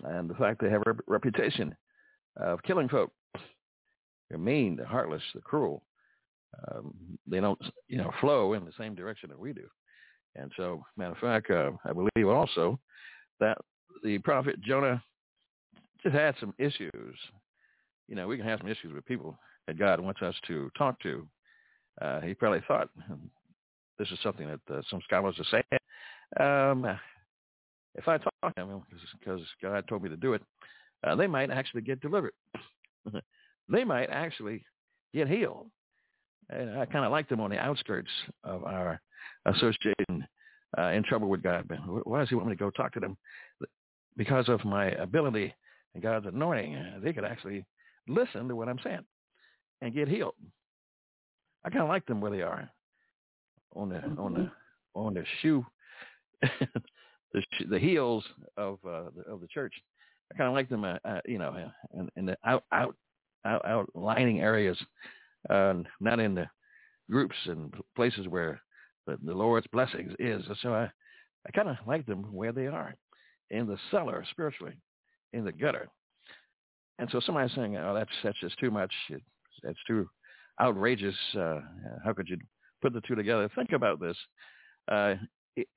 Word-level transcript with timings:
and 0.04 0.30
the 0.30 0.34
fact 0.36 0.62
they 0.62 0.70
have 0.70 0.84
a 0.88 0.96
reputation 1.08 1.76
of 2.38 2.62
killing 2.64 2.90
folk. 2.90 3.12
They're 4.30 4.38
mean, 4.38 4.76
they're 4.76 4.86
heartless, 4.86 5.22
they're 5.34 5.42
cruel. 5.42 5.84
Um, 6.68 7.18
they 7.28 7.40
don't, 7.40 7.60
you 7.88 7.98
know, 7.98 8.12
flow 8.20 8.54
in 8.54 8.66
the 8.66 8.72
same 8.78 8.96
direction 8.96 9.30
that 9.30 9.40
we 9.40 9.54
do. 9.54 9.68
And 10.36 10.52
so, 10.58 10.84
matter 10.98 11.12
of 11.12 11.18
fact, 11.18 11.50
uh, 11.52 11.72
I 11.86 11.94
believe 11.94 12.28
also 12.28 12.80
that 13.40 13.58
the 14.04 14.18
prophet 14.20 14.60
Jonah 14.62 15.04
just 16.02 16.16
had 16.16 16.36
some 16.40 16.54
issues. 16.58 17.18
You 18.08 18.16
know, 18.16 18.28
we 18.28 18.38
can 18.38 18.46
have 18.46 18.60
some 18.60 18.70
issues 18.70 18.94
with 18.94 19.06
people 19.06 19.38
that 19.68 19.78
God 19.80 20.00
wants 20.00 20.22
us 20.22 20.36
to 20.48 20.70
talk 20.78 21.00
to. 21.02 21.28
Uh, 22.02 22.22
he 22.22 22.34
probably 22.34 22.62
thought 22.68 22.90
this 24.00 24.10
is 24.12 24.20
something 24.24 24.48
that 24.48 24.76
uh, 24.76 24.82
some 24.90 25.02
scholars 25.04 25.40
are 25.40 25.46
saying. 25.52 25.80
Um, 26.40 26.98
if 27.96 28.08
I 28.08 28.18
talk 28.18 28.34
to 28.42 28.54
them 28.56 28.82
because 29.20 29.42
God 29.62 29.88
told 29.88 30.04
me 30.04 30.10
to 30.10 30.18
do 30.18 30.34
it, 30.34 30.42
uh, 31.06 31.16
they 31.16 31.28
might 31.28 31.52
actually 31.52 31.82
get 31.82 32.02
delivered. 32.02 32.34
they 33.70 33.84
might 33.84 34.10
actually 34.10 34.64
get 35.14 35.28
healed. 35.28 35.68
And 36.50 36.78
I 36.78 36.86
kind 36.86 37.06
of 37.06 37.12
like 37.12 37.30
them 37.30 37.40
on 37.40 37.52
the 37.52 37.60
outskirts 37.60 38.10
of 38.44 38.64
our 38.64 39.00
association 39.46 40.26
uh, 40.78 40.88
in 40.88 41.04
trouble 41.04 41.30
with 41.30 41.44
God. 41.44 41.68
But 41.68 42.08
why 42.08 42.20
does 42.20 42.30
he 42.30 42.36
want 42.36 42.48
me 42.48 42.56
to 42.56 42.60
go 42.60 42.70
talk 42.70 42.94
to 42.94 43.00
them? 43.00 43.18
Because 44.18 44.50
of 44.50 44.64
my 44.66 44.88
ability 44.92 45.54
and 45.94 46.04
God's 46.04 46.28
anointing, 46.28 47.02
they 47.04 47.14
could 47.14 47.26
actually 47.26 47.66
listen 48.08 48.48
to 48.48 48.56
what 48.56 48.70
I'm 48.70 48.80
saying 48.84 49.06
and 49.82 49.94
get 49.94 50.08
healed. 50.08 50.36
I 51.66 51.70
kind 51.70 51.84
of 51.84 51.90
like 51.90 52.06
them 52.06 52.22
where 52.22 52.32
they 52.32 52.42
are 52.42 52.70
on 53.76 53.90
the 53.90 54.02
on 54.22 54.34
the 54.34 54.52
on 54.94 55.14
the 55.14 55.24
shoe, 55.42 55.66
the 56.42 57.42
the 57.70 57.80
heels 57.80 58.24
of 58.58 58.80
uh, 58.88 59.10
the, 59.16 59.32
of 59.32 59.42
the 59.42 59.48
church. 59.48 59.74
I 60.32 60.38
kind 60.38 60.48
of 60.48 60.54
like 60.54 60.70
them, 60.70 60.84
uh, 60.84 60.98
uh, 61.06 61.20
you 61.26 61.38
know, 61.38 61.56
in, 61.98 62.10
in 62.16 62.26
the 62.26 62.38
out 62.46 62.64
out 62.72 62.96
out 63.46 63.66
outlining 63.66 64.42
areas, 64.42 64.78
uh, 65.50 65.74
not 66.00 66.20
in 66.20 66.36
the 66.36 66.48
groups 67.10 67.36
and 67.46 67.74
places 67.96 68.28
where 68.28 68.62
the, 69.08 69.18
the 69.24 69.34
Lord's 69.34 69.68
blessings 69.68 70.14
is. 70.20 70.44
So 70.62 70.74
I 70.74 70.90
I 71.46 71.52
kind 71.52 71.70
of 71.70 71.76
like 71.86 72.06
them 72.06 72.24
where 72.34 72.52
they 72.52 72.68
are, 72.68 72.96
in 73.50 73.68
the 73.68 73.78
cellar 73.92 74.26
spiritually, 74.32 74.78
in 75.34 75.44
the 75.44 75.52
gutter. 75.52 75.90
And 77.00 77.10
so 77.12 77.20
somebody's 77.20 77.56
saying, 77.56 77.76
"Oh, 77.78 77.94
that's 77.94 78.12
that's 78.24 78.40
just 78.40 78.58
too 78.60 78.72
much. 78.72 78.92
It, 79.10 79.22
that's 79.62 79.80
too 79.88 80.10
outrageous. 80.62 81.16
Uh, 81.36 81.60
how 82.04 82.14
could 82.14 82.30
you 82.30 82.38
put 82.82 82.94
the 82.94 83.02
two 83.02 83.16
together?" 83.16 83.50
Think 83.56 83.72
about 83.72 84.00
this. 84.00 84.18
Uh, 84.92 85.16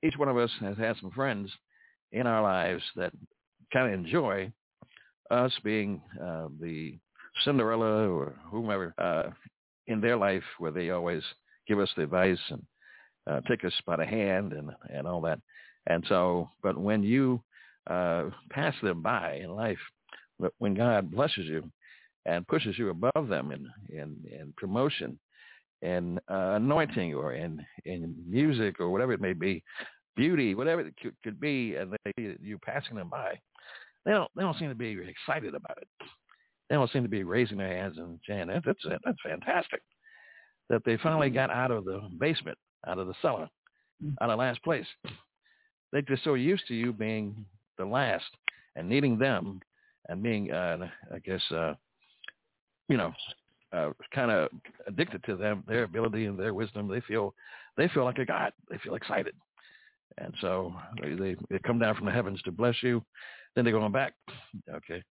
each 0.03 0.17
one 0.17 0.29
of 0.29 0.37
us 0.37 0.51
has 0.61 0.77
had 0.77 0.95
some 1.01 1.11
friends 1.11 1.51
in 2.11 2.27
our 2.27 2.41
lives 2.41 2.83
that 2.95 3.11
kind 3.73 3.93
of 3.93 3.99
enjoy 3.99 4.51
us 5.29 5.51
being 5.63 6.01
uh, 6.21 6.47
the 6.59 6.97
Cinderella 7.43 8.09
or 8.09 8.35
whomever 8.49 8.93
uh, 8.97 9.29
in 9.87 10.01
their 10.01 10.17
life, 10.17 10.43
where 10.59 10.71
they 10.71 10.89
always 10.89 11.23
give 11.67 11.79
us 11.79 11.89
the 11.95 12.03
advice 12.03 12.39
and 12.49 12.63
uh, 13.27 13.41
take 13.41 13.63
us 13.65 13.73
by 13.85 13.95
the 13.95 14.05
hand 14.05 14.53
and 14.53 14.71
and 14.89 15.07
all 15.07 15.21
that. 15.21 15.39
And 15.87 16.03
so, 16.09 16.49
but 16.61 16.77
when 16.77 17.03
you 17.03 17.41
uh, 17.89 18.25
pass 18.49 18.73
them 18.81 19.01
by 19.01 19.35
in 19.35 19.51
life, 19.51 19.79
when 20.59 20.73
God 20.73 21.11
blesses 21.11 21.45
you 21.45 21.69
and 22.25 22.47
pushes 22.47 22.77
you 22.77 22.89
above 22.89 23.27
them 23.27 23.51
in 23.51 23.69
in, 23.89 24.15
in 24.31 24.53
promotion 24.57 25.17
and 25.81 26.19
uh, 26.29 26.53
anointing 26.55 27.13
or 27.13 27.33
in 27.33 27.65
in 27.85 28.15
music 28.27 28.79
or 28.79 28.89
whatever 28.89 29.13
it 29.13 29.21
may 29.21 29.33
be, 29.33 29.63
beauty, 30.15 30.55
whatever 30.55 30.81
it 30.81 30.93
could, 31.01 31.15
could 31.23 31.39
be, 31.39 31.75
and 31.75 31.95
they, 32.03 32.35
you 32.41 32.57
passing 32.59 32.95
them 32.95 33.09
by, 33.09 33.39
they 34.05 34.11
don't 34.11 34.31
they 34.35 34.43
don't 34.43 34.57
seem 34.57 34.69
to 34.69 34.75
be 34.75 34.97
excited 35.07 35.55
about 35.55 35.77
it. 35.77 35.87
They 36.69 36.75
don't 36.75 36.91
seem 36.91 37.03
to 37.03 37.09
be 37.09 37.23
raising 37.23 37.57
their 37.57 37.69
hands 37.69 37.97
and 37.97 38.19
saying 38.27 38.47
that, 38.47 38.63
that's 38.65 38.83
that's 38.83 39.21
fantastic 39.23 39.81
that 40.69 40.83
they 40.85 40.97
finally 40.97 41.29
got 41.29 41.49
out 41.49 41.71
of 41.71 41.85
the 41.85 42.01
basement, 42.19 42.57
out 42.85 42.99
of 42.99 43.07
the 43.07 43.13
cellar, 43.21 43.49
out 44.21 44.29
of 44.29 44.39
last 44.39 44.61
place. 44.63 44.85
They're 45.91 46.01
just 46.01 46.23
so 46.23 46.33
used 46.33 46.67
to 46.67 46.75
you 46.75 46.93
being 46.93 47.45
the 47.77 47.85
last 47.85 48.25
and 48.75 48.87
needing 48.89 49.17
them 49.17 49.61
and 50.09 50.21
being, 50.21 50.51
uh, 50.51 50.87
I 51.13 51.19
guess, 51.19 51.41
uh, 51.51 51.73
you 52.89 52.97
know, 52.97 53.13
uh, 53.73 53.91
kind 54.13 54.31
of 54.31 54.49
addicted 54.87 55.23
to 55.25 55.35
them, 55.35 55.63
their 55.67 55.83
ability 55.83 56.25
and 56.25 56.39
their 56.39 56.53
wisdom. 56.53 56.87
They 56.87 57.01
feel, 57.01 57.33
they 57.75 57.87
feel 57.89 58.05
like 58.05 58.17
a 58.17 58.25
god. 58.25 58.53
They 58.69 58.77
feel 58.77 58.95
excited, 58.95 59.35
and 60.17 60.33
so 60.39 60.73
they, 61.01 61.13
they 61.15 61.35
they 61.49 61.59
come 61.59 61.79
down 61.79 61.95
from 61.95 62.05
the 62.05 62.11
heavens 62.11 62.41
to 62.43 62.51
bless 62.51 62.75
you. 62.81 63.03
Then 63.55 63.65
they're 63.65 63.73
going 63.73 63.91
back. 63.91 64.13
Okay, 64.73 65.03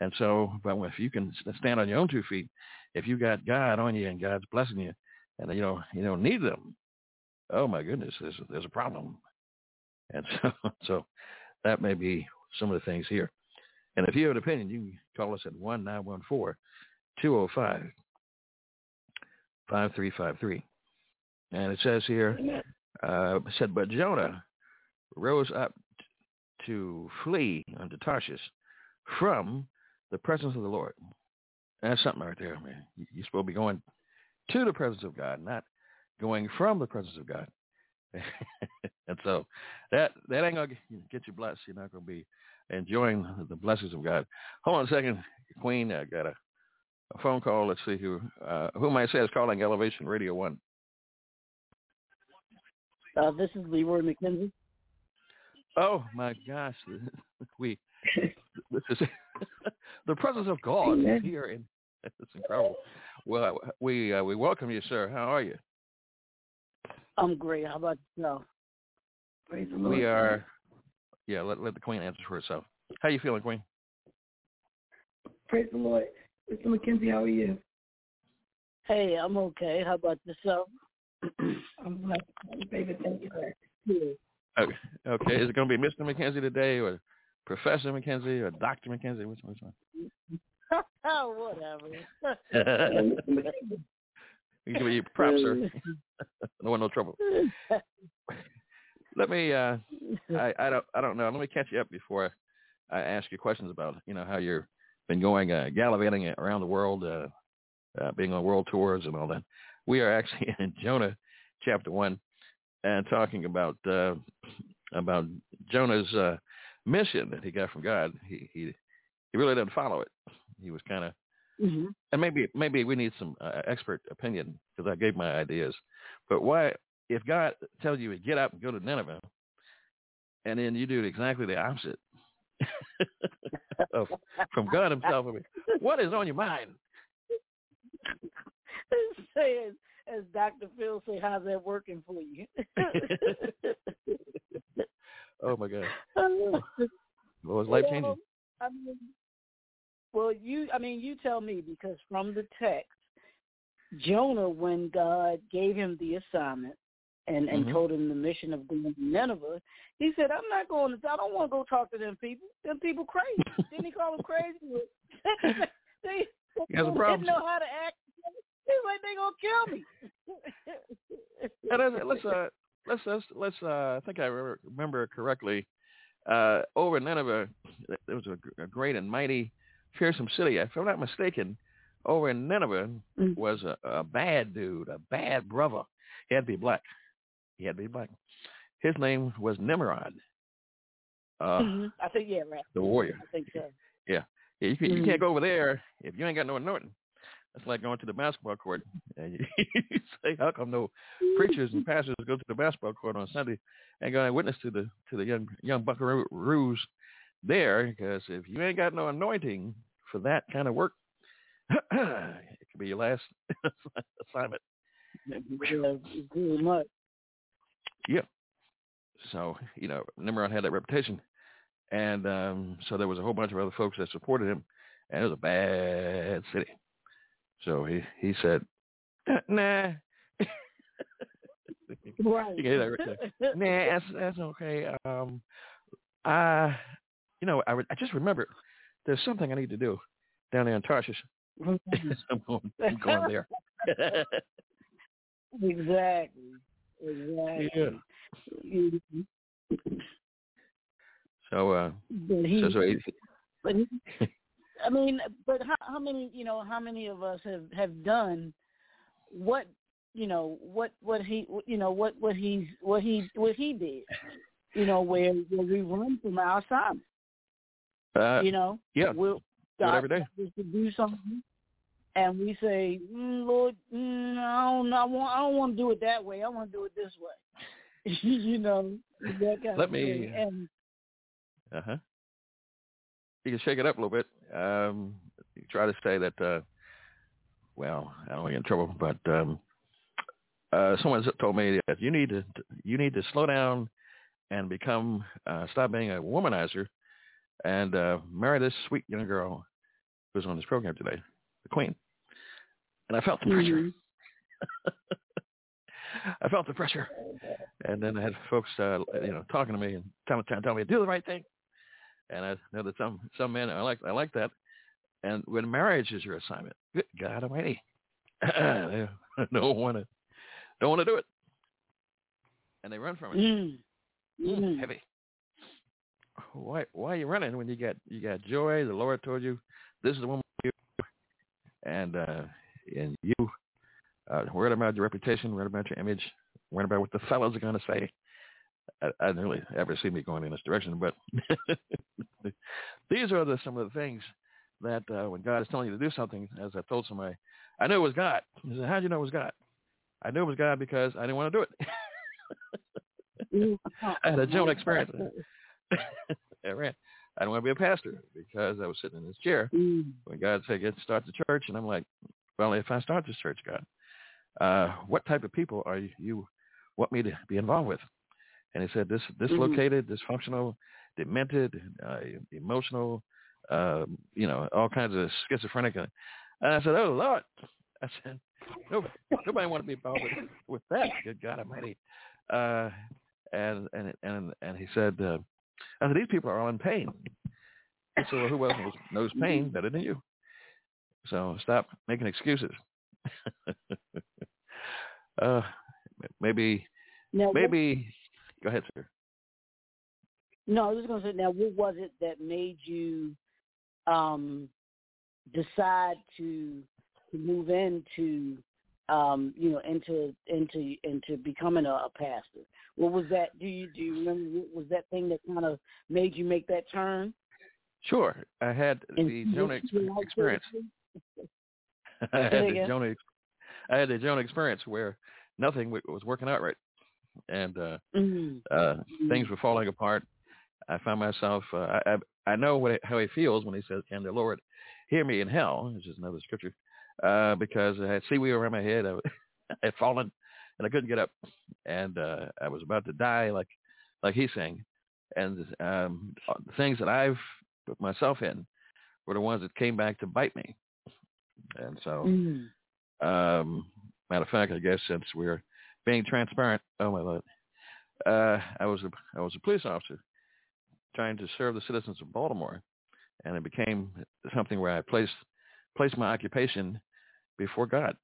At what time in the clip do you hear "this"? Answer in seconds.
53.32-53.50, 58.70-58.82, 276.96-277.12, 298.58-298.74, 300.56-300.64, 330.02-330.14, 340.50-340.60, 359.26-359.38, 363.26-363.36, 369.08-369.22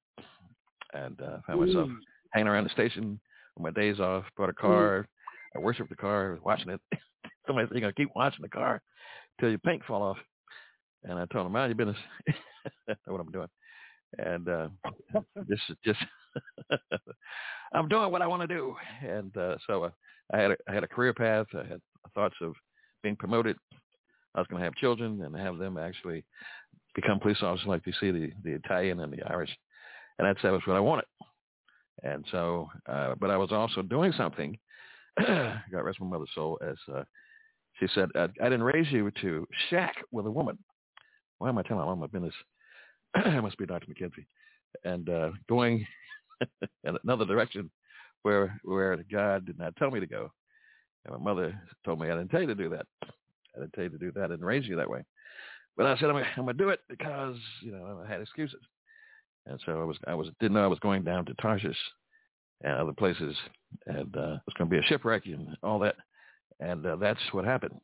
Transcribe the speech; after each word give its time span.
and 0.93 1.21
uh, 1.21 1.37
found 1.45 1.61
myself 1.61 1.87
Mm. 1.89 1.99
hanging 2.33 2.47
around 2.47 2.63
the 2.65 2.69
station 2.71 3.19
on 3.55 3.63
my 3.63 3.71
days 3.71 3.99
off. 3.99 4.25
brought 4.35 4.49
a 4.49 4.53
car. 4.53 5.07
I 5.55 5.59
worshiped 5.59 5.89
the 5.89 5.95
car, 5.95 6.31
was 6.31 6.41
watching 6.43 6.69
it. 6.69 6.81
Somebody 7.47 7.67
said, 7.67 7.75
"You're 7.75 7.81
gonna 7.81 7.93
keep 7.93 8.09
watching 8.15 8.41
the 8.41 8.49
car 8.49 8.81
till 9.39 9.49
your 9.49 9.59
paint 9.59 9.83
fall 9.85 10.01
off." 10.03 10.17
And 11.03 11.17
I 11.19 11.25
told 11.25 11.45
him, 11.45 11.53
"Mind 11.53 11.69
your 11.69 11.85
business." 11.85 12.03
That's 12.87 12.99
what 13.05 13.21
I'm 13.21 13.31
doing. 13.31 13.47
And 14.17 14.49
uh, 14.49 14.69
this 15.47 15.59
is 15.69 15.77
just 15.85 15.99
I'm 17.73 17.87
doing 17.87 18.11
what 18.11 18.21
I 18.21 18.27
want 18.27 18.41
to 18.41 18.47
do. 18.47 18.75
And 19.05 19.35
uh, 19.37 19.57
so 19.67 19.85
uh, 19.85 19.89
I 20.33 20.37
had 20.39 20.51
a, 20.51 20.57
I 20.67 20.73
had 20.73 20.83
a 20.83 20.87
career 20.87 21.13
path. 21.13 21.47
I 21.53 21.65
had 21.67 21.81
thoughts 22.13 22.35
of 22.41 22.53
being 23.03 23.15
promoted. 23.15 23.57
I 24.35 24.39
was 24.39 24.47
going 24.47 24.59
to 24.59 24.65
have 24.65 24.75
children 24.75 25.21
and 25.23 25.35
have 25.35 25.57
them 25.57 25.77
actually 25.77 26.23
become 26.97 27.19
police 27.19 27.37
officers 27.43 27.67
like 27.67 27.85
you 27.85 27.93
see 27.99 28.11
the, 28.11 28.31
the 28.43 28.51
Italian 28.51 28.99
and 28.99 29.13
the 29.13 29.23
Irish. 29.29 29.55
And 30.17 30.27
that's 30.27 30.41
that 30.41 30.51
was 30.51 30.63
what 30.65 30.75
I 30.75 30.81
wanted. 30.81 31.05
And 32.03 32.25
so, 32.31 32.67
uh, 32.89 33.13
but 33.19 33.29
I 33.29 33.37
was 33.37 33.51
also 33.51 33.83
doing 33.83 34.11
something. 34.17 34.57
God 35.19 35.61
rest 35.71 36.01
my 36.01 36.07
mother's 36.07 36.29
soul. 36.33 36.59
As 36.67 36.75
uh, 36.93 37.03
she 37.79 37.87
said, 37.93 38.09
I, 38.15 38.23
I 38.41 38.49
didn't 38.49 38.63
raise 38.63 38.91
you 38.91 39.11
to 39.21 39.47
shack 39.69 39.95
with 40.11 40.25
a 40.25 40.31
woman. 40.31 40.57
Why 41.37 41.49
am 41.49 41.57
I 41.59 41.63
telling 41.63 41.83
all 41.83 41.95
my 41.95 42.07
business? 42.07 42.33
I 43.15 43.39
must 43.39 43.59
be 43.59 43.67
Dr. 43.67 43.85
McKenzie. 43.87 44.25
And 44.83 45.07
uh, 45.09 45.29
going 45.47 45.85
in 46.83 46.97
another 47.03 47.25
direction 47.25 47.69
where 48.23 48.59
where 48.63 48.97
God 49.11 49.45
did 49.45 49.59
not 49.59 49.75
tell 49.75 49.91
me 49.91 49.99
to 49.99 50.07
go. 50.07 50.31
And 51.05 51.15
my 51.15 51.23
mother 51.23 51.59
told 51.85 51.99
me 51.99 52.07
I 52.07 52.17
didn't 52.17 52.29
tell 52.29 52.41
you 52.41 52.47
to 52.47 52.55
do 52.55 52.69
that. 52.69 52.87
I 53.03 53.59
didn't 53.59 53.73
tell 53.73 53.83
you 53.83 53.91
to 53.91 53.97
do 53.99 54.11
that. 54.13 54.25
I 54.25 54.27
didn't 54.27 54.45
raise 54.45 54.67
you 54.67 54.75
that 54.77 54.89
way. 54.89 55.03
But 55.77 55.85
I 55.85 55.95
said 55.97 56.09
I'm 56.09 56.15
gonna, 56.15 56.25
I'm 56.35 56.45
gonna 56.45 56.53
do 56.57 56.69
it 56.69 56.79
because 56.89 57.37
you 57.61 57.71
know 57.71 58.03
I 58.03 58.11
had 58.11 58.19
excuses. 58.21 58.59
And 59.45 59.59
so 59.65 59.79
I 59.79 59.83
was 59.85 59.97
I 60.07 60.13
was 60.15 60.27
didn't 60.39 60.55
know 60.55 60.63
I 60.63 60.67
was 60.67 60.79
going 60.79 61.03
down 61.03 61.25
to 61.25 61.33
Tarshish 61.35 61.77
and 62.63 62.73
other 62.73 62.93
places, 62.93 63.35
and 63.85 64.15
uh, 64.15 64.33
it 64.33 64.41
was 64.45 64.53
going 64.57 64.69
to 64.69 64.75
be 64.75 64.79
a 64.79 64.83
shipwreck 64.83 65.25
and 65.25 65.55
all 65.63 65.79
that. 65.79 65.95
And 66.59 66.85
uh, 66.85 66.95
that's 66.95 67.19
what 67.31 67.45
happened. 67.45 67.79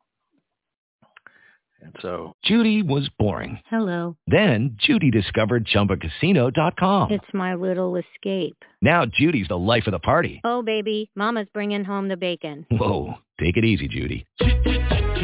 And 1.81 1.95
so 2.01 2.33
Judy 2.43 2.81
was 2.81 3.09
boring. 3.19 3.59
Hello. 3.69 4.15
Then 4.25 4.77
Judy 4.79 5.11
discovered 5.11 5.67
ChumbaCasino.com. 5.67 7.11
It's 7.11 7.33
my 7.33 7.55
little 7.55 7.97
escape. 7.97 8.55
Now 8.81 9.05
Judy's 9.05 9.49
the 9.49 9.57
life 9.57 9.85
of 9.85 9.91
the 9.91 9.99
party. 9.99 10.39
Oh, 10.45 10.63
baby, 10.63 11.09
Mama's 11.15 11.47
bringing 11.53 11.83
home 11.83 12.07
the 12.07 12.17
bacon. 12.17 12.65
Whoa, 12.71 13.15
take 13.39 13.57
it 13.57 13.65
easy, 13.65 13.87
Judy. 13.89 14.25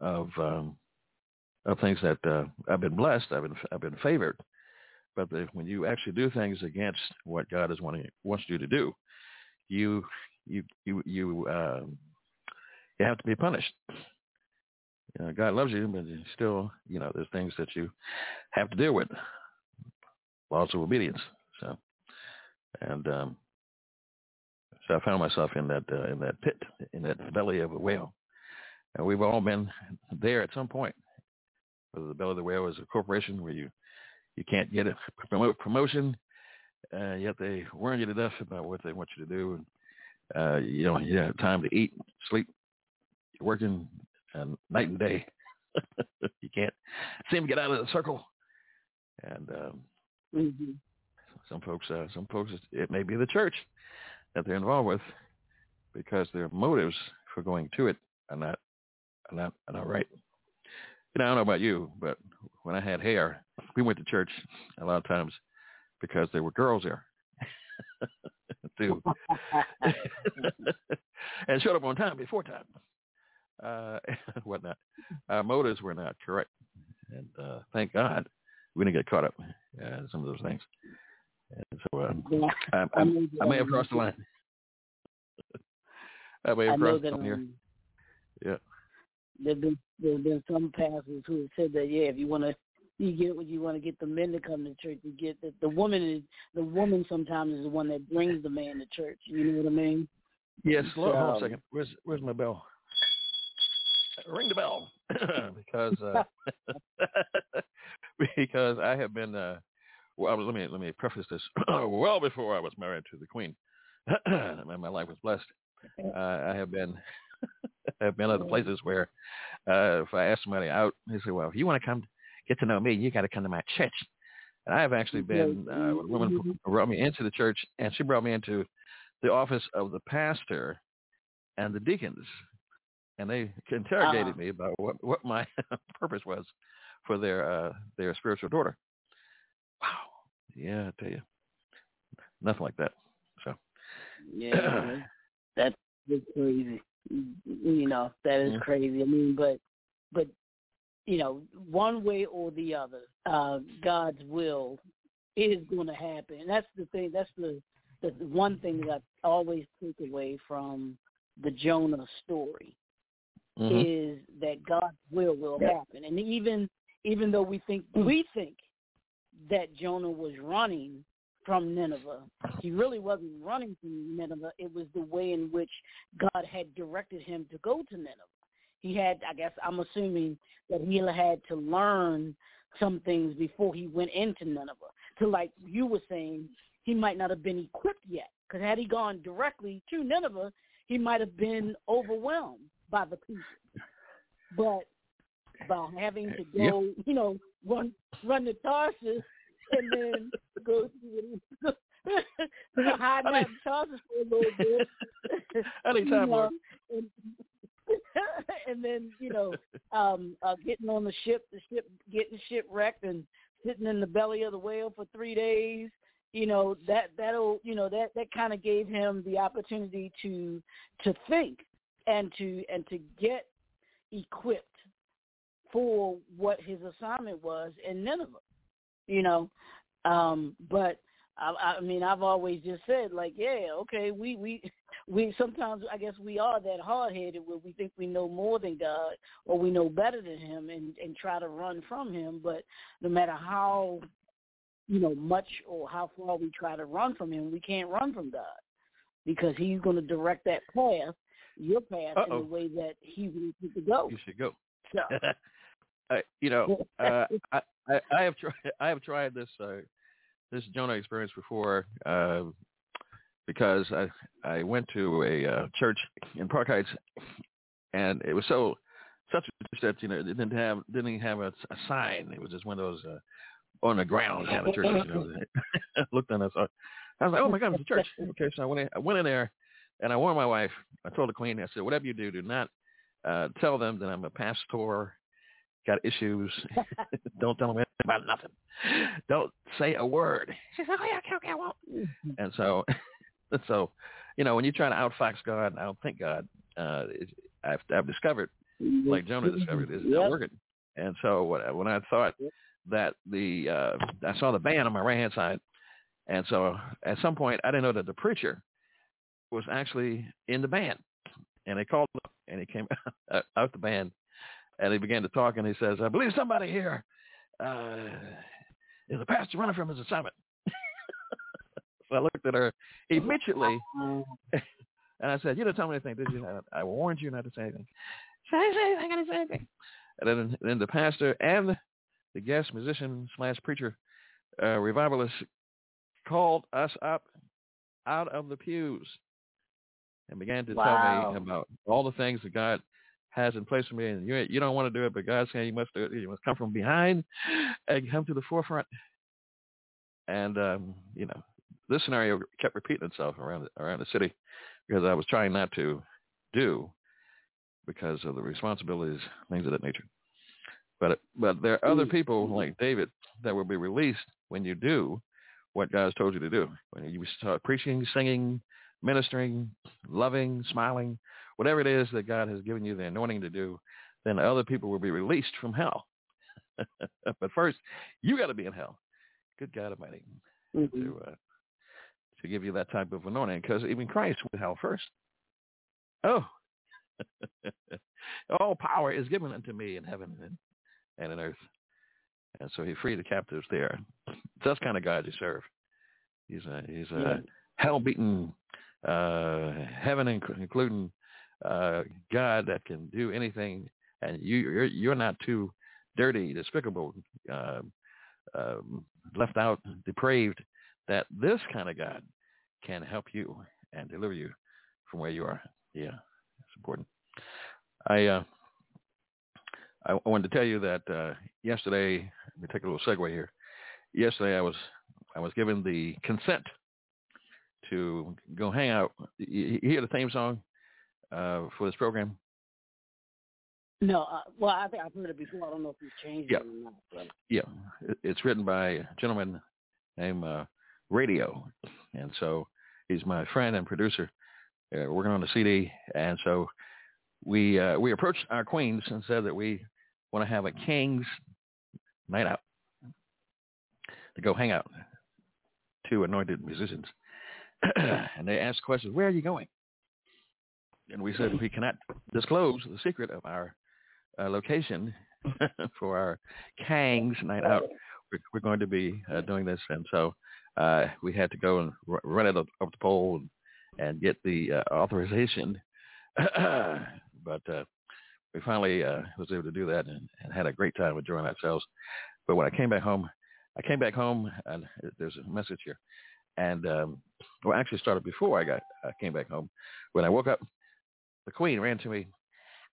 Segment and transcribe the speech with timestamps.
[0.00, 0.76] of um,
[1.66, 3.26] of things that uh, I've been blessed.
[3.30, 4.36] I've been I've been favored,
[5.16, 8.66] but the, when you actually do things against what God is wanting wants you to
[8.66, 8.94] do,
[9.68, 10.04] you
[10.46, 11.98] you you you um,
[12.98, 13.72] you have to be punished.
[15.18, 17.90] You know, God loves you, but still, you know, there's things that you
[18.50, 19.08] have to deal with.
[20.50, 21.18] Laws of obedience.
[21.60, 21.76] So,
[22.80, 23.36] and um,
[24.86, 26.56] so I found myself in that uh, in that pit,
[26.92, 28.14] in that belly of a whale,
[28.98, 29.70] and we've all been
[30.20, 30.94] there at some point.
[31.92, 33.70] Whether the belly of the whale is a corporation where you
[34.36, 34.94] you can't get a
[35.54, 36.16] promotion,
[36.94, 39.54] uh, yet they warn you to death about what they want you to do,
[40.34, 41.92] and uh, you don't you don't have time to eat,
[42.28, 42.46] sleep.
[43.32, 43.88] You're working
[44.34, 45.24] uh, night and day.
[46.40, 46.74] you can't
[47.32, 48.24] seem to get out of the circle,
[49.24, 49.80] and um,
[50.34, 50.72] hmm
[51.48, 53.54] some folks, uh, some folks, it may be the church
[54.34, 55.00] that they're involved with
[55.94, 56.94] because their motives
[57.34, 57.96] for going to it
[58.30, 58.58] are not,
[59.30, 60.06] are not, are not right.
[60.10, 62.18] You know, I don't know about you, but
[62.62, 63.44] when I had hair,
[63.76, 64.30] we went to church
[64.80, 65.32] a lot of times
[66.00, 67.04] because there were girls there
[68.78, 69.02] too,
[71.48, 72.64] and showed up on time before time,
[73.62, 74.76] uh, and whatnot.
[75.28, 76.50] Our motives were not correct,
[77.10, 78.26] and uh, thank God
[78.74, 80.60] we didn't get caught up uh, in some of those things.
[81.50, 83.04] And so Yeah, I, I
[83.40, 84.14] I, may have crossed the line.
[86.44, 87.46] I may have crossed the line here.
[88.44, 88.56] Yeah.
[89.42, 92.54] There've been there've been some pastors who have said that yeah, if you want to,
[92.98, 94.98] you get what you want to get the men to come to church.
[95.02, 96.22] You get that the woman is
[96.54, 99.18] the woman sometimes is the one that brings the man to church.
[99.26, 100.08] You know what I mean?
[100.64, 101.62] Yes, hold, hold on a second.
[101.70, 102.64] Where's where's my bell?
[104.28, 104.90] Ring the bell
[105.54, 106.22] because uh,
[108.36, 109.58] because I have been uh,
[110.16, 110.44] well.
[110.44, 111.42] Let me let me preface this.
[111.68, 113.54] well before I was married to the Queen,
[114.26, 115.44] my my life was blessed.
[116.04, 116.94] Uh, I have been
[118.00, 119.10] have been other places where
[119.68, 122.02] uh, if I ask somebody out, they say, "Well, if you want to come
[122.48, 123.92] get to know me, you got to come to my church."
[124.66, 126.32] And I have actually been uh, a woman
[126.64, 128.64] brought me into the church, and she brought me into
[129.22, 130.80] the office of the pastor
[131.58, 132.26] and the deacons,
[133.18, 134.36] and they interrogated Uh-huh.
[134.36, 135.46] me about what what my
[136.00, 136.44] purpose was
[137.06, 138.76] for their uh, their spiritual daughter.
[139.82, 139.88] Wow,
[140.54, 141.22] yeah, I tell you,
[142.42, 142.92] nothing like that.
[143.44, 143.54] So
[144.34, 144.96] Yeah,
[145.56, 145.74] that's
[146.34, 146.80] crazy.
[147.10, 148.58] You know, that is Yeah.
[148.60, 149.02] crazy.
[149.02, 149.60] I mean, but
[150.12, 150.28] but
[151.06, 154.78] you know, one way or the other, uh, God's will
[155.36, 156.40] is going to happen.
[156.40, 157.10] And that's the thing.
[157.12, 157.60] That's the
[158.02, 160.96] the one thing that I always take away from
[161.42, 162.76] the Jonah story
[163.58, 163.80] Mm-hmm.
[163.80, 166.04] is that God's will will happen.
[166.04, 166.68] And even
[167.04, 168.54] even though we think we think
[169.50, 171.04] that Jonah was running
[171.48, 172.20] from Nineveh,
[172.60, 174.52] he really wasn't running from Nineveh.
[174.58, 175.70] It was the way in which
[176.18, 178.12] God had directed him to go to Nineveh.
[178.82, 180.36] He had, I guess, I'm assuming
[180.68, 182.36] that he had to learn
[182.78, 184.92] some things before he went into Nineveh.
[185.20, 186.50] To like you were saying,
[186.82, 188.28] he might not have been equipped yet.
[188.46, 190.52] Because had he gone directly to Nineveh,
[190.86, 193.42] he might have been overwhelmed by the people.
[194.54, 194.80] But
[195.66, 199.22] by having to go, you know, run run to Tarsus
[199.72, 200.30] and then
[200.64, 200.88] go
[201.64, 201.74] to
[202.96, 204.88] hide out in Tarsus for a little bit.
[205.86, 206.52] Anytime, you know, Mark.
[206.90, 207.06] and,
[208.66, 209.54] and then you know,
[209.92, 213.24] um, uh, getting on the ship, the ship getting shipwrecked and
[213.66, 215.90] sitting in the belly of the whale for three days.
[216.32, 220.62] You know that that'll you know that that kind of gave him the opportunity to
[221.04, 221.60] to think
[222.06, 223.46] and to and to get
[224.12, 224.64] equipped
[225.72, 228.38] for what his assignment was in Nineveh.
[229.08, 229.50] You know,
[230.04, 231.00] um, but
[231.38, 234.62] I, I mean, I've always just said like, yeah, okay, we we
[235.08, 238.58] we sometimes I guess we are that hard headed where we think we know more
[238.58, 239.14] than God
[239.46, 242.40] or we know better than Him and and try to run from Him.
[242.42, 242.62] But
[243.00, 244.00] no matter how
[244.88, 248.12] you know much or how far we try to run from Him, we can't run
[248.12, 248.44] from God
[249.24, 251.14] because He's going to direct that path,
[251.56, 252.24] your path, Uh-oh.
[252.24, 254.08] in the way that He wants you to go.
[254.10, 254.54] You should go.
[254.92, 255.00] So,
[256.10, 258.54] uh, you know, uh, I, I, have tried.
[258.80, 259.76] I have tried this uh,
[260.52, 262.44] this Jonah experience before uh,
[263.46, 264.08] because I
[264.44, 265.98] I went to a uh, church
[266.36, 266.88] in Park Heights,
[267.92, 268.74] and it was so
[269.32, 272.30] such a that you know it didn't have didn't even have a, a sign.
[272.32, 275.04] It was just one of those uh, on the ground kind of churches.
[275.06, 275.34] You know,
[275.96, 276.50] I looked on it.
[276.54, 276.66] So
[277.20, 278.06] I was like, oh my god, it's a church.
[278.30, 279.50] Okay, so I went in, I went in there,
[280.00, 280.70] and I warned my wife.
[281.04, 282.68] I told the queen, I said, whatever you do, do not
[283.24, 285.14] uh, tell them that I'm a pastor,
[285.88, 286.52] got issues.
[287.40, 288.50] Don't tell them anything about nothing.
[289.28, 290.54] Don't say a word.
[290.76, 291.74] She said, oh yeah, okay, okay, I won't.
[292.38, 292.84] And so,
[293.66, 293.90] so,
[294.36, 296.46] you know, when you try to outfox God and outthink God,
[296.76, 297.28] uh, it,
[297.64, 300.50] I've, I've discovered, like Jonah discovered, is not working.
[300.96, 302.34] And so when I, when I thought
[302.88, 305.58] that the, uh, I saw the band on my right hand side,
[306.28, 308.62] and so at some point I didn't know that the preacher
[309.50, 310.98] was actually in the band,
[311.66, 312.86] and they called him, and he came
[313.32, 314.12] out, out the band,
[314.78, 317.04] and he began to talk, and he says, "I believe somebody here
[317.60, 317.96] uh,
[319.08, 320.34] is a pastor running from his assignment."
[322.08, 322.72] so I looked at her
[323.10, 323.78] immediately,
[324.52, 324.62] and
[325.22, 326.46] I said, "You didn't tell me anything, did you?
[326.46, 327.86] I, I warned you not to say anything."
[328.50, 329.12] Say say anything.
[329.12, 329.66] I didn't say anything.
[330.20, 331.76] And then, then the pastor and
[332.34, 333.96] the guest musician slash preacher
[334.62, 335.34] uh, revivalist
[336.26, 337.24] called us up
[338.06, 339.06] out of the pews
[340.30, 340.84] and began to Wow.
[340.84, 342.80] tell me about all the things that God
[343.38, 344.08] has in place for me.
[344.08, 346.12] And you you don't want to do it, but God's saying you must do it.
[346.12, 347.24] You must come from behind
[347.88, 348.86] and come to the forefront.
[350.26, 351.42] And um, you know,
[351.88, 354.34] this scenario kept repeating itself around the, around the city
[354.88, 356.02] because I was trying not to
[356.52, 356.90] do
[357.86, 359.20] because of the responsibilities,
[359.50, 360.04] things of that nature.
[361.00, 363.08] But but there are other people like David
[363.42, 365.20] that will be released when you do
[365.72, 366.68] what God's told you to do.
[366.90, 368.60] When you start preaching, singing,
[369.02, 369.70] ministering,
[370.08, 371.18] loving, smiling,
[371.58, 373.78] whatever it is that God has given you the anointing to do,
[374.24, 376.06] then other people will be released from hell.
[377.40, 377.78] but first,
[378.22, 378.98] you got to be in hell.
[379.58, 380.22] Good God Almighty
[380.74, 380.92] Mhm.
[380.92, 381.34] to uh,
[382.40, 385.02] to give you that type of anointing, because even Christ went to hell first.
[386.22, 386.44] Oh,
[388.60, 390.56] all power is given unto me in heaven and,
[391.18, 391.56] and in earth,
[392.60, 393.98] and so he freed the captives there.
[394.64, 395.62] That's kind of God you serve.
[396.48, 397.36] He's a he's a Yeah.
[397.76, 398.52] hell beaten
[399.06, 401.10] uh, heaven, inc- including
[401.64, 403.88] uh, God that can do anything,
[404.22, 405.72] and you you're, you're not too
[406.16, 407.14] dirty, despicable,
[407.52, 407.80] uh,
[408.54, 409.04] um,
[409.36, 410.62] left out, depraved.
[411.08, 412.22] That this kind of God
[412.84, 413.56] can help you
[413.92, 414.50] and deliver you
[415.10, 415.60] from where you are.
[415.94, 416.16] Yeah,
[416.58, 417.06] it's important.
[418.08, 418.42] I uh,
[420.06, 422.18] I wanted to tell you that uh, yesterday.
[422.18, 423.50] Let me take a little segue here.
[424.14, 424.74] Yesterday, I was
[425.34, 426.64] I was given the consent
[427.90, 429.12] to go hang out.
[429.38, 430.60] You hear the theme song
[431.32, 432.36] uh, for this program?
[434.00, 435.66] No, uh, well, I think I've heard it before.
[435.66, 436.58] I don't know if you've changed Yeah.
[436.58, 436.94] it or not.
[437.12, 437.62] But Yeah,
[438.22, 439.60] it's written by a gentleman
[440.16, 440.66] named uh,
[441.10, 441.66] Radio,
[442.14, 442.68] and so
[443.08, 444.30] he's my friend and producer.
[444.94, 446.66] Uh, working on the CD, and so
[447.44, 449.84] we uh, we approached our queens and said that we
[450.32, 451.26] want to have a King's
[452.28, 452.60] night out
[454.34, 454.90] to go hang out.
[456.08, 457.04] Two anointed musicians,
[457.96, 459.14] and they asked questions.
[459.14, 459.66] Where are you going?
[461.10, 461.94] And we said we cannot
[462.32, 463.74] disclose the secret of our
[464.38, 465.14] uh, location
[465.98, 466.38] for our
[466.86, 467.84] Kang's night out.
[468.30, 470.34] We're, we're going to be uh, doing this, and so
[470.76, 474.20] uh, we had to go and r- run it up, up the pole and, and
[474.20, 475.80] get the uh, authorization.
[476.36, 477.84] but uh,
[478.54, 481.46] we finally uh, was able to do that and, and had a great time enjoying
[481.46, 481.84] ourselves.
[482.46, 483.28] But when I came back home,
[483.78, 484.84] I came back home and
[485.18, 485.98] there's a message here,
[486.56, 487.18] and um,
[487.64, 489.70] well, actually started before I got I came back home.
[490.12, 490.60] When I woke up,
[491.48, 492.26] the Queen ran to me.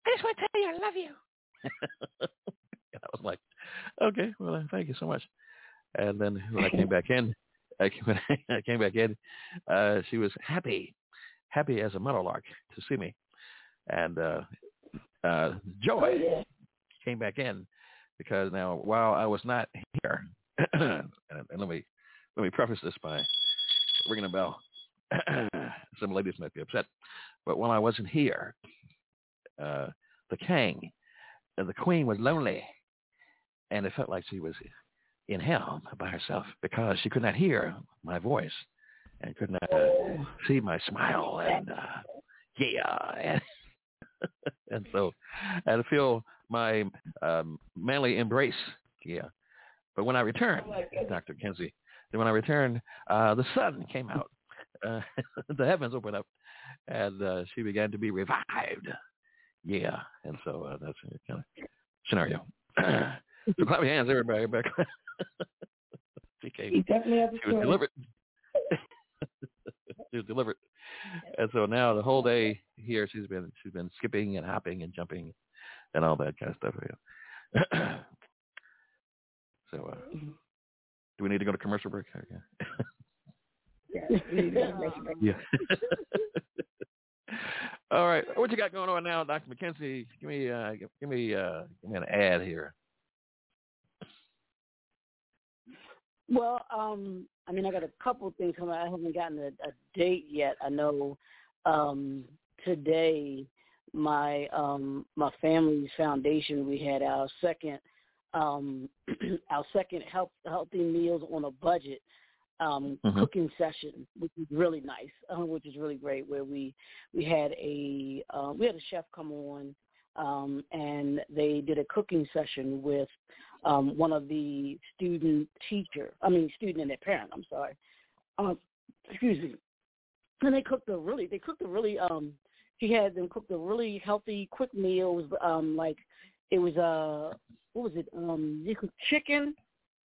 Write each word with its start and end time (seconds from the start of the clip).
I 0.07 0.11
just 0.13 0.23
want 0.23 0.37
to 0.37 0.47
tell 0.47 0.61
you 0.61 0.69
I 0.69 0.85
love 0.85 0.95
you. 0.95 1.09
and 2.21 3.03
I 3.03 3.07
was 3.11 3.21
like, 3.21 3.39
okay, 4.01 4.33
well, 4.39 4.65
thank 4.71 4.87
you 4.87 4.95
so 4.97 5.07
much. 5.07 5.21
And 5.97 6.19
then 6.19 6.41
when 6.53 6.63
I 6.63 6.69
came 6.69 6.87
back 6.87 7.09
in, 7.09 7.35
I 7.81 7.89
came, 7.89 8.17
I 8.49 8.61
came 8.61 8.79
back 8.79 8.95
in, 8.95 9.17
uh, 9.69 9.99
she 10.09 10.17
was 10.17 10.31
happy, 10.41 10.95
happy 11.49 11.81
as 11.81 11.95
a 11.95 11.99
meadowlark 11.99 12.45
to 12.75 12.81
see 12.87 12.95
me. 12.95 13.13
And 13.89 14.17
uh, 14.17 14.41
uh, 15.25 15.55
joy 15.81 16.01
Oh, 16.01 16.17
yeah. 16.17 16.43
came 17.03 17.19
back 17.19 17.37
in 17.37 17.67
because 18.17 18.53
now 18.53 18.79
while 18.81 19.13
I 19.13 19.25
was 19.25 19.41
not 19.43 19.67
here, 20.01 20.25
and, 20.73 21.11
and 21.29 21.59
let 21.59 21.67
me 21.67 21.83
let 22.37 22.43
me 22.43 22.49
preface 22.51 22.79
this 22.81 22.95
by 23.03 23.21
ringing 24.09 24.25
a 24.25 24.29
bell. 24.29 24.59
Some 25.99 26.13
ladies 26.13 26.35
might 26.39 26.53
be 26.53 26.61
upset, 26.61 26.85
but 27.45 27.57
while 27.57 27.71
I 27.71 27.79
wasn't 27.79 28.09
here, 28.09 28.55
uh, 29.61 29.87
the 30.29 30.37
king, 30.37 30.91
the 31.57 31.73
queen 31.73 32.05
was 32.05 32.17
lonely, 32.19 32.63
and 33.71 33.85
it 33.85 33.93
felt 33.95 34.09
like 34.09 34.23
she 34.29 34.39
was 34.39 34.53
in 35.27 35.39
hell 35.39 35.81
by 35.97 36.07
herself 36.07 36.45
because 36.61 36.97
she 37.01 37.09
could 37.09 37.21
not 37.21 37.35
hear 37.35 37.75
my 38.03 38.19
voice 38.19 38.51
and 39.21 39.35
could 39.37 39.49
not 39.49 39.73
uh, 39.73 40.23
see 40.47 40.59
my 40.59 40.79
smile 40.87 41.41
and 41.47 41.71
uh, 41.71 42.01
yeah, 42.57 43.11
and, 43.21 43.41
and 44.71 44.87
so 44.91 45.11
to 45.67 45.83
feel 45.89 46.23
my 46.49 46.85
um, 47.21 47.59
manly 47.75 48.17
embrace. 48.17 48.53
Yeah, 49.03 49.27
but 49.95 50.05
when 50.05 50.15
I 50.15 50.21
returned, 50.21 50.65
Dr. 51.09 51.33
Kinsey, 51.33 51.73
then 52.11 52.19
when 52.19 52.27
I 52.27 52.31
returned, 52.31 52.81
uh, 53.09 53.35
the 53.35 53.45
sun 53.53 53.85
came 53.91 54.09
out, 54.09 54.31
uh, 54.87 55.01
the 55.57 55.65
heavens 55.65 55.93
opened 55.93 56.15
up, 56.15 56.25
and 56.87 57.21
uh, 57.21 57.43
she 57.53 57.61
began 57.61 57.91
to 57.91 57.97
be 57.97 58.11
revived. 58.11 58.87
Yeah, 59.63 59.99
and 60.23 60.37
so 60.43 60.63
uh, 60.63 60.77
that's 60.81 60.97
the 61.03 61.17
kind 61.27 61.43
of 61.57 61.65
scenario. 62.07 62.45
so 62.79 63.65
clap 63.65 63.81
your 63.81 63.93
hands, 63.93 64.09
everybody. 64.09 64.45
Back. 64.45 64.65
she 66.43 66.49
came. 66.49 66.71
He 66.71 66.81
definitely 66.81 67.19
has 67.19 67.29
a 67.33 67.37
She 67.43 67.51
was 67.51 67.63
delivered. 67.63 67.89
she 70.11 70.17
was 70.17 70.25
delivered, 70.25 70.57
and 71.37 71.49
so 71.51 71.65
now 71.65 71.93
the 71.95 72.01
whole 72.01 72.21
day 72.21 72.61
here, 72.75 73.07
she's 73.11 73.27
been 73.27 73.51
she's 73.61 73.73
been 73.73 73.89
skipping 73.97 74.37
and 74.37 74.45
hopping 74.45 74.83
and 74.83 74.93
jumping, 74.93 75.33
and 75.93 76.05
all 76.05 76.15
that 76.17 76.37
kind 76.37 76.51
of 76.51 76.57
stuff. 76.57 76.75
Yeah. 77.53 77.71
so, 79.71 79.89
uh, 79.91 80.17
do 81.17 81.23
we 81.23 81.29
need 81.29 81.39
to 81.39 81.45
go 81.45 81.51
to 81.51 81.57
commercial 81.57 81.89
break? 81.89 82.05
Yeah. 85.21 85.33
All 87.91 88.07
right, 88.07 88.25
what 88.35 88.51
you 88.51 88.57
got 88.57 88.73
going 88.73 88.89
on 88.89 89.03
now, 89.03 89.23
Dr. 89.23 89.45
McKenzie? 89.53 90.07
Give 90.19 90.29
me, 90.29 90.49
uh, 90.49 90.71
give, 90.71 90.89
give 90.99 91.09
me, 91.09 91.33
uh, 91.35 91.61
give 91.81 91.91
me 91.91 91.97
an 91.97 92.03
ad 92.05 92.41
here. 92.41 92.73
Well, 96.27 96.65
um, 96.75 97.25
I 97.47 97.51
mean, 97.51 97.65
I 97.65 97.71
got 97.71 97.83
a 97.83 97.91
couple 98.03 98.33
things 98.37 98.55
coming. 98.57 98.73
I 98.73 98.85
haven't 98.85 99.13
gotten 99.13 99.39
a, 99.39 99.47
a 99.47 99.71
date 99.93 100.25
yet. 100.29 100.55
I 100.61 100.69
know 100.69 101.17
um, 101.65 102.23
today 102.63 103.45
my 103.93 104.47
um, 104.47 105.05
my 105.15 105.29
family's 105.41 105.89
foundation 105.95 106.67
we 106.67 106.77
had 106.77 107.01
our 107.01 107.27
second 107.39 107.79
um, 108.33 108.89
our 109.49 109.63
second 109.71 110.01
health, 110.01 110.31
healthy 110.45 110.83
meals 110.83 111.23
on 111.31 111.45
a 111.45 111.51
budget 111.51 112.01
um, 112.59 112.97
Mhm. 113.03 113.19
cooking 113.19 113.51
session, 113.57 114.07
which 114.17 114.31
is 114.37 114.47
really 114.51 114.81
nice, 114.81 115.11
uh, 115.29 115.45
which 115.45 115.65
is 115.65 115.75
really 115.75 115.95
great. 115.95 116.27
Where 116.27 116.43
we 116.43 116.73
we 117.13 117.23
had 117.23 117.51
a 117.53 118.23
uh, 118.29 118.53
we 118.57 118.65
had 118.65 118.75
a 118.75 118.81
chef 118.89 119.05
come 119.11 119.31
on, 119.31 119.75
um, 120.15 120.63
and 120.71 121.23
they 121.29 121.61
did 121.61 121.77
a 121.77 121.85
cooking 121.85 122.27
session 122.33 122.81
with 122.81 123.09
um, 123.63 123.97
one 123.97 124.13
of 124.13 124.27
the 124.27 124.79
student 124.95 125.49
teacher, 125.69 126.13
I 126.21 126.29
mean 126.29 126.49
student 126.55 126.81
and 126.81 126.89
their 126.89 126.97
parent. 126.97 127.31
I'm 127.33 127.45
sorry. 127.49 127.75
Um, 128.37 128.59
excuse 129.09 129.41
me. 129.41 129.55
And 130.41 130.53
they 130.53 130.61
cooked 130.61 130.89
a 130.89 130.97
really 130.97 131.27
they 131.27 131.39
cooked 131.39 131.61
a 131.61 131.67
really 131.67 131.97
um 131.97 132.33
she 132.79 132.91
had 132.91 133.15
them 133.15 133.29
cooked 133.29 133.51
a 133.51 133.57
really 133.57 133.97
healthy 134.03 134.47
quick 134.51 134.73
meal. 134.73 135.19
It 135.19 135.29
was 135.29 135.39
um 135.41 135.75
like 135.75 135.97
it 136.51 136.59
was 136.59 136.75
uh 136.77 137.35
what 137.73 137.83
was 137.83 137.93
it 137.95 138.07
um 138.15 138.61
you 138.63 138.75
cooked 138.75 138.97
chicken 139.09 139.55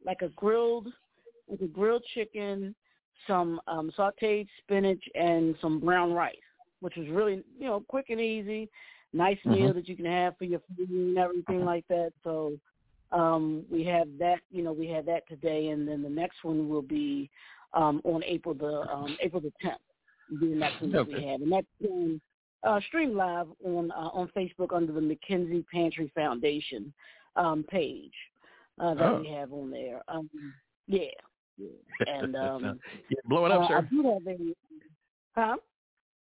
like 0.05 0.21
a 0.21 0.29
grilled 0.29 0.87
like 1.49 1.61
a 1.61 1.67
grilled 1.67 2.03
chicken, 2.13 2.75
some 3.27 3.59
um 3.67 3.91
sauteed 3.97 4.47
spinach 4.59 5.03
and 5.15 5.55
some 5.61 5.79
brown 5.79 6.13
rice, 6.13 6.35
which 6.81 6.95
was 6.95 7.07
really 7.09 7.43
you 7.59 7.65
know 7.67 7.83
quick 7.87 8.07
and 8.09 8.21
easy, 8.21 8.69
nice 9.13 9.39
meal 9.45 9.71
Mhm. 9.71 9.75
that 9.75 9.87
you 9.87 9.95
can 9.95 10.05
have 10.05 10.37
for 10.37 10.45
your 10.45 10.61
food 10.77 10.89
and 10.89 11.17
everything 11.17 11.65
like 11.65 11.85
that. 11.89 12.11
So 12.23 12.53
um 13.11 13.65
we 13.71 13.83
have 13.85 14.07
that 14.19 14.39
you 14.51 14.61
know 14.63 14.71
we 14.71 14.87
have 14.87 15.05
that 15.05 15.27
today 15.27 15.69
and 15.69 15.87
then 15.87 16.01
the 16.03 16.09
next 16.09 16.43
one 16.43 16.69
will 16.69 16.81
be 16.83 17.29
um 17.73 18.01
on 18.03 18.23
April 18.23 18.53
the 18.55 18.87
um 18.91 19.17
April 19.21 19.41
the 19.41 19.51
tenth. 19.61 19.79
Be 20.39 20.49
the 20.49 20.55
next 20.55 20.79
one 20.81 20.91
that 20.91 21.07
we 21.07 21.13
have. 21.25 21.41
And 21.41 21.51
that's 21.51 21.67
um, 21.89 22.21
uh 22.63 22.79
stream 22.87 23.15
live 23.15 23.47
on 23.65 23.91
uh, 23.91 24.09
on 24.13 24.29
Facebook 24.35 24.73
under 24.75 24.91
the 24.93 24.99
McKenzie 25.01 25.65
Pantry 25.67 26.11
Foundation 26.15 26.93
um 27.35 27.63
page 27.69 28.13
uh 28.79 28.93
that 28.95 29.09
Oh. 29.09 29.19
we 29.19 29.27
have 29.27 29.51
on 29.51 29.71
there. 29.71 30.01
Um 30.07 30.29
yeah. 30.87 31.09
And 32.07 32.35
um 32.35 32.79
You're 33.09 33.21
blowing 33.25 33.51
up, 33.51 33.61
uh, 33.61 33.73
I 33.75 33.81
sir. 33.81 33.87
do 33.91 34.03
have 34.03 34.27
a 34.27 34.55
huh? 35.35 35.57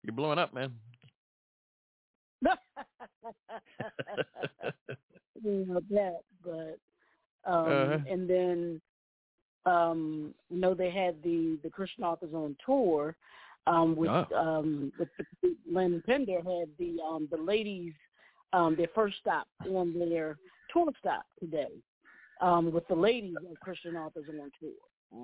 You're 0.04 0.14
blowing 0.16 0.40
up, 0.40 0.54
man. 0.54 0.72
you 5.44 5.66
know 5.68 5.82
that, 5.90 6.22
but 6.44 6.78
um 7.52 7.64
Uh-huh. 7.66 8.00
and 8.12 8.30
then 8.30 8.82
um 9.66 10.34
you 10.50 10.60
know 10.60 10.74
they 10.74 10.92
had 10.92 11.22
the 11.24 11.58
the 11.64 11.70
Christian 11.70 12.04
authors 12.04 12.34
on 12.34 12.56
tour 12.66 13.16
um 13.68 13.96
with 13.96 14.12
Oh. 14.12 14.36
um 14.36 14.92
with 15.00 15.10
the, 15.42 15.56
Lynn 15.72 16.02
Pender 16.06 16.38
had 16.38 16.70
the 16.78 16.98
um 17.04 17.28
the 17.32 17.38
ladies 17.38 17.94
um 18.54 18.76
their 18.76 18.90
first 18.94 19.18
stop 19.20 19.48
on 19.68 19.98
their 19.98 20.38
tour 20.72 20.92
stop 21.00 21.26
today 21.40 21.72
um 22.42 22.72
with 22.72 22.88
the 22.88 22.96
ladies 22.96 23.36
of 23.50 23.60
Christian 23.60 23.96
authors 23.96 24.26
on 24.30 24.52
tour. 24.60 24.72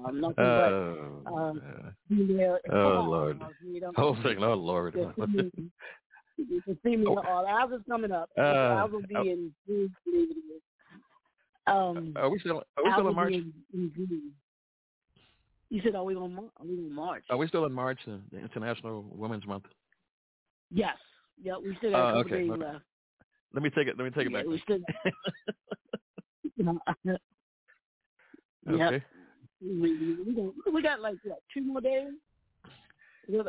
Um 0.05 0.21
nothing 0.21 0.35
Oh, 0.45 1.21
but 1.25 1.33
um 1.33 1.61
uh, 1.85 1.89
female 2.07 2.57
oh 2.71 3.05
Lord. 3.09 3.41
you 3.63 3.81
know, 3.81 3.91
Whole 3.95 4.15
thing, 4.23 4.41
oh 4.43 4.53
Lord. 4.53 4.93
the 4.93 5.13
female, 5.17 5.49
the 6.67 6.77
female 6.83 7.23
Oh. 7.25 7.29
all 7.29 7.45
ours 7.45 7.71
is 7.73 7.81
coming 7.89 8.11
up. 8.11 8.29
Uh, 8.37 8.41
ours 8.41 8.91
will 8.91 9.01
be 9.01 9.15
oh. 9.17 9.21
in 9.21 9.53
June, 9.67 9.93
I 10.07 10.11
believe 10.11 10.31
it 10.31 10.55
is. 10.55 10.61
Um 11.67 12.13
Are 12.15 12.29
we 12.29 12.39
still? 12.39 12.63
Are 12.77 12.83
we 12.83 12.91
still 12.93 13.07
in 13.09 13.15
March? 13.15 13.33
in, 13.33 13.53
in 13.73 13.91
June. 13.95 14.31
You 15.69 15.81
said 15.83 15.95
are 15.95 16.03
we 16.03 16.15
on 16.15 16.35
are 16.57 16.65
we 16.65 16.77
on 16.77 16.93
March? 16.93 17.23
Are 17.29 17.37
we 17.37 17.47
still 17.47 17.65
in 17.65 17.73
March, 17.73 17.99
the 18.05 18.19
the 18.31 18.39
International 18.39 19.05
Women's 19.11 19.45
Month? 19.45 19.65
Yes. 20.71 20.97
Yeah, 21.41 21.53
we 21.63 21.75
still 21.77 21.91
got 21.91 21.99
a 21.99 22.01
Oh, 22.01 22.23
couple 22.23 22.35
okay, 22.35 22.43
days 22.43 22.51
okay. 22.51 22.63
left. 22.63 22.85
Let 23.53 23.63
me 23.63 23.69
take 23.69 23.87
it. 23.87 23.97
Let 23.97 24.05
me 24.05 24.11
take 24.11 24.27
it 24.27 24.31
yeah, 24.31 24.37
back. 24.39 24.47
we 24.47 24.59
still 24.63 24.79
okay. 28.69 29.03
We, 29.61 30.15
we, 30.25 30.33
got, 30.35 30.73
we 30.73 30.81
got 30.81 30.99
like 31.01 31.15
what, 31.23 31.41
two 31.53 31.61
more 31.63 31.81
days? 31.81 32.09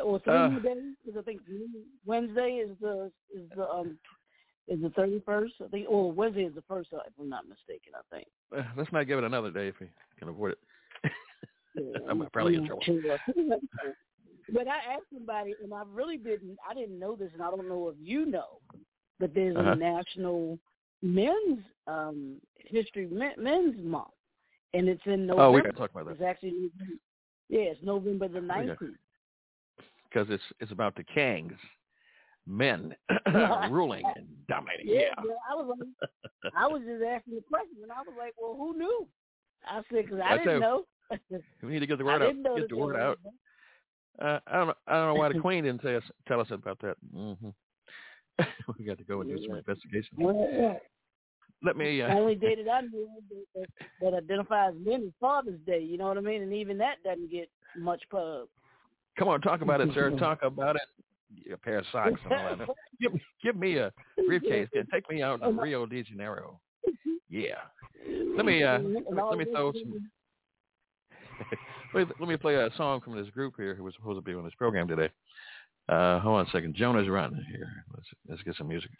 Or 0.03 0.19
three 0.19 0.33
Uh, 0.33 0.49
more 0.49 0.59
days? 0.59 0.93
Because 1.05 1.19
I 1.19 1.23
think 1.23 1.41
Wednesday 2.05 2.61
is 2.63 2.69
the 2.79 3.11
is 3.35 3.49
the 3.55 3.67
um 3.69 3.97
is 4.67 4.81
the 4.81 4.89
thirty 4.91 5.19
first. 5.25 5.55
I 5.63 5.67
think 5.67 5.87
or 5.89 6.11
Wednesday 6.11 6.43
is 6.43 6.55
the 6.55 6.61
first 6.61 6.89
if 6.93 7.13
I'm 7.19 7.29
not 7.29 7.47
mistaken, 7.49 7.93
I 7.95 8.15
think. 8.15 8.27
Uh, 8.55 8.63
let's 8.77 8.91
not 8.91 9.07
give 9.07 9.17
it 9.17 9.23
another 9.25 9.51
day 9.51 9.67
if 9.67 9.75
we 9.81 9.89
can 10.19 10.29
avoid 10.29 10.51
it. 10.53 11.11
Yeah, 11.75 11.99
I'm 12.09 12.27
probably 12.31 12.55
in 12.55 12.65
trouble. 12.67 12.83
but 14.53 14.67
I 14.67 14.93
asked 14.93 15.09
somebody, 15.13 15.55
and 15.63 15.73
I 15.73 15.81
really 15.91 16.17
didn't. 16.17 16.57
I 16.69 16.73
didn't 16.73 16.99
know 16.99 17.15
this, 17.15 17.31
and 17.33 17.41
I 17.41 17.49
don't 17.49 17.67
know 17.67 17.89
if 17.89 17.95
you 17.99 18.25
know, 18.25 18.59
but 19.19 19.33
there's 19.33 19.57
Uh-huh. 19.57 19.71
a 19.71 19.75
national 19.75 20.59
men's 21.01 21.59
um 21.87 22.37
history 22.55 23.07
men's 23.07 23.75
month, 23.83 24.13
and 24.73 24.87
it's 24.87 25.01
in 25.05 25.27
November. 25.27 25.43
Oh, 25.43 25.51
we 25.51 25.61
got 25.61 25.71
to 25.71 25.77
talk 25.77 25.91
about 25.91 26.05
that. 26.05 26.11
It's 26.13 26.21
actually 26.21 26.71
yeah, 27.49 27.61
it's 27.61 27.79
November 27.83 28.27
the 28.27 28.41
nineteenth. 28.41 28.97
Because 30.09 30.27
it's 30.29 30.43
it's 30.59 30.71
about 30.71 30.95
the 30.95 31.03
Kangs, 31.03 31.57
men 32.47 32.95
ruling 33.69 34.05
and 34.15 34.27
dominating. 34.47 34.87
Yeah, 34.87 35.01
Yeah. 35.01 35.23
yeah, 35.25 35.33
I 35.49 35.55
was 35.55 35.77
like, 35.79 36.09
I 36.55 36.67
was 36.67 36.81
just 36.81 37.03
asking 37.03 37.35
the 37.35 37.41
question, 37.41 37.77
and 37.83 37.91
I 37.91 38.01
was 38.01 38.13
like, 38.17 38.33
well, 38.39 38.55
who 38.55 38.77
knew? 38.77 39.07
I 39.67 39.81
said 39.91 40.05
because 40.05 40.19
I 40.19 40.33
I 40.33 40.37
didn't 40.37 40.59
know. 40.59 40.85
We 41.61 41.71
need 41.73 41.79
to 41.79 41.87
get 41.87 41.97
the 41.97 42.05
word 42.05 42.21
out. 42.21 42.35
Get 42.57 42.69
the 42.69 42.77
word 42.77 42.95
out. 42.95 43.19
Uh, 44.21 44.39
I 44.45 44.57
don't 44.57 44.67
know. 44.67 44.73
I 44.87 44.93
don't 44.93 45.07
know 45.07 45.15
why 45.15 45.29
the 45.29 45.39
Queen 45.39 45.63
didn't 45.63 45.81
tell 45.81 45.97
us 45.97 46.03
tell 46.27 46.39
us 46.39 46.47
about 46.51 46.79
that. 46.81 46.97
hmm 47.13 47.33
we 48.79 48.85
got 48.85 48.97
to 48.97 49.03
go 49.03 49.21
and 49.21 49.29
do 49.29 49.43
some 49.47 49.57
investigation. 49.57 50.17
Yeah. 50.19 50.73
Let 51.63 51.77
me. 51.77 52.01
Uh, 52.01 52.13
only 52.13 52.35
day 52.35 52.55
that 52.55 52.69
I 52.69 52.81
knew 52.81 53.07
that, 53.55 53.67
that, 54.01 54.13
identifies 54.13 54.73
men 54.85 55.03
is 55.03 55.13
Father's 55.19 55.59
Day. 55.65 55.79
You 55.79 55.97
know 55.97 56.07
what 56.07 56.17
I 56.17 56.21
mean? 56.21 56.41
And 56.41 56.53
even 56.53 56.77
that 56.79 57.01
doesn't 57.03 57.31
get 57.31 57.49
much 57.77 58.03
pub. 58.11 58.47
come 59.17 59.29
on, 59.29 59.39
talk 59.41 59.61
about 59.61 59.79
it, 59.79 59.89
sir. 59.93 60.11
Talk 60.19 60.39
about 60.43 60.75
it. 60.75 60.81
A 61.51 61.57
pair 61.57 61.79
of 61.79 61.85
socks 61.91 62.19
and 62.25 62.33
all 62.33 62.55
that. 62.57 62.67
Give 63.01 63.11
give 63.41 63.55
me 63.55 63.77
a 63.77 63.91
briefcase. 64.27 64.67
Yeah, 64.73 64.83
Take 64.93 65.09
me 65.09 65.23
out 65.23 65.41
to 65.41 65.49
Rio 65.51 65.85
de 65.85 66.03
Janeiro. 66.03 66.59
Yeah. 67.29 67.55
Let 68.37 68.45
me 68.45 68.61
uh, 68.61 68.77
let 68.77 69.39
me, 69.39 69.45
throw 69.45 69.73
some. 69.73 70.07
let, 71.95 72.07
me, 72.07 72.13
let 72.19 72.29
me 72.29 72.37
play 72.37 72.53
a 72.53 72.69
song 72.77 73.01
from 73.01 73.17
this 73.17 73.27
group 73.31 73.55
here 73.57 73.73
who 73.73 73.83
was 73.83 73.95
supposed 73.95 74.19
to 74.19 74.21
be 74.21 74.37
on 74.37 74.43
this 74.43 74.53
program 74.55 74.87
today. 74.87 75.09
Uh, 75.89 76.19
hold 76.19 76.41
on 76.41 76.45
a 76.45 76.49
second. 76.51 76.75
Jonah's 76.75 77.09
run 77.09 77.43
here. 77.49 77.85
Let's 77.91 78.07
let's 78.29 78.43
get 78.43 78.55
some 78.55 78.67
music. 78.67 78.91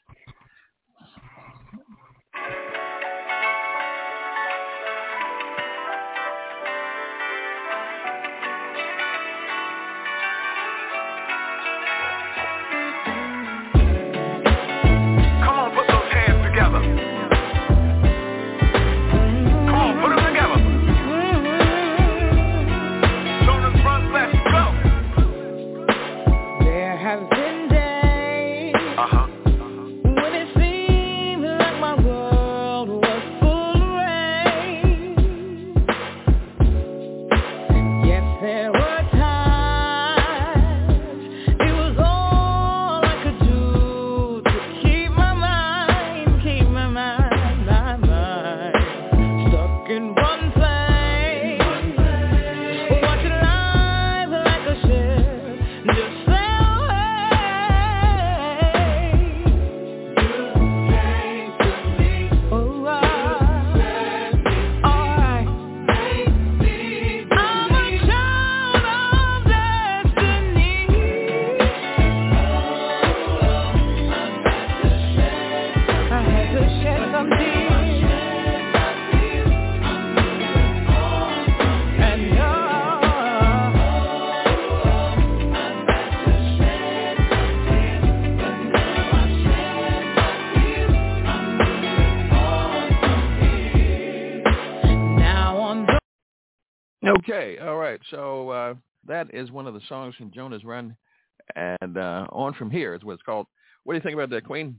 Okay, 97.23 97.57
all 97.59 97.77
right. 97.77 97.99
So 98.11 98.49
uh, 98.49 98.73
that 99.07 99.33
is 99.33 99.51
one 99.51 99.67
of 99.67 99.73
the 99.73 99.81
songs 99.87 100.15
from 100.15 100.31
Jonah's 100.31 100.63
Run, 100.63 100.95
and 101.55 101.97
uh, 101.97 102.27
on 102.31 102.53
from 102.53 102.69
here 102.69 102.93
is 102.95 103.03
what 103.03 103.13
it's 103.13 103.23
called. 103.23 103.47
What 103.83 103.93
do 103.93 103.97
you 103.97 104.03
think 104.03 104.13
about 104.13 104.29
that, 104.31 104.45
Queen? 104.45 104.77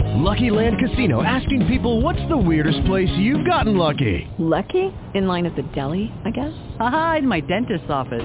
Lucky 0.00 0.50
Land 0.50 0.76
Casino 0.78 1.22
asking 1.22 1.66
people 1.68 2.00
what's 2.00 2.20
the 2.28 2.36
weirdest 2.36 2.84
place 2.86 3.08
you've 3.16 3.46
gotten 3.46 3.76
lucky? 3.76 4.28
Lucky? 4.38 4.92
In 5.14 5.26
line 5.26 5.46
at 5.46 5.54
the 5.54 5.62
deli, 5.74 6.12
I 6.24 6.30
guess? 6.30 6.52
Aha, 6.80 7.16
in 7.18 7.28
my 7.28 7.40
dentist's 7.40 7.90
office. 7.90 8.24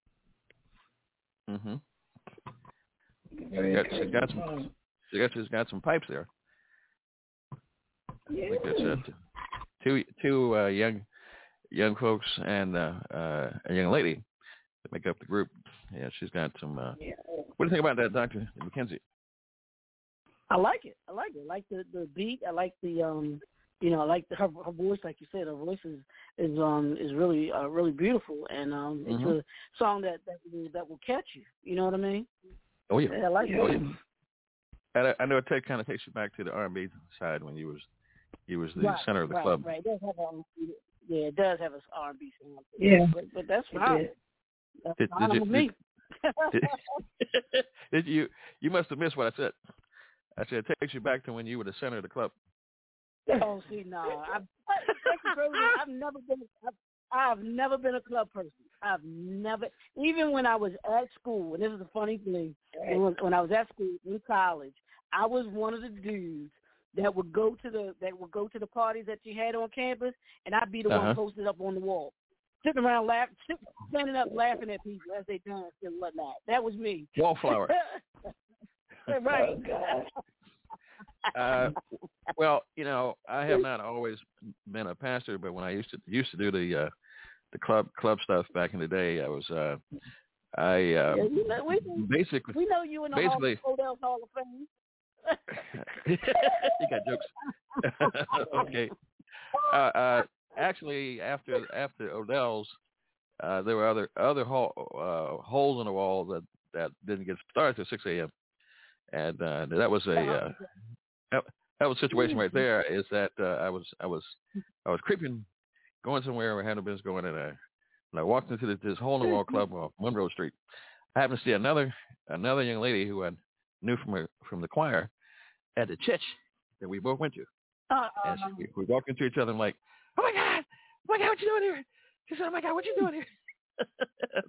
Mm-hmm. 1.49 1.75
Very 3.53 3.75
Got, 3.75 3.85
she's 3.89 4.01
encouraging 4.01 4.11
got 4.11 4.29
some. 4.29 4.39
song. 4.39 4.69
She 5.11 5.17
got, 5.17 5.33
she's 5.33 5.47
got 5.47 5.69
some 5.69 5.81
pipes 5.81 6.05
there. 6.09 6.27
Yeah. 8.29 8.49
Like 8.51 8.75
I 8.75 8.77
said, 8.77 9.13
two 9.83 10.03
two 10.21 10.55
uh, 10.57 10.67
young 10.67 11.01
young 11.69 11.95
folks 11.95 12.27
and 12.45 12.75
uh, 12.77 12.93
uh, 13.13 13.51
a 13.69 13.73
young 13.73 13.91
lady 13.91 14.21
that 14.83 14.91
make 14.91 15.05
up 15.07 15.19
the 15.19 15.25
group. 15.25 15.49
Yeah, 15.95 16.09
she's 16.19 16.29
got 16.29 16.51
some. 16.59 16.77
Uh, 16.79 16.93
Yeah. 16.99 17.13
what 17.57 17.57
do 17.59 17.63
you 17.65 17.69
think 17.69 17.79
about 17.79 17.97
that, 17.97 18.13
Doctor 18.13 18.49
McKenzie? 18.59 18.99
I 20.49 20.57
like 20.57 20.85
it. 20.85 20.97
I 21.09 21.13
like 21.13 21.31
it. 21.35 21.41
I 21.43 21.47
like 21.47 21.65
the 21.69 21.83
the 21.93 22.07
beat. 22.15 22.41
I 22.47 22.51
like 22.51 22.73
the 22.83 23.01
um 23.01 23.41
you 23.81 23.89
know, 23.89 24.01
I 24.01 24.05
like 24.05 24.27
the, 24.29 24.35
her 24.35 24.47
her 24.65 24.71
voice 24.71 24.99
like 25.03 25.17
you 25.19 25.27
said, 25.31 25.47
her 25.47 25.53
voice 25.55 25.79
is 25.83 25.99
is 26.37 26.57
um 26.59 26.97
is 26.99 27.13
really 27.13 27.51
uh, 27.51 27.67
really 27.67 27.91
beautiful 27.91 28.47
and 28.49 28.73
um 28.73 29.03
it's 29.07 29.21
Mhm. 29.21 29.39
a 29.39 29.43
song 29.77 30.01
that 30.01 30.19
that 30.25 30.37
will, 30.51 30.69
that 30.73 30.87
will 30.89 30.99
catch 31.05 31.25
you. 31.33 31.43
You 31.63 31.75
know 31.75 31.85
what 31.85 31.93
I 31.93 31.97
mean? 31.97 32.25
Oh 32.89 32.97
yeah. 32.99 33.09
Yeah, 33.11 33.25
I 33.25 33.27
like 33.29 33.49
Oh, 33.59 33.67
it. 33.67 33.81
yeah. 33.81 33.87
And 34.95 35.07
I, 35.07 35.15
I 35.21 35.25
know 35.25 35.37
it 35.37 35.45
take, 35.47 35.65
kind 35.65 35.79
of 35.79 35.87
takes 35.87 36.05
you 36.05 36.11
back 36.13 36.35
to 36.35 36.43
the 36.43 36.51
R&B 36.51 36.87
side 37.17 37.41
when 37.43 37.55
you 37.55 37.67
was 37.67 37.77
you 38.47 38.59
was 38.59 38.71
the 38.75 38.81
right, 38.81 38.97
center 39.05 39.21
of 39.21 39.29
the 39.29 39.35
right, 39.35 39.43
club. 39.43 39.65
Right, 39.65 39.79
It 39.79 39.83
does 39.85 39.99
have 40.01 40.15
a, 40.19 40.41
yeah, 41.07 41.27
it 41.27 41.35
does 41.35 41.59
have 41.59 41.73
a 41.73 41.79
R 41.95 42.09
and 42.09 42.19
B 42.19 42.31
sound. 42.41 42.65
Yeah. 42.77 43.05
but, 43.13 43.25
but 43.33 43.47
that's 43.47 43.67
It 43.71 43.77
fine. 43.77 44.09
That's 44.83 44.97
Did- 44.97 45.09
fine 45.11 45.29
did 45.29 45.35
you- 45.35 45.41
with 45.41 45.49
me. 45.49 45.69
Did 47.91 48.05
you 48.07 48.27
you 48.59 48.69
must 48.69 48.89
have 48.89 48.99
missed 48.99 49.15
what 49.17 49.31
I 49.33 49.35
said. 49.37 49.51
I 50.37 50.43
said 50.45 50.59
it 50.69 50.77
takes 50.79 50.93
you 50.93 50.99
back 51.01 51.23
to 51.25 51.33
when 51.33 51.45
you 51.45 51.57
were 51.57 51.63
the 51.63 51.73
center 51.79 51.97
of 51.97 52.03
the 52.03 52.09
club. 52.09 52.31
Oh, 53.41 53.61
see, 53.69 53.83
no, 53.87 54.23
I've, 54.33 54.43
I've 55.79 55.87
never 55.87 56.19
been. 56.27 56.41
I've, 56.65 56.73
I've 57.13 57.43
never 57.43 57.77
been 57.77 57.95
a 57.95 58.01
club 58.01 58.31
person. 58.31 58.51
I've 58.81 59.03
never, 59.03 59.67
even 60.01 60.31
when 60.31 60.45
I 60.45 60.55
was 60.55 60.71
at 60.85 61.07
school. 61.19 61.53
And 61.53 61.61
this 61.61 61.71
is 61.71 61.81
a 61.81 61.89
funny 61.93 62.17
thing. 62.17 62.55
When, 62.87 63.15
when 63.19 63.33
I 63.33 63.41
was 63.41 63.51
at 63.51 63.67
school 63.69 63.89
in 64.05 64.21
college, 64.25 64.73
I 65.13 65.25
was 65.25 65.45
one 65.47 65.73
of 65.73 65.81
the 65.81 65.89
dudes 65.89 66.51
that 66.95 67.13
would 67.13 67.31
go 67.31 67.55
to 67.63 67.69
the 67.69 67.95
that 68.01 68.17
would 68.17 68.31
go 68.31 68.47
to 68.47 68.59
the 68.59 68.67
parties 68.67 69.05
that 69.07 69.19
you 69.23 69.33
had 69.39 69.55
on 69.55 69.69
campus, 69.69 70.13
and 70.45 70.55
I'd 70.55 70.71
be 70.71 70.81
the 70.83 70.89
Uh-huh. 70.89 71.07
one 71.07 71.15
posted 71.15 71.47
up 71.47 71.59
on 71.59 71.75
the 71.75 71.81
wall, 71.81 72.13
sitting 72.65 72.83
around 72.83 73.07
laughing, 73.07 73.35
standing 73.89 74.15
up 74.15 74.29
laughing 74.31 74.69
at 74.71 74.83
people 74.83 75.11
as 75.17 75.25
they 75.27 75.39
dance 75.45 75.73
and 75.83 75.99
whatnot. 75.99 76.35
That 76.47 76.63
was 76.63 76.75
me. 76.75 77.07
Wallflower. 77.17 77.69
right. 79.21 79.57
Uh, 81.35 81.69
well, 82.37 82.63
you 82.75 82.83
know, 82.83 83.15
I 83.29 83.45
have 83.45 83.61
not 83.61 83.79
always 83.79 84.17
been 84.71 84.87
a 84.87 84.95
pastor, 84.95 85.37
but 85.37 85.53
when 85.53 85.63
I 85.63 85.71
used 85.71 85.89
to 85.91 85.97
used 86.05 86.31
to 86.31 86.37
do 86.37 86.51
the 86.51 86.83
uh, 86.85 86.89
the 87.51 87.59
club 87.59 87.87
club 87.97 88.19
stuff 88.23 88.45
back 88.53 88.73
in 88.73 88.79
the 88.79 88.87
day, 88.87 89.21
I 89.21 89.27
was 89.27 89.49
uh, 89.49 89.75
I 90.57 90.93
uh, 90.93 91.15
Yeah, 91.15 91.23
we 91.23 91.43
know, 91.47 91.65
we, 91.65 91.79
basically 92.09 92.53
we 92.55 92.65
know 92.65 92.83
you 92.83 93.05
in 93.05 93.11
the 93.11 93.17
basically 93.17 93.59
Hall, 93.63 93.97
Hall 94.01 94.19
of 94.23 94.29
Fame. 94.35 94.67
you 96.07 96.87
got 96.89 97.01
jokes. 97.05 98.27
okay. 98.55 98.89
Uh, 99.73 99.75
uh, 99.75 100.23
actually, 100.57 101.21
after 101.21 101.73
after 101.73 102.11
Odell's, 102.11 102.67
uh, 103.41 103.61
there 103.61 103.75
were 103.75 103.87
other 103.87 104.09
other 104.17 104.43
hole, 104.43 104.73
uh, 104.95 105.41
holes 105.43 105.79
in 105.79 105.85
the 105.85 105.91
wall 105.91 106.25
that 106.25 106.43
that 106.73 106.91
didn't 107.05 107.25
get 107.25 107.37
started 107.49 107.75
till 107.75 107.85
6 107.85 108.03
a.m. 108.05 108.31
And 109.13 109.41
uh, 109.41 109.65
that 109.71 109.91
was 109.91 110.05
a 110.07 110.19
uh, 110.19 110.49
that, 111.31 111.43
that 111.79 111.89
was 111.89 111.97
a 111.97 112.01
situation 112.01 112.37
right 112.37 112.53
there. 112.53 112.81
Is 112.83 113.05
that 113.11 113.31
uh, 113.39 113.57
I 113.63 113.69
was 113.69 113.85
I 113.99 114.05
was 114.05 114.23
I 114.85 114.91
was 114.91 114.99
creeping, 115.01 115.43
going 116.03 116.23
somewhere 116.23 116.55
where 116.55 116.63
I 116.63 116.67
had 116.67 116.75
no 116.77 116.81
business 116.83 117.01
going, 117.01 117.25
and 117.25 117.37
I 117.37 117.47
and 117.47 118.19
I 118.19 118.23
walked 118.23 118.51
into 118.51 118.65
this, 118.67 118.77
this 118.83 118.97
hole 118.97 119.21
in 119.21 119.27
the 119.27 119.33
wall 119.33 119.43
club 119.43 119.73
on 119.73 119.89
Monroe 119.99 120.29
Street. 120.29 120.53
I 121.15 121.21
happened 121.21 121.39
to 121.39 121.45
see 121.45 121.53
another 121.53 121.93
another 122.29 122.63
young 122.63 122.81
lady 122.81 123.07
who 123.07 123.23
I 123.25 123.31
knew 123.81 123.97
from 123.97 124.13
her, 124.13 124.27
from 124.49 124.61
the 124.61 124.67
choir 124.67 125.09
at 125.77 125.87
the 125.87 125.97
church 125.97 126.21
that 126.79 126.89
we 126.89 126.99
both 126.99 127.19
went 127.19 127.33
to. 127.35 127.43
Uh, 127.89 128.07
And 128.25 128.39
she, 128.57 128.67
we 128.75 128.85
walked 128.85 129.09
into 129.09 129.23
each 129.25 129.37
other 129.37 129.51
and 129.51 129.59
like, 129.59 129.75
oh 130.17 130.23
my 130.23 130.31
god, 130.33 130.63
oh 130.63 131.05
my 131.07 131.17
god, 131.17 131.27
what 131.29 131.41
you 131.41 131.47
doing 131.47 131.63
here? 131.63 131.83
She 132.29 132.35
said, 132.35 132.45
oh 132.47 132.51
my 132.51 132.61
god, 132.61 132.73
what 132.73 132.85
you 132.85 132.95
doing 132.97 133.13
here? 133.13 133.25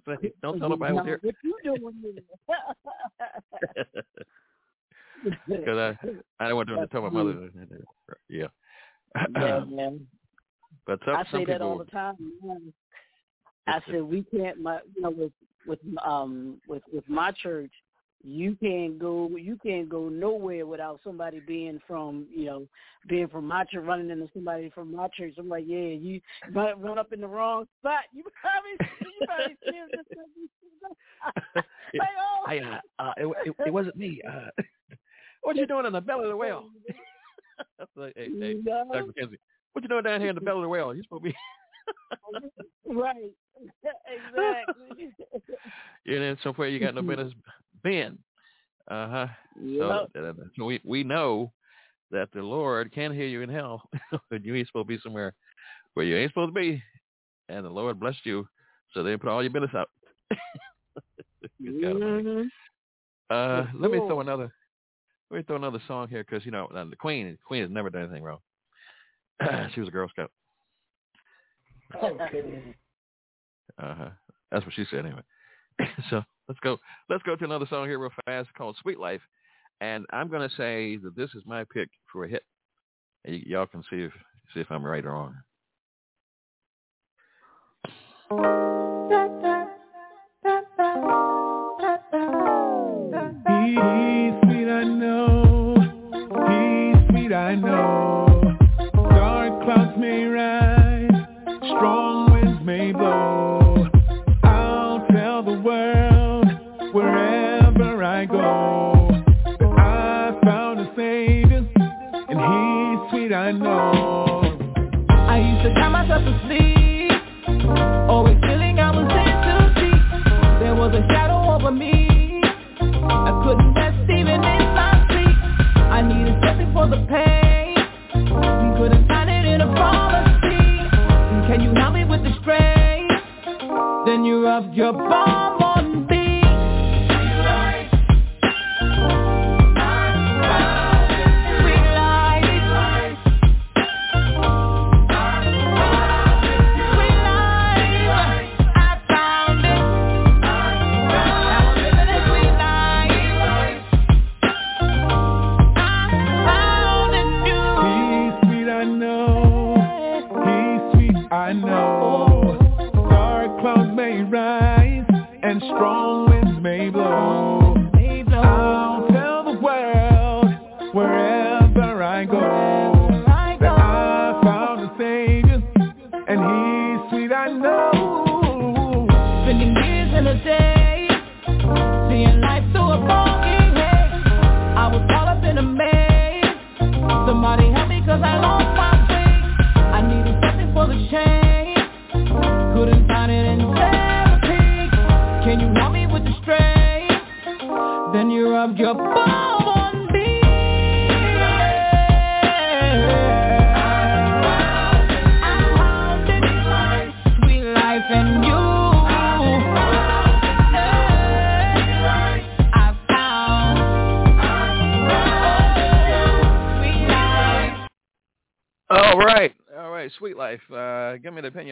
Said, 0.05 0.31
Don't 0.41 0.59
tell 0.59 0.69
nobody 0.69 0.91
I 0.91 0.93
was 0.93 1.05
here. 1.05 1.19
What 1.23 1.35
you 1.43 1.55
doing 1.63 1.95
here? 2.03 2.23
Because 5.47 5.95
I, 6.39 6.43
I 6.43 6.47
don't 6.47 6.57
want 6.57 6.69
them 6.69 6.79
to 6.79 6.87
tell 6.87 7.01
my 7.01 7.09
mother. 7.09 7.49
Yeah. 8.29 8.47
yeah, 9.35 9.63
man. 9.69 10.05
but 10.85 10.99
some, 11.05 11.15
I 11.15 11.23
some 11.31 11.41
say 11.41 11.45
that 11.45 11.61
all 11.61 11.77
the 11.77 11.85
time. 11.85 12.15
man. 12.43 12.73
I 13.67 13.79
said 13.89 14.01
we 14.01 14.23
can't, 14.23 14.59
my, 14.59 14.79
you 14.95 15.01
know, 15.01 15.11
with 15.11 15.31
with 15.65 15.79
um 16.05 16.59
with 16.67 16.83
with 16.91 17.07
my 17.07 17.31
church, 17.31 17.71
you 18.23 18.57
can't 18.61 18.97
go 18.97 19.29
you 19.37 19.57
can't 19.63 19.89
go 19.89 20.09
nowhere 20.09 20.65
without 20.65 20.99
somebody 21.03 21.41
being 21.41 21.79
from 21.87 22.25
you 22.33 22.45
know 22.45 22.67
being 23.07 23.27
from 23.27 23.45
my 23.47 23.65
church 23.65 23.83
running 23.85 24.09
into 24.09 24.29
somebody 24.33 24.69
from 24.73 24.95
my 24.95 25.07
church. 25.15 25.35
I'm 25.37 25.49
like, 25.49 25.65
yeah, 25.67 25.77
you 25.77 26.21
run, 26.53 26.81
run 26.81 26.97
up 26.97 27.11
in 27.11 27.21
the 27.21 27.27
wrong 27.27 27.65
spot. 27.79 28.03
You 28.13 28.23
probably 28.41 28.87
you 29.01 29.27
probably 29.27 29.57
just 29.95 30.09
like, 31.93 32.09
oh. 32.19 32.43
I, 32.47 32.59
uh, 32.59 32.79
uh, 32.99 33.13
it, 33.17 33.35
it, 33.45 33.55
it 33.67 33.73
wasn't 33.73 33.95
me. 33.95 34.21
Uh, 34.27 34.63
what 35.43 35.55
you 35.55 35.67
doing 35.67 35.85
in 35.85 35.93
the 35.93 36.01
belly 36.01 36.25
of 36.25 36.29
the 36.31 36.37
whale? 36.37 36.65
I 37.79 37.85
like, 37.95 38.13
hey, 38.15 38.29
hey, 38.39 38.55
No. 38.63 38.85
Dr. 38.91 39.05
McKenzie, 39.05 39.37
what 39.73 39.83
you 39.83 39.87
doing 39.87 40.03
down 40.03 40.19
here 40.19 40.29
in 40.29 40.35
the 40.35 40.41
belly 40.41 40.59
of 40.59 40.63
the 40.63 40.69
whale? 40.69 40.93
You 40.93 41.03
supposed 41.03 41.23
to 41.23 41.29
be, 41.29 41.35
right, 42.87 43.31
exactly. 44.07 45.13
you 46.05 46.19
know, 46.19 46.35
somewhere 46.43 46.67
you 46.67 46.79
got 46.79 46.95
no 46.95 47.01
business 47.01 47.33
being. 47.83 48.17
Uh 48.89 49.07
huh. 49.07 49.27
So, 49.77 49.89
uh, 49.89 50.33
so 50.57 50.65
we 50.65 50.81
we 50.83 51.03
know 51.03 51.53
that 52.11 52.29
the 52.33 52.41
Lord 52.41 52.91
can 52.91 53.13
hear 53.13 53.27
you 53.27 53.41
in 53.41 53.49
hell, 53.49 53.83
but 54.29 54.43
you 54.43 54.55
ain't 54.55 54.67
supposed 54.67 54.87
to 54.87 54.95
be 54.95 54.99
somewhere 55.01 55.33
where 55.93 56.05
you 56.05 56.17
ain't 56.17 56.31
supposed 56.31 56.53
to 56.53 56.59
be, 56.59 56.81
and 57.49 57.65
the 57.65 57.69
Lord 57.69 57.99
blessed 57.99 58.25
you, 58.25 58.47
so 58.93 59.03
they 59.03 59.15
put 59.17 59.29
all 59.29 59.43
your 59.43 59.51
business 59.51 59.73
out. 59.75 59.89
Good 61.61 61.81
God 61.81 61.93
Almighty. 61.93 62.23
Mhm. 62.23 62.45
Uh, 63.29 63.65
let 63.75 63.91
me 63.91 63.97
throw 63.97 64.21
another. 64.21 64.53
Let 65.33 65.37
me 65.39 65.43
throw 65.47 65.55
another 65.55 65.81
song 65.87 66.09
here 66.09 66.23
because 66.23 66.45
you 66.45 66.51
know 66.51 66.67
the 66.71 66.95
Queen. 66.95 67.31
The 67.31 67.37
Queen 67.43 67.63
has 67.63 67.71
never 67.71 67.89
done 67.89 68.03
anything 68.03 68.21
wrong. 68.21 68.37
she 69.73 69.79
was 69.79 69.89
a 69.89 69.91
Girl 69.91 70.07
Scout. 70.07 70.29
Okay. 72.03 72.75
Uh 73.81 73.95
huh. 73.95 74.09
That's 74.51 74.63
what 74.63 74.75
she 74.75 74.85
said 74.91 75.07
anyway. 75.07 75.23
so 76.11 76.21
let's 76.47 76.59
go. 76.59 76.77
Let's 77.09 77.23
go 77.23 77.35
to 77.35 77.45
another 77.45 77.65
song 77.67 77.87
here 77.87 77.97
real 77.97 78.11
fast 78.27 78.53
called 78.53 78.77
"Sweet 78.83 78.99
Life," 78.99 79.21
and 79.81 80.05
I'm 80.13 80.29
going 80.29 80.47
to 80.47 80.55
say 80.55 80.97
that 80.97 81.15
this 81.15 81.31
is 81.33 81.41
my 81.47 81.63
pick 81.63 81.89
for 82.11 82.25
a 82.25 82.29
hit. 82.29 82.43
Y- 83.27 83.41
y'all 83.47 83.65
can 83.65 83.81
see 83.89 84.03
if 84.03 84.11
see 84.53 84.59
if 84.59 84.69
I'm 84.69 84.85
right 84.85 85.03
or 85.03 85.13
wrong. 88.29 88.62
Then 134.13 134.25
you 134.25 134.45
rubbed 134.45 134.75
your 134.75 134.93
balm 134.93 135.52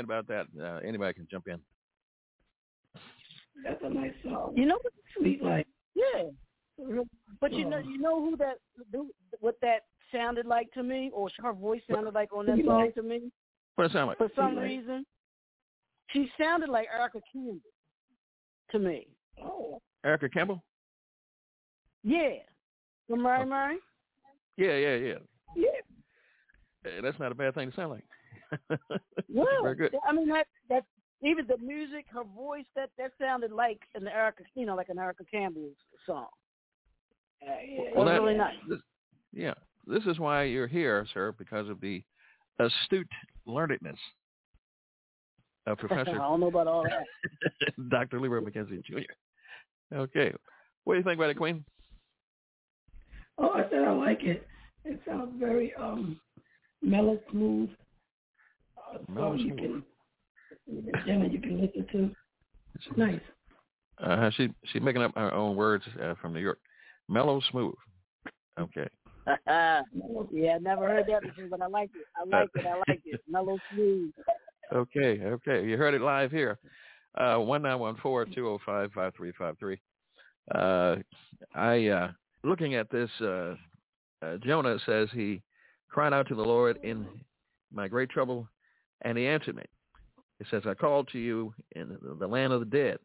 opinion 0.01 0.25
about 0.25 0.27
that. 0.27 0.61
Uh, 0.61 0.79
anybody 0.87 1.13
can 1.13 1.27
jump 1.29 1.47
in. 1.47 1.59
That's 3.63 3.81
a 3.83 3.89
nice 3.89 4.13
song. 4.23 4.53
You 4.55 4.65
know 4.65 4.79
what? 4.81 4.93
Sweet 5.17 5.43
like 5.43 5.67
Yeah. 5.95 6.29
But 7.39 7.53
you 7.53 7.69
know, 7.69 7.77
you 7.77 7.99
know 7.99 8.19
who 8.23 8.37
that, 8.37 8.57
what 9.39 9.55
that 9.61 9.81
sounded 10.11 10.45
like 10.45 10.71
to 10.73 10.83
me, 10.83 11.11
or 11.13 11.29
her 11.39 11.53
voice 11.53 11.81
sounded 11.91 12.13
like 12.13 12.33
on 12.33 12.45
that 12.47 12.57
song 12.65 12.91
to 12.95 13.03
me. 13.03 13.31
What 13.75 13.85
it 13.85 13.93
sound 13.93 14.07
like? 14.07 14.17
For 14.17 14.29
some 14.35 14.57
reason, 14.57 15.05
she 16.09 16.29
sounded 16.39 16.69
like 16.69 16.87
Erica 16.93 17.19
Campbell 17.31 17.59
to 18.71 18.79
me. 18.79 19.07
Oh. 19.41 19.79
Erica 20.03 20.27
Campbell? 20.27 20.63
Yeah. 22.03 22.37
From 23.07 23.23
Mary 23.23 23.45
Mary? 23.45 23.77
Yeah, 24.57 24.75
yeah, 24.75 24.95
yeah. 24.95 25.13
Yeah. 25.55 25.67
Eh, 26.85 27.01
That's 27.01 27.19
not 27.19 27.31
a 27.31 27.35
bad 27.35 27.53
thing 27.53 27.69
to 27.69 27.75
sound 27.75 27.91
like. 27.91 28.03
Well, 29.29 29.47
Very 29.63 29.75
good. 29.75 29.95
I 30.07 30.11
mean 30.13 30.27
that 30.29 30.47
that 30.69 30.83
even 31.23 31.45
the 31.47 31.57
music, 31.57 32.05
her 32.13 32.23
voice, 32.23 32.65
that 32.75 32.89
that 32.97 33.11
sounded 33.19 33.51
like 33.51 33.79
an 33.95 34.07
Erica, 34.07 34.43
you 34.55 34.65
know, 34.65 34.75
like 34.75 34.89
an 34.89 34.97
Erica 34.99 35.23
Campbell 35.31 35.69
song. 36.05 36.27
Uh, 37.41 37.51
yeah, 37.65 37.81
It 37.81 37.95
Well, 37.95 38.05
was 38.05 38.11
that- 38.13 38.21
really 38.21 38.37
nice. 38.37 38.55
This, 38.67 38.79
yeah, 39.33 39.53
this 39.87 40.03
is 40.05 40.19
why 40.19 40.43
you're 40.43 40.67
here, 40.67 41.05
sir, 41.13 41.31
because 41.37 41.69
of 41.69 41.79
the 41.79 42.03
astute 42.59 43.07
learnedness 43.47 43.97
of 45.67 45.77
Professor. 45.79 46.11
I 46.11 46.13
don't 46.29 46.39
know 46.39 46.47
about 46.47 46.67
all 46.67 46.83
that. 46.83 47.05
Dr. 47.89 48.19
Leroy 48.19 48.41
McKenzie 48.41 48.83
Jr. 48.83 48.99
Okay. 49.95 50.33
What 50.83 50.93
do 50.95 50.97
you 50.99 51.03
think 51.03 51.17
about 51.19 51.29
it, 51.29 51.37
Queen? 51.37 51.63
Oh, 53.37 53.49
I 53.51 53.69
said 53.69 53.83
I 53.83 53.91
like 53.91 54.23
it. 54.23 54.45
It 54.85 54.99
sounds 55.07 55.33
very 55.39 55.73
um 55.75 56.19
mellow, 56.81 57.19
smooth. 57.31 57.69
Uh, 58.93 58.97
Mellow, 59.11 59.37
song 59.37 59.39
you 59.39 59.55
can, 59.55 61.03
Jenna, 61.05 61.27
you 61.27 61.39
can 61.39 61.61
listen 61.61 61.87
to. 61.91 62.15
It's 62.75 62.97
Nice. 62.97 63.19
Uh, 64.03 64.31
she 64.35 64.49
she's 64.65 64.81
making 64.81 65.03
up 65.03 65.13
her 65.15 65.33
own 65.33 65.55
words 65.55 65.83
uh, 66.01 66.15
from 66.21 66.33
New 66.33 66.39
York. 66.39 66.57
Mellow 67.07 67.41
smooth. 67.51 67.75
Okay. 68.59 68.87
yeah, 69.47 69.81
I 70.55 70.57
never 70.59 70.87
heard 70.87 71.05
that 71.07 71.21
before, 71.21 71.47
but 71.49 71.61
I 71.61 71.67
like 71.67 71.91
it. 71.93 72.05
I 72.15 72.39
like 72.39 72.49
it. 72.55 72.65
I 72.65 72.75
like 72.87 73.01
it. 73.05 73.21
Mellow 73.29 73.57
smooth. 73.73 74.11
Okay. 74.73 75.19
Okay. 75.21 75.65
You 75.65 75.75
heard 75.75 75.93
it 75.93 75.99
live 75.99 76.31
here. 76.31 76.57
Uh, 77.15 77.35
one 77.35 77.61
nine 77.61 77.77
one 77.77 77.97
four 78.01 78.23
two 78.23 78.31
zero 78.35 78.57
five 78.65 78.89
five 78.93 79.13
three 79.17 79.33
five 79.37 79.57
three. 79.59 79.81
Uh, 80.55 80.95
I 81.53 81.87
uh, 81.87 82.11
looking 82.45 82.75
at 82.75 82.89
this. 82.89 83.09
Uh, 83.19 83.55
uh, 84.21 84.37
Jonah 84.37 84.77
says 84.85 85.09
he 85.13 85.41
cried 85.89 86.13
out 86.13 86.25
to 86.29 86.35
the 86.35 86.41
Lord 86.41 86.79
in 86.83 87.05
my 87.73 87.89
great 87.89 88.09
trouble, 88.09 88.47
and 89.01 89.17
he 89.17 89.27
answered 89.27 89.55
me. 89.55 89.63
He 90.39 90.45
says, 90.49 90.63
I 90.65 90.73
called 90.73 91.07
to 91.09 91.19
you 91.19 91.53
in 91.75 91.97
the- 92.19 92.27
land 92.27 92.53
of 92.53 92.59
the 92.59 92.65
dead, 92.65 92.97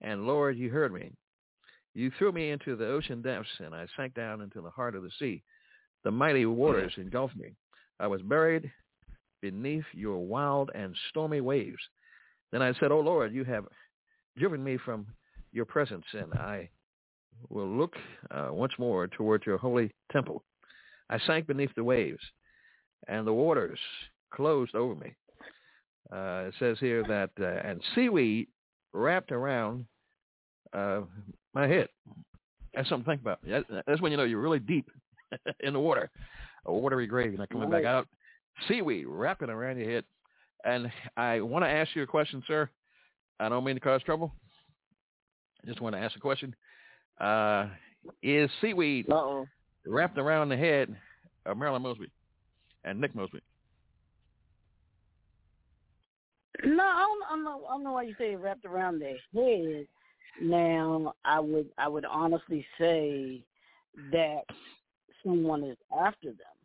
and 0.00 0.26
Lord, 0.26 0.56
you 0.56 0.70
heard 0.70 0.92
me. 0.92 1.12
You 1.94 2.10
threw 2.18 2.32
me 2.32 2.50
into 2.50 2.74
the 2.74 2.86
ocean 2.86 3.22
depths, 3.22 3.50
and 3.60 3.74
I 3.74 3.86
sank 3.96 4.14
down 4.14 4.40
into 4.40 4.60
the 4.60 4.70
heart 4.70 4.94
of 4.94 5.02
the 5.02 5.10
sea. 5.18 5.42
The 6.04 6.10
mighty 6.10 6.46
waters 6.46 6.92
engulfed 6.96 7.36
me. 7.36 7.54
I 8.00 8.06
was 8.06 8.22
buried 8.22 8.70
beneath 9.40 9.84
your 9.92 10.18
wild 10.18 10.70
and 10.74 10.96
stormy 11.10 11.40
waves. 11.40 11.82
Then 12.50 12.62
I 12.62 12.72
said, 12.74 12.90
O 12.90 13.00
Lord, 13.00 13.32
you 13.32 13.44
have 13.44 13.66
driven 14.36 14.64
me 14.64 14.78
from 14.78 15.06
your 15.52 15.66
presence, 15.66 16.04
and 16.12 16.32
I 16.34 16.70
will 17.48 17.68
look 17.68 17.94
uh, 18.30 18.48
once 18.50 18.72
more 18.78 19.06
toward 19.08 19.44
your 19.44 19.58
holy 19.58 19.92
temple. 20.10 20.42
I 21.10 21.18
sank 21.26 21.46
beneath 21.46 21.74
the 21.76 21.84
waves, 21.84 22.22
and 23.08 23.26
the 23.26 23.32
waters 23.32 23.78
closed 24.32 24.74
over 24.74 24.94
me. 24.94 25.14
Uh, 26.10 26.44
it 26.48 26.54
says 26.58 26.76
here 26.80 27.02
that, 27.08 27.30
uh, 27.40 27.66
and 27.68 27.80
seaweed 27.94 28.48
wrapped 28.92 29.32
around 29.32 29.86
uh, 30.72 31.02
my 31.54 31.66
head. 31.66 31.88
That's 32.74 32.88
something 32.88 33.04
to 33.04 33.10
think 33.10 33.20
about. 33.22 33.40
That- 33.46 33.84
That's 33.86 34.00
when 34.00 34.10
you 34.12 34.18
know 34.18 34.24
you're 34.24 34.40
really 34.40 34.58
deep 34.58 34.88
in 35.60 35.72
the 35.72 35.80
water, 35.80 36.10
a 36.66 36.72
watery 36.72 37.06
grave. 37.06 37.30
You're 37.32 37.38
not 37.38 37.50
coming 37.50 37.70
back 37.70 37.84
out. 37.84 38.08
Seaweed 38.68 39.06
wrapping 39.06 39.48
around 39.50 39.78
your 39.78 39.90
head. 39.90 40.04
And 40.64 40.90
I 41.16 41.40
want 41.40 41.64
to 41.64 41.68
ask 41.70 41.94
you 41.96 42.02
a 42.02 42.06
question, 42.06 42.42
sir. 42.46 42.68
I 43.40 43.48
don't 43.48 43.64
mean 43.64 43.74
to 43.74 43.80
cause 43.80 44.02
trouble. 44.02 44.32
I 45.62 45.66
just 45.66 45.80
want 45.80 45.94
to 45.96 46.00
ask 46.00 46.14
a 46.16 46.20
question. 46.20 46.54
Uh, 47.20 47.68
is 48.22 48.50
seaweed 48.60 49.06
Uh-oh. 49.10 49.46
wrapped 49.86 50.18
around 50.18 50.48
the 50.50 50.56
head 50.56 50.94
of 51.46 51.56
Marilyn 51.56 51.82
Mosby 51.82 52.10
and 52.84 53.00
Nick 53.00 53.14
Mosby? 53.14 53.40
No, 56.64 56.82
I 56.84 57.00
don't, 57.06 57.22
I 57.24 57.28
don't 57.30 57.44
know. 57.44 57.64
I 57.68 57.72
don't 57.72 57.84
know 57.84 57.92
why 57.92 58.02
you 58.04 58.14
say 58.18 58.32
it 58.32 58.36
wrapped 58.40 58.64
around 58.64 59.00
their 59.00 59.16
head. 59.34 59.86
Now, 60.40 61.14
I 61.24 61.40
would 61.40 61.68
I 61.78 61.88
would 61.88 62.04
honestly 62.04 62.64
say 62.78 63.42
that 64.10 64.42
someone 65.24 65.64
is 65.64 65.76
after 66.00 66.28
them, 66.28 66.56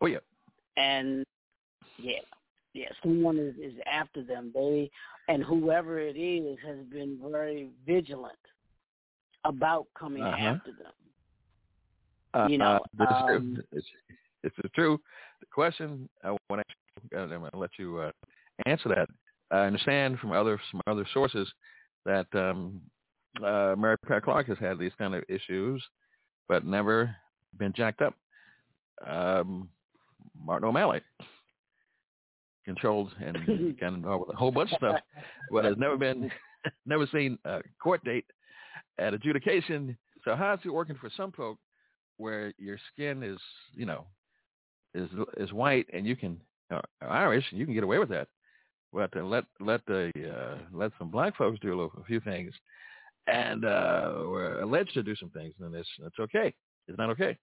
Oh 0.00 0.06
yeah. 0.06 0.18
and 0.76 1.24
yeah, 1.98 2.20
yeah, 2.72 2.88
someone 3.02 3.38
is 3.38 3.54
is 3.56 3.78
after 3.90 4.22
them. 4.22 4.50
They 4.54 4.90
and 5.28 5.42
whoever 5.42 5.98
it 5.98 6.16
is 6.16 6.58
has 6.66 6.78
been 6.86 7.18
very 7.30 7.68
vigilant 7.86 8.38
about 9.44 9.86
coming 9.98 10.22
Uh-huh. 10.22 10.54
after 10.54 10.72
them. 10.72 10.92
Uh, 12.34 12.46
You 12.48 12.58
know, 12.58 12.76
uh, 12.76 12.78
this, 12.98 13.08
is 13.10 13.16
true. 13.26 13.36
um, 13.36 13.58
This, 13.72 13.84
this 14.42 14.52
is 14.64 14.70
true. 14.74 14.98
The 15.40 15.46
question 15.46 16.08
I 16.24 16.30
want 16.48 16.62
to 16.66 17.18
I'm 17.18 17.28
going 17.28 17.50
to 17.50 17.58
let 17.58 17.70
you 17.78 17.98
uh, 17.98 18.10
answer 18.66 18.88
that. 18.90 19.08
I 19.50 19.66
understand 19.66 20.18
from 20.18 20.32
other 20.32 20.60
some 20.70 20.80
other 20.86 21.06
sources 21.12 21.48
that 22.04 22.26
um, 22.34 22.80
uh, 23.44 23.74
Mary 23.76 23.96
Pat 24.06 24.22
Clarke 24.22 24.46
has 24.48 24.58
had 24.58 24.78
these 24.78 24.92
kind 24.98 25.14
of 25.14 25.24
issues, 25.28 25.82
but 26.48 26.64
never 26.64 27.14
been 27.58 27.72
jacked 27.72 28.02
up. 28.02 28.14
Um, 29.06 29.68
Martin 30.44 30.68
O'Malley 30.68 31.00
controlled 32.64 33.12
and 33.24 33.76
got 33.80 33.92
involved 33.92 34.26
with 34.26 34.34
a 34.34 34.38
whole 34.38 34.52
bunch 34.52 34.72
of 34.72 34.78
stuff, 34.78 35.00
but 35.50 35.64
has 35.64 35.76
never 35.76 35.96
been 35.96 36.30
never 36.86 37.06
seen 37.06 37.38
a 37.44 37.60
court 37.82 38.04
date 38.04 38.26
at 38.98 39.14
adjudication. 39.14 39.96
So 40.24 40.36
how's 40.36 40.58
it 40.64 40.68
working 40.70 40.96
for 41.00 41.10
some 41.16 41.32
folk 41.32 41.58
where 42.18 42.52
your 42.58 42.78
skin 42.92 43.22
is, 43.22 43.38
you 43.74 43.86
know, 43.86 44.06
is 44.94 45.08
is 45.38 45.52
white 45.52 45.86
and 45.92 46.06
you 46.06 46.16
can 46.16 46.40
uh, 46.70 46.80
Irish 47.02 47.44
and 47.50 47.58
you 47.58 47.64
can 47.64 47.74
get 47.74 47.84
away 47.84 47.98
with 47.98 48.10
that, 48.10 48.28
but 48.92 49.14
let 49.16 49.44
let 49.60 49.84
the 49.86 50.10
uh, 50.16 50.58
let 50.72 50.92
some 50.98 51.10
black 51.10 51.36
folks 51.36 51.58
do 51.60 51.68
a, 51.68 51.76
little, 51.76 51.92
a 52.00 52.04
few 52.04 52.20
things, 52.20 52.52
and 53.26 53.64
uh, 53.64 54.12
we're 54.26 54.60
alleged 54.60 54.94
to 54.94 55.02
do 55.02 55.14
some 55.16 55.30
things, 55.30 55.54
and 55.60 55.74
it's 55.74 55.88
it's 56.04 56.18
okay. 56.18 56.54
It's 56.88 56.98
not 56.98 57.10
okay. 57.10 57.36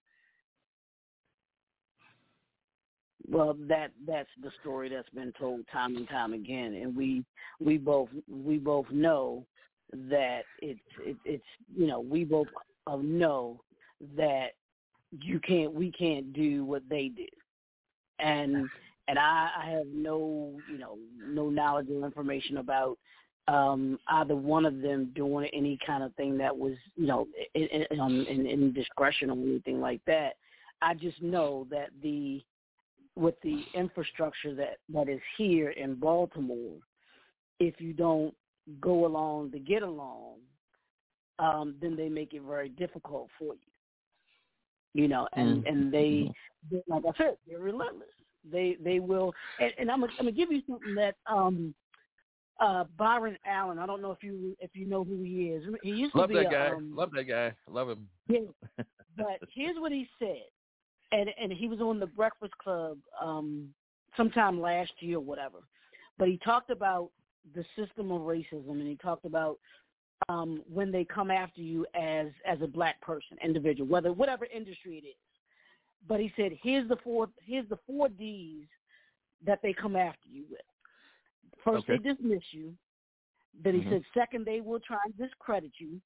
Well, 3.30 3.56
that 3.68 3.90
that's 4.06 4.28
the 4.42 4.50
story 4.60 4.88
that's 4.88 5.08
been 5.10 5.32
told 5.38 5.60
time 5.72 5.96
and 5.96 6.08
time 6.08 6.32
again, 6.32 6.74
and 6.74 6.96
we 6.96 7.24
we 7.60 7.78
both 7.78 8.08
we 8.30 8.58
both 8.58 8.86
know 8.90 9.44
that 9.92 10.42
it's 10.60 10.80
it, 11.04 11.16
it's 11.24 11.44
you 11.76 11.86
know 11.86 12.00
we 12.00 12.24
both 12.24 12.48
know 13.02 13.60
that 14.16 14.48
you 15.10 15.40
can't 15.40 15.72
we 15.72 15.90
can't 15.90 16.32
do 16.32 16.64
what 16.64 16.82
they 16.88 17.08
did, 17.08 17.30
and 18.18 18.68
and 19.08 19.18
I, 19.18 19.50
I 19.62 19.70
have 19.70 19.86
no 19.92 20.52
you 20.66 20.78
know 20.78 20.96
no 21.20 21.50
knowledge 21.50 21.88
or 21.90 22.04
information 22.04 22.58
about 22.58 22.98
um 23.48 23.98
either 24.08 24.36
one 24.36 24.66
of 24.66 24.80
them 24.80 25.10
doing 25.14 25.48
any 25.52 25.78
kind 25.84 26.02
of 26.02 26.14
thing 26.14 26.36
that 26.38 26.56
was 26.56 26.74
you 26.94 27.06
know 27.06 27.26
in, 27.54 27.84
in, 27.90 28.00
um, 28.00 28.26
in, 28.28 28.46
in 28.46 28.72
discretion 28.72 29.30
or 29.30 29.36
anything 29.36 29.80
like 29.80 30.00
that. 30.06 30.34
I 30.80 30.94
just 30.94 31.20
know 31.20 31.66
that 31.70 31.88
the 32.02 32.44
with 33.16 33.34
the 33.42 33.64
infrastructure 33.74 34.54
that 34.54 34.78
that 34.90 35.08
is 35.08 35.20
here 35.36 35.70
in 35.70 35.96
Baltimore, 35.96 36.76
if 37.58 37.80
you 37.80 37.92
don't 37.92 38.34
go 38.80 39.06
along 39.06 39.50
to 39.52 39.58
get 39.58 39.82
along, 39.82 40.34
um, 41.38 41.74
then 41.80 41.96
they 41.96 42.08
make 42.08 42.34
it 42.34 42.42
very 42.42 42.68
difficult 42.68 43.28
for 43.38 43.54
you. 43.54 45.02
You 45.02 45.08
know, 45.08 45.26
and 45.32 45.64
Mm. 45.64 45.68
and 45.70 45.92
they, 45.92 46.30
they, 46.70 46.82
like 46.86 47.04
I 47.06 47.16
said, 47.16 47.38
they're 47.46 47.58
relentless. 47.58 48.08
They 48.50 48.76
they 48.82 49.00
will, 49.00 49.34
and, 49.60 49.72
and 49.78 49.90
I'm 49.90 50.00
gonna, 50.00 50.12
I'm 50.18 50.26
gonna 50.26 50.32
give 50.32 50.52
you 50.52 50.62
something 50.68 50.94
that 50.94 51.16
um, 51.26 51.74
uh, 52.60 52.84
Byron 52.96 53.36
Allen. 53.46 53.78
I 53.78 53.86
don't 53.86 54.02
know 54.02 54.12
if 54.12 54.22
you 54.22 54.56
if 54.60 54.70
you 54.74 54.86
know 54.86 55.04
who 55.04 55.22
he 55.22 55.48
is. 55.48 55.64
He 55.82 55.90
used 55.90 56.14
Love 56.14 56.28
to 56.28 56.34
be 56.34 56.42
that 56.42 56.48
a, 56.48 56.50
guy. 56.50 56.68
um, 56.70 56.92
Love 56.94 57.10
that 57.12 57.24
guy. 57.24 57.52
Love 57.68 57.90
him. 57.90 58.08
yeah. 58.28 58.38
But 59.16 59.40
here's 59.52 59.74
what 59.80 59.90
he 59.90 60.08
said, 60.20 60.44
and 61.10 61.28
and 61.40 61.52
he 61.52 61.66
was 61.66 61.80
on 61.80 61.98
the 61.98 62.06
Breakfast 62.06 62.56
Club 62.58 62.98
um 63.20 63.68
sometime 64.16 64.60
last 64.60 64.92
year 65.00 65.16
or 65.16 65.24
whatever. 65.24 65.58
But 66.18 66.28
he 66.28 66.38
talked 66.38 66.70
about 66.70 67.10
the 67.54 67.64
system 67.76 68.12
of 68.12 68.22
racism, 68.22 68.70
and 68.70 68.86
he 68.86 68.94
talked 68.94 69.24
about 69.24 69.58
um 70.28 70.62
when 70.72 70.92
they 70.92 71.04
come 71.04 71.32
after 71.32 71.60
you 71.60 71.84
as 72.00 72.28
as 72.46 72.58
a 72.62 72.68
black 72.68 73.00
person, 73.00 73.36
individual, 73.42 73.88
whether 73.88 74.12
whatever 74.12 74.46
industry 74.46 75.02
it 75.02 75.06
is. 75.06 75.16
But 76.06 76.20
he 76.20 76.32
said, 76.36 76.52
here's 76.62 76.88
the 76.88 76.96
four 77.02 77.28
here's 77.44 77.68
the 77.68 77.78
four 77.86 78.08
D's 78.08 78.66
that 79.44 79.60
they 79.62 79.72
come 79.72 79.96
after 79.96 80.28
you 80.28 80.44
with. 80.50 80.60
First, 81.64 81.88
Okay. 81.88 81.98
they 82.02 82.12
dismiss 82.14 82.42
you. 82.52 82.76
Then 83.62 83.74
he 83.74 83.80
Mhm. 83.80 83.90
said, 83.90 84.04
second, 84.14 84.44
they 84.46 84.60
will 84.60 84.80
try 84.80 84.98
and 85.04 85.16
discredit 85.16 85.72
you. 85.78 86.00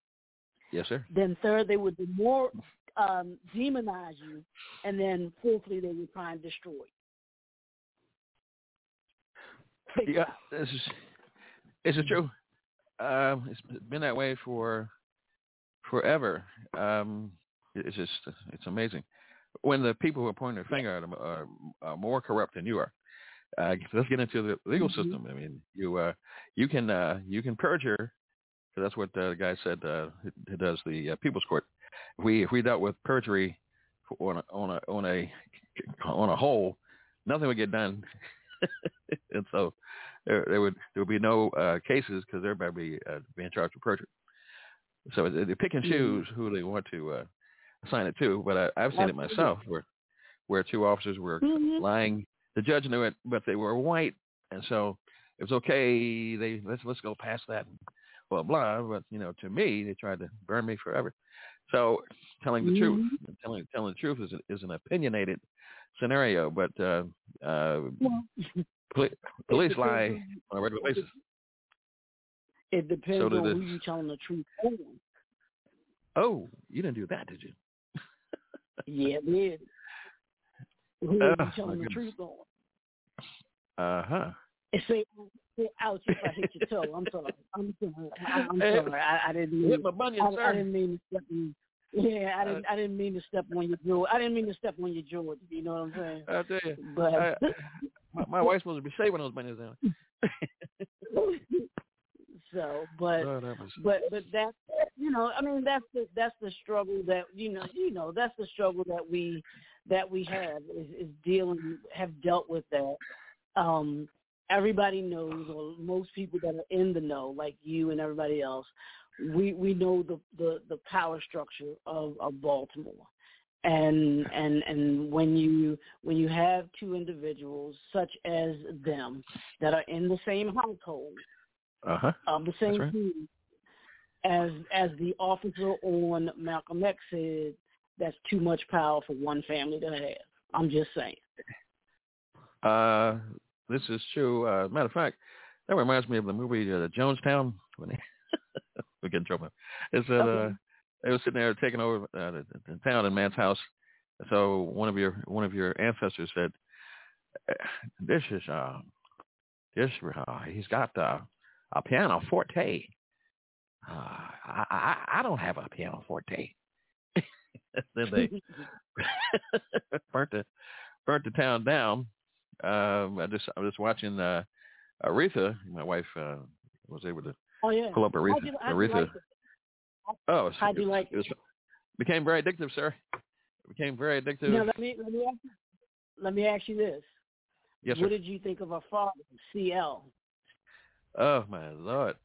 Yes, 0.70 0.88
sir. 0.88 1.05
Then 1.11 1.36
third, 1.43 1.68
they 1.68 1.76
would 1.76 1.97
demor- 1.97 2.53
um, 2.97 3.38
demonize 3.55 4.18
you, 4.18 4.45
and 4.84 4.99
then 4.99 5.32
fourthly 5.43 5.80
they 5.80 5.93
would 5.93 6.12
try 6.12 6.32
and 6.32 6.43
destroy 6.43 6.72
you. 6.72 6.86
Yeah, 10.07 10.32
this 10.51 10.68
is 10.70 10.88
this 11.84 11.97
is 11.97 12.07
true. 12.07 12.30
Um, 12.99 13.49
it's 13.51 13.61
been 13.90 14.01
that 14.01 14.16
way 14.16 14.34
for 14.36 14.88
forever. 15.82 16.45
Um, 16.72 17.32
it's 17.74 17.97
just 17.97 18.12
it's 18.53 18.66
amazing 18.66 19.05
when 19.62 19.82
the 19.82 19.94
people 19.94 20.22
who 20.22 20.28
are 20.28 20.32
pointing 20.34 20.56
their 20.56 20.64
finger 20.76 20.96
at 20.96 21.00
them 21.00 21.14
are, 21.14 21.46
are 21.80 21.96
more 21.96 22.20
corrupt 22.20 22.54
than 22.54 22.66
you 22.66 22.78
are. 22.78 22.92
Uh, 23.58 23.74
let's 23.92 24.08
get 24.08 24.20
into 24.20 24.42
the 24.42 24.56
legal 24.70 24.88
Mm-hmm. 24.88 25.02
system. 25.02 25.26
I 25.28 25.34
mean, 25.34 25.60
you 25.74 25.96
uh, 25.98 26.12
you 26.56 26.68
can 26.68 26.90
uh, 26.90 27.20
you 27.26 27.42
can 27.42 27.56
perjure. 27.56 28.12
So 28.74 28.80
that's 28.80 28.96
what 28.96 29.10
uh, 29.16 29.30
the 29.30 29.36
guy 29.36 29.56
said. 29.62 29.84
Uh, 29.84 30.08
who- 30.22 30.56
does 30.56 30.78
the 30.86 31.10
uh, 31.10 31.16
people's 31.16 31.44
court? 31.48 31.64
If 32.18 32.24
we 32.24 32.42
if 32.44 32.50
we 32.50 32.62
dealt 32.62 32.80
with 32.80 32.96
perjury 33.04 33.58
on 34.18 34.38
a, 34.38 34.44
on 34.52 34.70
a 34.70 34.80
on 34.90 35.04
a 35.04 35.30
on 36.04 36.30
a 36.30 36.36
whole, 36.36 36.78
nothing 37.26 37.46
would 37.48 37.56
get 37.58 37.70
done. 37.70 38.02
and 39.32 39.44
so 39.52 39.74
there, 40.26 40.44
there 40.48 40.60
would 40.60 40.74
there 40.94 41.02
would 41.02 41.08
be 41.08 41.18
no 41.18 41.50
uh, 41.50 41.78
cases 41.86 42.24
because 42.26 42.44
everybody 42.44 42.70
would 42.70 42.74
be 42.76 42.98
uh, 43.10 43.18
being 43.36 43.50
charged 43.52 43.74
with 43.74 43.82
perjury. 43.82 44.06
So 45.14 45.28
they 45.28 45.44
they 45.44 45.54
pick 45.54 45.74
and 45.74 45.84
choose 45.84 46.26
who 46.34 46.54
they 46.54 46.62
want 46.62 46.86
to 46.92 47.12
uh, 47.12 47.24
assign 47.86 48.06
it 48.06 48.16
too, 48.18 48.42
But 48.44 48.56
I, 48.76 48.84
I've 48.84 48.92
seen 48.92 49.08
it 49.08 49.14
myself 49.14 49.58
where 49.66 49.84
where 50.48 50.62
two 50.62 50.84
officers 50.84 51.18
were 51.18 51.40
Mhm. 51.40 51.80
lying. 51.80 52.26
The 52.56 52.62
judge 52.62 52.86
knew 52.86 53.02
it, 53.04 53.14
but 53.24 53.44
they 53.46 53.56
were 53.56 53.76
white, 53.76 54.14
and 54.50 54.62
so 54.68 54.98
it 55.38 55.44
was 55.44 55.52
okay. 55.52 56.36
They 56.36 56.60
let's 56.64 56.84
let's 56.84 57.00
go 57.00 57.14
past 57.18 57.44
that, 57.48 57.66
blah 58.28 58.42
blah. 58.42 58.82
But 58.82 59.04
you 59.10 59.18
know, 59.18 59.32
to 59.40 59.48
me, 59.48 59.84
they 59.84 59.94
tried 59.94 60.18
to 60.20 60.28
burn 60.46 60.66
me 60.66 60.76
forever. 60.82 61.14
So 61.70 62.02
telling 62.42 62.66
the 62.66 62.72
truth, 62.78 63.00
telling 63.42 63.66
telling 63.74 63.94
the 63.94 64.00
truth 64.00 64.18
is 64.20 64.38
is 64.48 64.62
an 64.62 64.72
opinionated 64.72 65.40
scenario, 65.98 66.50
but 66.50 66.70
uh, 66.80 67.04
uh, 67.44 67.80
poli- 68.94 69.10
police 69.48 69.76
lie 69.76 70.20
on 70.50 70.58
a 70.58 70.60
regular 70.60 70.82
basis. 70.84 71.08
It 72.72 72.88
depends 72.88 73.20
So 73.20 73.26
on 73.38 73.52
who 73.52 73.60
this. 73.60 73.68
you 73.68 73.78
telling 73.84 74.06
the 74.06 74.16
truth 74.18 74.46
on. 74.64 74.76
Oh, 76.16 76.50
you 76.70 76.82
didn't 76.82 76.96
do 76.96 77.06
that, 77.06 77.26
did 77.26 77.42
you? 77.42 77.52
Yeah, 78.86 79.16
it 79.26 79.30
is. 79.30 79.60
Who 81.00 81.18
Oh, 81.20 81.26
are 81.26 81.30
you 81.30 81.34
my 81.38 81.52
telling 81.56 81.80
the 81.80 81.86
truth 81.86 82.14
on? 82.18 82.30
Uh 83.78 84.04
huh. 84.06 84.30
Say, 84.88 85.04
say, 85.58 85.68
ouch 85.80 86.00
if 86.06 86.16
I 86.24 86.28
hit 86.30 86.50
your 86.54 86.66
toe. 86.68 86.94
I'm 86.94 87.06
sorry. 87.10 87.32
I'm 87.54 87.74
sorry. 87.80 88.10
I, 88.26 88.46
I'm 88.48 88.58
sorry. 88.58 89.00
I, 89.00 89.20
I 89.28 89.32
didn't 89.32 89.60
mean. 89.60 89.70
hit 89.70 89.82
my 89.82 89.90
bunion, 89.90 90.24
I, 90.26 90.34
sir. 90.34 90.42
I 90.42 90.52
didn't 90.52 90.72
mean 90.72 90.98
to 90.98 91.16
step 91.16 91.24
in. 91.30 91.54
Yeah, 91.92 92.36
I 92.38 92.44
didn't. 92.44 92.64
I 92.70 92.76
didn't 92.76 92.96
mean 92.96 93.14
to 93.14 93.20
step 93.28 93.44
on 93.54 93.68
your 93.68 93.76
jaw. 93.86 94.06
I 94.10 94.18
didn't 94.18 94.34
mean 94.34 94.46
to 94.46 94.54
step 94.54 94.74
on 94.82 94.92
your 94.94 95.02
jaw. 95.02 95.34
You 95.50 95.62
know 95.62 95.72
what 95.74 95.80
I'm 95.82 95.92
saying? 95.94 96.22
I 96.28 96.42
tell 96.42 96.60
you, 96.64 96.76
But 96.96 97.14
I, 97.14 97.34
my, 98.14 98.24
my 98.28 98.42
wife's 98.42 98.62
supposed 98.62 98.82
to 98.82 98.88
be 98.88 98.94
shaving 98.96 99.18
those 99.18 99.32
bunions 99.32 99.58
down. 99.58 99.76
so, 102.55 102.84
but 102.98 103.24
have 103.24 103.42
mercy. 103.42 103.72
but 103.82 104.00
but 104.11 104.22
that's 104.32 104.57
you 104.96 105.11
know 105.11 105.30
I 105.36 105.42
mean 105.42 105.64
that's 105.64 105.84
the 105.94 106.07
that's 106.14 106.34
the 106.40 106.50
struggle 106.62 107.03
that 107.07 107.24
you 107.34 107.53
know 107.53 107.64
you 107.74 107.92
know 107.92 108.12
that's 108.12 108.34
the 108.38 108.46
struggle 108.46 108.84
that 108.88 109.09
we 109.11 109.42
that 109.88 110.09
we 110.09 110.24
have 110.24 110.62
is, 110.76 110.86
is 110.98 111.09
dealing 111.24 111.78
have 111.94 112.11
dealt 112.22 112.48
with 112.48 112.64
that. 112.70 112.96
Um, 113.57 114.09
everybody 114.50 115.00
knows, 115.00 115.46
or 115.53 115.74
most 115.78 116.14
people 116.14 116.38
that 116.42 116.55
are 116.55 116.78
in 116.78 116.92
the 116.92 117.00
know, 117.00 117.34
like 117.36 117.57
you 117.62 117.90
and 117.90 118.00
everybody 118.00 118.40
else, 118.42 118.66
we 119.34 119.53
we 119.53 119.74
know 119.74 120.03
the 120.03 120.18
the, 120.38 120.61
the 120.68 120.78
power 120.90 121.20
structure 121.20 121.74
of, 121.86 122.14
of 122.20 122.40
Baltimore. 122.40 123.07
And 123.64 124.26
and 124.32 124.62
and 124.66 125.11
when 125.12 125.36
you 125.36 125.78
when 126.03 126.16
you 126.16 126.28
have 126.28 126.66
two 126.78 126.96
individuals 126.96 127.76
such 127.92 128.11
as 128.24 128.57
them 128.84 129.22
that 129.61 129.72
are 129.72 129.84
in 129.86 130.09
the 130.09 130.18
same 130.26 130.53
household, 130.55 131.14
Uh 131.86 131.98
huh. 131.98 132.12
of 132.26 132.44
the 132.44 132.52
same 132.60 132.80
right. 132.80 132.92
team 132.92 133.28
as 134.24 134.50
as 134.72 134.90
the 134.98 135.14
officer 135.18 135.74
on 135.82 136.30
Malcolm 136.36 136.84
X 136.84 136.98
said, 137.10 137.54
that's 137.98 138.16
too 138.30 138.40
much 138.40 138.62
power 138.70 139.00
for 139.06 139.14
one 139.14 139.42
family 139.48 139.80
to 139.80 139.86
have. 139.86 140.16
I'm 140.54 140.70
just 140.70 140.90
saying. 140.96 141.16
Uh, 142.62 143.16
this 143.68 143.82
is 143.88 144.00
true. 144.14 144.46
Uh, 144.46 144.68
matter 144.68 144.86
of 144.86 144.92
fact, 144.92 145.16
that 145.68 145.74
reminds 145.76 146.08
me 146.08 146.18
of 146.18 146.24
the 146.24 146.32
movie 146.32 146.70
uh, 146.72 146.88
Jonestown. 146.96 147.54
When 147.76 147.90
they 147.90 147.98
we 149.02 149.08
get 149.08 149.18
in 149.18 149.24
trouble. 149.24 149.48
It's 149.92 150.06
that 150.08 150.20
uh, 150.20 150.24
Okay. 150.24 150.54
they 151.02 151.10
were 151.10 151.18
sitting 151.24 151.40
there 151.40 151.54
taking 151.54 151.80
over 151.80 152.04
uh, 152.14 152.30
the, 152.30 152.46
the 152.68 152.78
town 152.84 153.06
in 153.06 153.14
man's 153.14 153.34
house. 153.34 153.58
So 154.30 154.60
one 154.60 154.88
of 154.88 154.96
your 154.96 155.22
one 155.26 155.44
of 155.44 155.52
your 155.52 155.74
ancestors 155.80 156.30
said, 156.34 156.52
"Uh, 157.50 157.54
"This 157.98 158.22
is 158.30 158.42
uh, 158.48 158.78
this 159.74 159.90
uh, 160.28 160.38
he's 160.48 160.68
got 160.68 160.96
uh, 160.96 161.18
a 161.72 161.82
piano 161.82 162.20
forte. 162.30 162.84
Uh, 163.88 163.92
I, 163.94 164.64
I 164.70 164.96
I 165.18 165.22
don't 165.22 165.38
have 165.38 165.58
a 165.58 165.68
piano 165.70 166.04
forte." 166.06 166.50
then 167.94 168.06
they 168.12 168.30
burnt 170.12 170.30
the 170.30 170.44
burnt 171.06 171.24
the 171.24 171.30
town 171.30 171.64
down. 171.64 172.06
Um, 172.62 173.18
I 173.18 173.26
just 173.28 173.48
I 173.56 173.60
was 173.60 173.74
watching 173.78 174.20
uh, 174.20 174.44
Aretha. 175.04 175.56
My 175.68 175.82
wife 175.82 176.06
uh, 176.16 176.36
was 176.88 177.04
able 177.04 177.22
to 177.22 177.34
Oh 177.64 177.70
yeah. 177.70 177.90
pull 177.94 178.04
up 178.04 178.12
Aretha. 178.12 178.32
How'd 178.32 178.44
you, 178.44 178.52
how'd 178.60 178.70
you 178.70 178.76
Aretha. 178.88 178.94
like? 179.00 179.08
Oh, 180.28 180.46
it's, 180.48 180.56
How'd 180.58 180.76
you 180.76 180.84
like 180.86 181.08
it? 181.12 181.16
Was, 181.16 181.26
became 181.98 182.24
very 182.24 182.42
addictive, 182.42 182.74
sir. 182.74 182.94
It 183.14 183.68
became 183.68 183.96
very 183.96 184.20
addictive. 184.20 184.50
Now 184.50 184.64
let 184.64 184.78
me 184.78 184.96
let 184.98 185.12
me 185.12 185.24
ask 185.26 185.38
you, 185.44 185.50
let 186.20 186.34
me 186.34 186.46
ask 186.46 186.68
you 186.68 186.76
this. 186.76 187.02
yes, 187.84 187.96
sir. 187.96 188.02
what 188.02 188.10
did 188.10 188.24
you 188.24 188.38
think 188.40 188.60
of 188.60 188.72
our 188.72 188.82
father, 188.90 189.12
CL? 189.52 190.04
Oh 191.18 191.44
my 191.48 191.70
lord, 191.70 192.16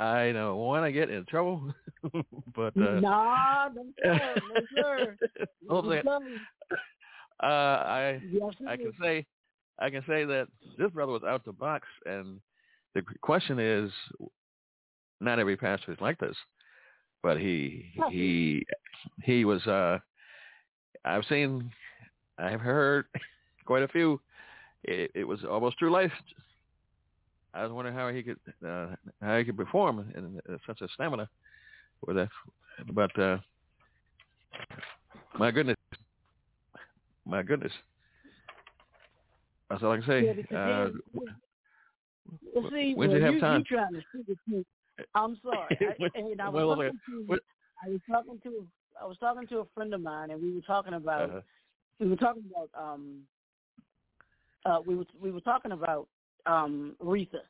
I 0.00 0.32
don't 0.32 0.56
want 0.58 0.84
to 0.84 0.92
get 0.92 1.10
in 1.10 1.24
trouble, 1.26 1.72
but 2.54 2.76
uh, 2.76 3.00
nah, 3.00 3.68
no 3.68 3.86
sir, 4.02 4.34
no 4.48 4.66
sir. 4.74 5.16
hold 5.68 5.86
on 5.86 5.98
a 5.98 6.02
No, 6.02 6.20
sir. 6.20 6.76
uh, 7.42 7.46
I 7.46 8.22
Yes, 8.30 8.54
I 8.66 8.76
can 8.76 8.92
say 9.00 9.26
I 9.78 9.90
can 9.90 10.02
say 10.06 10.24
that 10.24 10.48
this 10.78 10.90
brother 10.90 11.12
was 11.12 11.22
out 11.22 11.44
the 11.44 11.52
box, 11.52 11.86
and 12.04 12.40
the 12.94 13.02
question 13.20 13.58
is, 13.58 13.90
not 15.20 15.38
every 15.38 15.56
pastor 15.56 15.92
is 15.92 16.00
like 16.00 16.18
this, 16.18 16.36
but 17.22 17.38
he 17.38 17.92
he 18.10 18.66
he 19.22 19.44
was. 19.44 19.64
uh 19.66 19.98
I've 21.04 21.24
seen, 21.28 21.70
I've 22.36 22.60
heard 22.60 23.06
quite 23.64 23.84
a 23.84 23.88
few. 23.88 24.20
It, 24.82 25.12
it 25.14 25.24
was 25.24 25.44
almost 25.44 25.78
true 25.78 25.90
life. 25.90 26.12
I 27.56 27.62
was 27.62 27.72
wondering 27.72 27.96
how 27.96 28.08
he 28.10 28.22
could 28.22 28.38
uh, 28.66 28.88
how 29.22 29.38
he 29.38 29.44
could 29.44 29.56
perform 29.56 30.12
in, 30.14 30.40
in 30.48 30.58
such 30.66 30.80
a 30.82 30.88
stamina 30.88 31.28
with 32.06 32.16
that, 32.16 32.28
but 32.92 33.18
uh 33.18 33.38
my 35.38 35.50
goodness, 35.50 35.76
my 37.24 37.42
goodness. 37.42 37.72
That's 39.70 39.82
all 39.82 39.92
I 39.92 39.96
can 39.98 40.06
say. 40.06 40.26
Yeah, 40.26 40.32
because 40.34 40.56
uh, 40.56 41.20
Well, 42.54 42.70
see, 42.70 42.94
when'd 42.94 43.12
well, 43.12 43.18
you 43.18 43.24
have 43.24 43.34
you, 43.34 43.40
time? 43.40 43.64
You 43.68 43.76
trying 43.76 43.92
to 43.94 44.02
sugarcoat. 44.14 44.64
I'm 45.14 45.38
sorry. 45.42 45.76
I, 45.80 46.18
and 46.18 46.40
I 46.40 46.48
was, 46.48 46.54
Well, 46.54 46.76
talking 46.76 47.00
to, 47.08 47.38
I 47.84 47.88
was 47.88 48.00
talking 48.08 48.40
to 48.44 48.66
I 49.00 49.06
was 49.06 49.18
talking 49.18 49.46
to 49.48 49.58
a 49.58 49.64
friend 49.74 49.92
of 49.94 50.00
mine, 50.02 50.30
and 50.30 50.40
we 50.42 50.54
were 50.54 50.60
talking 50.62 50.94
about 50.94 51.30
Uh-huh. 51.30 51.40
we 52.00 52.08
were 52.08 52.16
talking 52.16 52.44
about 52.50 52.70
um 52.78 53.22
uh 54.64 54.80
we 54.86 54.94
were 54.94 55.06
we 55.20 55.30
were 55.30 55.40
talking 55.40 55.72
about 55.72 56.08
um 56.46 56.96
Aretha 57.02 57.40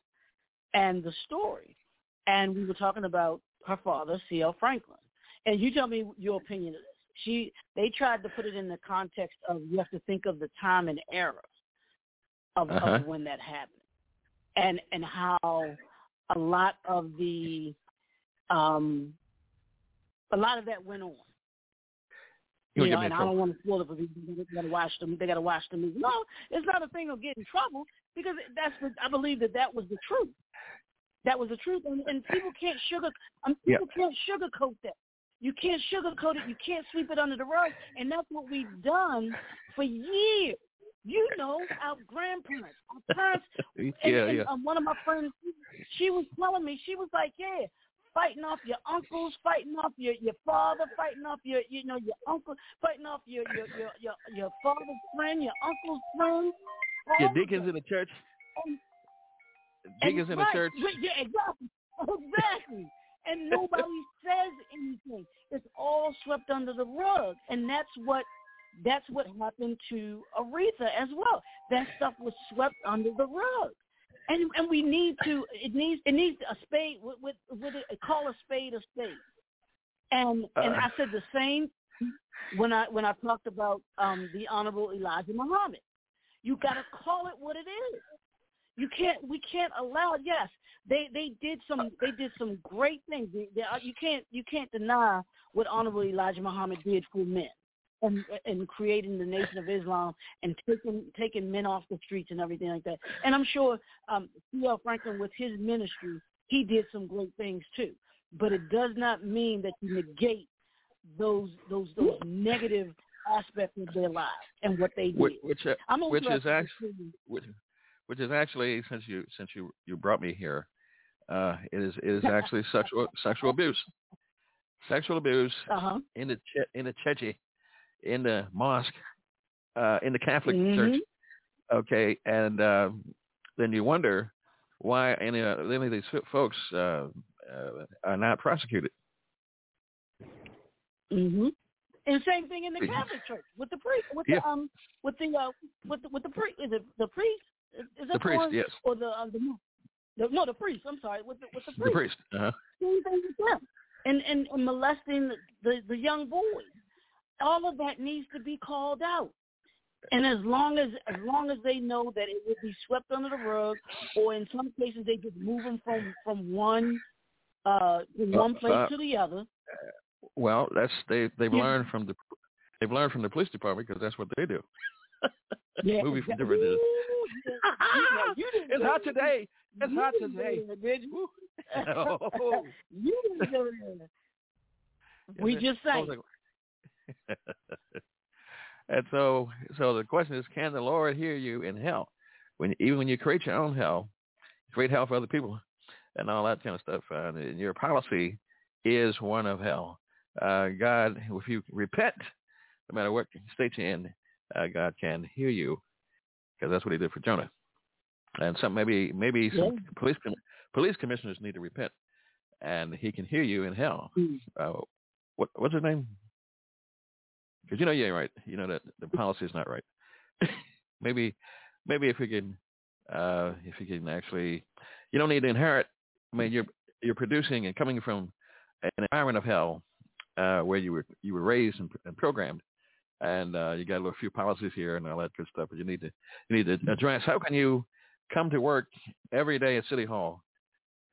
and 0.73 1.03
the 1.03 1.13
story, 1.25 1.75
and 2.27 2.55
we 2.55 2.65
were 2.65 2.73
talking 2.73 3.05
about 3.05 3.41
her 3.65 3.77
father, 3.83 4.21
C.L. 4.29 4.55
Franklin. 4.59 4.97
And 5.45 5.59
you 5.59 5.73
tell 5.73 5.87
me 5.87 6.05
your 6.17 6.37
opinion 6.37 6.75
of 6.75 6.81
this. 6.81 6.95
She 7.23 7.53
they 7.75 7.89
tried 7.89 8.21
to 8.23 8.29
put 8.29 8.45
it 8.45 8.55
in 8.55 8.67
the 8.67 8.77
context 8.85 9.37
of 9.47 9.61
you 9.69 9.77
have 9.77 9.89
to 9.91 9.99
think 10.01 10.25
of 10.25 10.39
the 10.39 10.49
time 10.59 10.87
and 10.87 10.99
era 11.11 11.33
of, 12.55 12.69
Uh-huh. 12.69 12.85
of 12.87 13.05
when 13.05 13.23
that 13.23 13.39
happened, 13.39 13.81
and 14.55 14.81
and 14.91 15.03
how 15.03 15.37
a 16.35 16.37
lot 16.37 16.75
of 16.87 17.11
the 17.17 17.73
um 18.49 19.13
a 20.31 20.37
lot 20.37 20.57
of 20.57 20.65
that 20.65 20.83
went 20.83 21.01
on. 21.01 21.15
You 22.75 22.83
You 22.83 22.91
know, 22.91 22.97
get 22.97 22.99
me 22.99 23.05
in 23.07 23.11
and 23.11 23.21
I 23.21 23.25
don't 23.25 23.37
want 23.37 23.53
to 23.53 23.59
spoil 23.63 23.81
it 23.81 23.87
for 23.87 23.95
people. 23.95 24.21
They 24.37 24.55
got 24.55 24.61
to 24.61 24.67
watch 24.67 24.91
them. 24.99 25.17
They 25.19 25.25
got 25.25 25.35
to 25.35 25.41
watch 25.41 25.63
the 25.71 25.77
movie. 25.77 25.99
No, 25.99 26.11
it's 26.51 26.65
not 26.65 26.83
a 26.83 26.87
thing 26.89 27.09
of 27.09 27.21
getting 27.21 27.41
in 27.41 27.45
trouble 27.45 27.85
because 28.17 28.35
that's 28.55 28.73
the. 28.81 28.91
I 29.01 29.07
believe 29.09 29.39
that 29.39 29.53
that 29.53 29.73
was 29.73 29.85
the 29.89 29.97
truth. 30.05 30.33
That 31.23 31.37
was 31.37 31.49
the 31.49 31.57
truth, 31.57 31.83
and, 31.85 32.01
and 32.07 32.25
people 32.25 32.51
can't 32.59 32.79
sugar. 32.89 33.09
Um, 33.45 33.55
Yeah. 33.65 33.77
people 33.77 33.87
can't 33.95 34.15
sugarcoat 34.27 34.75
that. 34.83 34.95
You 35.39 35.53
can't 35.53 35.81
sugarcoat 35.93 36.35
it. 36.35 36.49
You 36.49 36.55
can't 36.65 36.85
sweep 36.91 37.11
it 37.11 37.19
under 37.19 37.37
the 37.37 37.45
rug, 37.45 37.71
and 37.95 38.11
that's 38.11 38.27
what 38.29 38.49
we've 38.49 38.81
done 38.81 39.35
for 39.75 39.83
years. 39.83 40.57
You 41.05 41.29
know, 41.37 41.65
our 41.81 41.95
grandparents, 42.07 42.75
our 42.89 43.15
parents. 43.15 43.45
And, 43.77 43.93
Yeah, 44.03 44.25
and, 44.25 44.37
yeah. 44.37 44.43
um, 44.49 44.63
one 44.63 44.77
of 44.77 44.83
my 44.83 44.95
friends, 45.05 45.31
she 45.97 46.09
was 46.09 46.25
telling 46.39 46.63
me, 46.63 46.81
she 46.85 46.95
was 46.95 47.09
like, 47.13 47.33
"Yeah, 47.37 47.65
fighting 48.17 48.43
off 48.43 48.59
your 48.65 48.77
uncles, 48.89 49.33
fighting 49.43 49.75
off 49.77 49.91
your 49.97 50.13
your 50.19 50.33
father, 50.43 50.85
fighting 50.97 51.25
off 51.25 51.39
your 51.43 51.61
you 51.69 51.85
know 51.85 51.97
your 51.97 52.15
uncle, 52.27 52.55
fighting 52.81 53.05
off 53.05 53.21
your 53.25 53.43
your 53.55 53.67
your 53.77 53.91
your, 53.99 54.13
your 54.33 54.49
father's 54.63 55.01
friend, 55.15 55.43
your 55.43 55.53
uncle's 55.63 56.01
friend. 56.17 56.53
All 57.19 57.33
deacons 57.33 57.67
in 57.67 57.75
the 57.75 57.81
church. 57.81 58.09
Deacons 60.03 60.29
in 60.29 60.37
the 60.37 60.43
right, 60.43 60.53
church. 60.53 60.71
Yeah, 61.01 61.11
exactly. 61.17 61.67
Exactly. 61.99 62.87
and 63.25 63.49
nobody 63.49 63.81
says 64.23 64.53
anything. 64.71 65.25
It's 65.49 65.65
all 65.75 66.13
swept 66.23 66.51
under 66.51 66.73
the 66.73 66.85
rug. 66.85 67.35
And 67.49 67.67
that's 67.67 67.89
what 68.05 68.23
that's 68.85 69.05
what 69.09 69.25
happened 69.41 69.77
to 69.89 70.21
Aretha 70.39 70.89
as 70.95 71.09
well. 71.15 71.41
That 71.71 71.87
stuff 71.97 72.13
was 72.19 72.33
swept 72.53 72.75
under 72.85 73.09
the 73.17 73.25
rug. 73.25 73.71
And 74.29 74.51
and 74.57 74.69
we 74.69 74.83
need 74.83 75.15
to 75.23 75.45
it 75.51 75.73
needs 75.73 76.01
it 76.05 76.11
needs 76.13 76.37
a 76.51 76.55
spade 76.61 76.97
with 77.01 77.15
with, 77.21 77.35
with 77.49 77.73
it, 77.73 77.99
call 78.01 78.27
a 78.27 78.35
spade 78.45 78.75
a 78.75 78.79
spade. 78.93 79.17
And 80.11 80.45
and 80.55 80.75
Uh. 80.75 80.79
I 80.83 80.89
said 80.97 81.07
the 81.11 81.23
same 81.33 81.71
when 82.57 82.71
I 82.71 82.85
when 82.89 83.05
I 83.05 83.13
talked 83.25 83.47
about 83.47 83.81
um 83.97 84.29
the 84.35 84.47
honorable 84.49 84.91
Elijah 84.91 85.33
Muhammad. 85.33 85.79
You 86.43 86.57
got 86.57 86.73
to 86.73 86.83
call 87.03 87.27
it 87.27 87.33
what 87.39 87.55
it 87.55 87.67
is. 87.67 88.01
You 88.77 88.87
can't. 88.95 89.17
We 89.27 89.39
can't 89.51 89.73
allow. 89.79 90.15
Yes, 90.23 90.49
they 90.87 91.09
they 91.13 91.33
did 91.41 91.59
some. 91.67 91.89
They 91.99 92.11
did 92.11 92.31
some 92.37 92.59
great 92.63 93.01
things. 93.09 93.27
They, 93.33 93.49
they, 93.55 93.63
you 93.81 93.93
can't. 93.99 94.23
You 94.31 94.43
can't 94.49 94.71
deny 94.71 95.21
what 95.53 95.67
Honorable 95.67 96.03
Elijah 96.03 96.41
Muhammad 96.41 96.79
did 96.85 97.03
for 97.11 97.25
men, 97.25 97.49
and 98.01 98.23
and 98.45 98.67
creating 98.67 99.17
the 99.17 99.25
Nation 99.25 99.57
of 99.57 99.67
Islam 99.67 100.13
and 100.43 100.55
taking 100.69 101.03
taking 101.17 101.51
men 101.51 101.65
off 101.65 101.83
the 101.89 101.97
streets 102.05 102.29
and 102.31 102.39
everything 102.39 102.69
like 102.69 102.83
that. 102.83 102.99
And 103.25 103.33
I'm 103.33 103.45
sure 103.45 103.79
um, 104.09 104.29
C.L. 104.51 104.79
Franklin 104.83 105.19
with 105.19 105.31
his 105.35 105.59
ministry, 105.59 106.21
he 106.47 106.63
did 106.63 106.85
some 106.91 107.07
great 107.07 107.31
things 107.37 107.63
too. 107.75 107.91
But 108.37 108.51
it 108.51 108.69
does 108.69 108.91
not 108.95 109.25
mean 109.25 109.61
that 109.63 109.73
you 109.81 109.95
negate 109.95 110.47
those 111.17 111.49
those 111.69 111.87
those 111.97 112.19
negative 112.25 112.93
aspects 113.35 113.77
of 113.77 113.93
their 113.93 114.09
lives 114.09 114.29
and 114.63 114.77
what 114.79 114.91
they 114.95 115.11
did. 115.11 115.33
Which 115.43 115.65
uh, 115.65 115.73
I'm 115.89 116.01
which 116.01 116.29
is 116.29 116.45
actually 116.45 116.89
which, 117.27 117.43
which 118.07 118.19
is 118.19 118.31
actually 118.31 118.81
since 118.89 119.03
you 119.07 119.23
since 119.37 119.49
you 119.55 119.71
you 119.85 119.97
brought 119.97 120.21
me 120.21 120.33
here, 120.33 120.67
uh, 121.29 121.57
it 121.71 121.79
is 121.79 121.93
it 122.03 122.09
is 122.09 122.23
actually 122.31 122.63
sexual 122.71 123.07
sexual 123.23 123.49
abuse, 123.49 123.77
sexual 124.89 125.17
abuse 125.17 125.53
Uh-huh. 125.69 125.99
in 126.15 126.27
the 126.29 126.39
in 126.75 126.85
the 126.85 126.93
church, 127.03 127.23
in 128.03 128.23
the 128.23 128.47
mosque, 128.53 128.93
uh, 129.75 129.99
in 130.03 130.13
the 130.13 130.19
Catholic 130.19 130.55
Church. 130.75 130.93
Mhm. 130.93 130.99
Okay, 131.73 132.17
and 132.25 132.61
um, 132.61 133.03
then 133.57 133.73
you 133.73 133.83
wonder 133.83 134.31
why 134.79 135.13
any 135.15 135.41
uh, 135.41 135.57
any 135.57 135.87
of 135.87 135.91
these 135.91 136.03
folks 136.31 136.57
uh, 136.73 136.77
uh, 137.51 137.85
are 138.03 138.17
not 138.17 138.39
prosecuted. 138.39 138.91
Mhm. 141.11 141.51
And 142.07 142.23
same 142.25 142.47
thing 142.47 142.63
in 142.65 142.73
the 142.73 142.87
Catholic 142.87 143.25
Church 143.27 143.43
with 143.57 143.69
the 143.69 143.77
priest, 143.77 144.05
with 144.15 144.25
Yeah. 144.29 144.39
the 144.39 144.47
um, 144.47 144.69
with 145.03 145.17
the 145.19 145.27
uh, 145.37 145.51
with 145.85 146.01
the 146.01 146.09
with 146.09 146.23
the 146.23 146.29
priest, 146.29 146.57
is 146.59 146.71
it 146.71 146.83
the 146.97 147.07
priest? 147.07 147.43
Is, 147.77 147.85
that 148.07 148.13
The 148.13 148.19
priest, 148.19 148.37
one? 148.37 148.53
yes. 148.53 148.69
Or 148.83 148.95
the 148.95 149.07
uh, 149.07 149.25
the, 149.25 149.39
the 150.17 150.27
no, 150.31 150.45
the 150.45 150.53
priest. 150.53 150.81
I'm 150.87 150.99
sorry, 151.01 151.21
with 151.21 151.39
the 151.41 151.47
with 151.53 151.65
the 151.65 151.73
priest. 151.73 151.85
The 151.85 151.91
priest. 151.91 152.17
Uh-huh. 152.33 152.51
Same 152.81 153.03
thing 153.03 153.21
with 153.27 153.37
them, 153.37 153.59
and 154.05 154.21
and, 154.25 154.47
and 154.53 154.65
molesting 154.65 155.27
the, 155.27 155.35
the 155.63 155.81
the 155.89 155.97
young 155.97 156.27
boys. 156.29 156.71
All 157.41 157.67
of 157.69 157.77
that 157.77 157.99
needs 157.99 158.25
to 158.33 158.39
be 158.39 158.57
called 158.57 159.01
out. 159.03 159.29
And 160.11 160.25
as 160.25 160.37
long 160.45 160.77
as 160.77 160.89
as 161.07 161.15
long 161.25 161.49
as 161.49 161.57
they 161.63 161.77
know 161.79 162.11
that 162.15 162.29
it 162.29 162.37
will 162.47 162.55
be 162.61 162.73
swept 162.87 163.11
under 163.11 163.29
the 163.29 163.43
rug, 163.43 163.75
or 164.15 164.33
in 164.33 164.47
some 164.55 164.71
cases 164.79 165.01
they 165.05 165.17
just 165.17 165.35
move 165.35 165.63
them 165.63 165.81
from 165.83 166.15
from 166.23 166.51
one 166.53 166.99
uh 167.65 167.99
from 168.15 168.33
Uh, 168.33 168.37
one 168.43 168.55
place 168.55 168.73
uh, 168.73 168.87
to 168.87 168.97
the 168.97 169.17
other. 169.17 169.45
Well, 170.37 170.69
that's 170.73 170.93
they 171.09 171.29
they've 171.37 171.51
Yeah. 171.53 171.63
learned 171.63 171.87
from 171.89 172.05
the 172.05 172.15
they've 172.79 172.91
learned 172.91 173.11
from 173.11 173.23
the 173.23 173.29
police 173.29 173.49
department 173.49 173.87
because 173.87 173.99
that's 174.01 174.17
what 174.17 174.27
they 174.37 174.45
do. 174.45 174.61
Yeah, 175.83 176.01
Moving 176.03 176.23
from 176.23 176.37
different. 176.37 176.61
Didn't- 178.35 178.71
It's 178.71 178.83
hot 178.83 179.03
today. 179.03 179.47
It's 179.79 179.93
hot 179.93 180.13
today. 180.19 180.61
did 180.81 181.03
you? 181.03 181.29
Oh. 181.75 182.63
you 182.91 183.21
didn't 183.39 183.51
go 183.51 183.67
there. 183.97 184.09
We 185.39 185.55
just 185.55 185.79
say. 185.83 186.03
and 188.89 189.05
so, 189.11 189.49
so 189.77 189.93
the 189.95 190.03
question 190.03 190.35
is, 190.35 190.45
can 190.53 190.73
the 190.73 190.81
Lord 190.81 191.15
hear 191.17 191.35
you 191.35 191.61
in 191.63 191.75
hell? 191.77 192.09
When 192.57 192.73
even 192.79 192.97
when 192.97 193.07
you 193.07 193.17
create 193.17 193.45
your 193.45 193.55
own 193.55 193.75
hell, 193.75 194.09
create 194.73 194.89
hell 194.89 195.05
for 195.05 195.15
other 195.15 195.27
people, 195.27 195.59
and 196.15 196.29
all 196.29 196.43
that 196.45 196.63
kind 196.63 196.73
of 196.75 196.81
stuff, 196.81 197.03
uh, 197.11 197.33
and 197.37 197.59
your 197.59 197.73
policy 197.73 198.37
is 198.85 199.19
one 199.21 199.45
of 199.45 199.59
hell. 199.59 199.99
Uh, 200.41 200.69
God, 200.69 201.21
if 201.31 201.47
you 201.47 201.63
repent, 201.71 202.15
no 202.91 202.95
matter 202.95 203.11
what 203.11 203.27
state 203.53 203.73
you're 203.77 203.87
in, 203.89 204.13
uh, 204.55 204.67
God 204.67 204.93
can 204.99 205.29
hear 205.35 205.49
you, 205.49 205.81
because 206.59 206.71
that's 206.71 206.85
what 206.85 206.91
He 206.91 206.97
did 206.97 207.11
for 207.11 207.19
Jonah. 207.21 207.49
And 208.39 208.57
some 208.61 208.73
maybe 208.73 209.11
maybe 209.13 209.49
some 209.49 209.73
Yeah. 209.73 209.79
police 209.97 210.17
com- 210.23 210.33
police 210.73 210.95
commissioners 210.97 211.37
need 211.41 211.55
to 211.55 211.59
repent, 211.59 211.91
and 212.61 212.93
He 212.93 213.11
can 213.11 213.25
hear 213.25 213.41
you 213.41 213.63
in 213.63 213.73
hell. 213.73 214.11
Mm. 214.17 214.39
Uh, 214.59 214.81
what 215.37 215.49
what's 215.55 215.73
his 215.73 215.83
name? 215.83 216.07
Because 217.63 217.79
you 217.79 217.85
know 217.85 217.91
you 217.91 218.05
ain't 218.05 218.13
right. 218.13 218.31
You 218.45 218.57
know 218.57 218.67
that 218.67 218.81
the 218.99 219.07
policy 219.07 219.45
is 219.45 219.53
not 219.53 219.69
right. 219.69 219.83
maybe 221.01 221.35
maybe 221.87 222.09
if 222.09 222.19
we 222.19 222.27
can 222.27 222.55
uh, 223.11 223.53
if 223.65 223.79
you 223.79 223.85
can 223.87 224.07
actually 224.07 224.63
you 225.11 225.19
don't 225.19 225.29
need 225.29 225.41
to 225.41 225.47
inherit. 225.49 225.87
I 226.33 226.37
mean 226.37 226.51
you're 226.51 226.65
you're 227.01 227.15
producing 227.15 227.65
and 227.65 227.75
coming 227.75 227.99
from 228.01 228.31
an 228.83 228.91
environment 229.11 229.37
of 229.37 229.43
hell 229.43 229.81
uh, 230.37 230.61
where 230.61 230.79
you 230.79 230.91
were 230.91 231.05
you 231.21 231.33
were 231.33 231.41
raised 231.41 231.79
and, 231.79 231.89
and 232.05 232.15
programmed, 232.15 232.61
and 233.21 233.55
uh, 233.55 233.71
you 233.71 233.85
got 233.85 233.95
a 233.95 234.03
little 234.03 234.13
few 234.19 234.31
policies 234.31 234.71
here 234.75 234.95
and 234.95 235.07
all 235.07 235.17
that 235.19 235.35
good 235.35 235.47
stuff. 235.51 235.69
But 235.69 235.77
you 235.77 235.85
need 235.85 236.01
to 236.01 236.11
you 236.49 236.55
need 236.55 236.65
to 236.65 236.91
address 236.91 237.23
how 237.25 237.39
can 237.39 237.53
you 237.53 237.85
come 238.33 238.49
to 238.49 238.61
work 238.61 238.87
every 239.31 239.59
day 239.59 239.77
at 239.77 239.85
City 239.85 240.05
Hall 240.05 240.43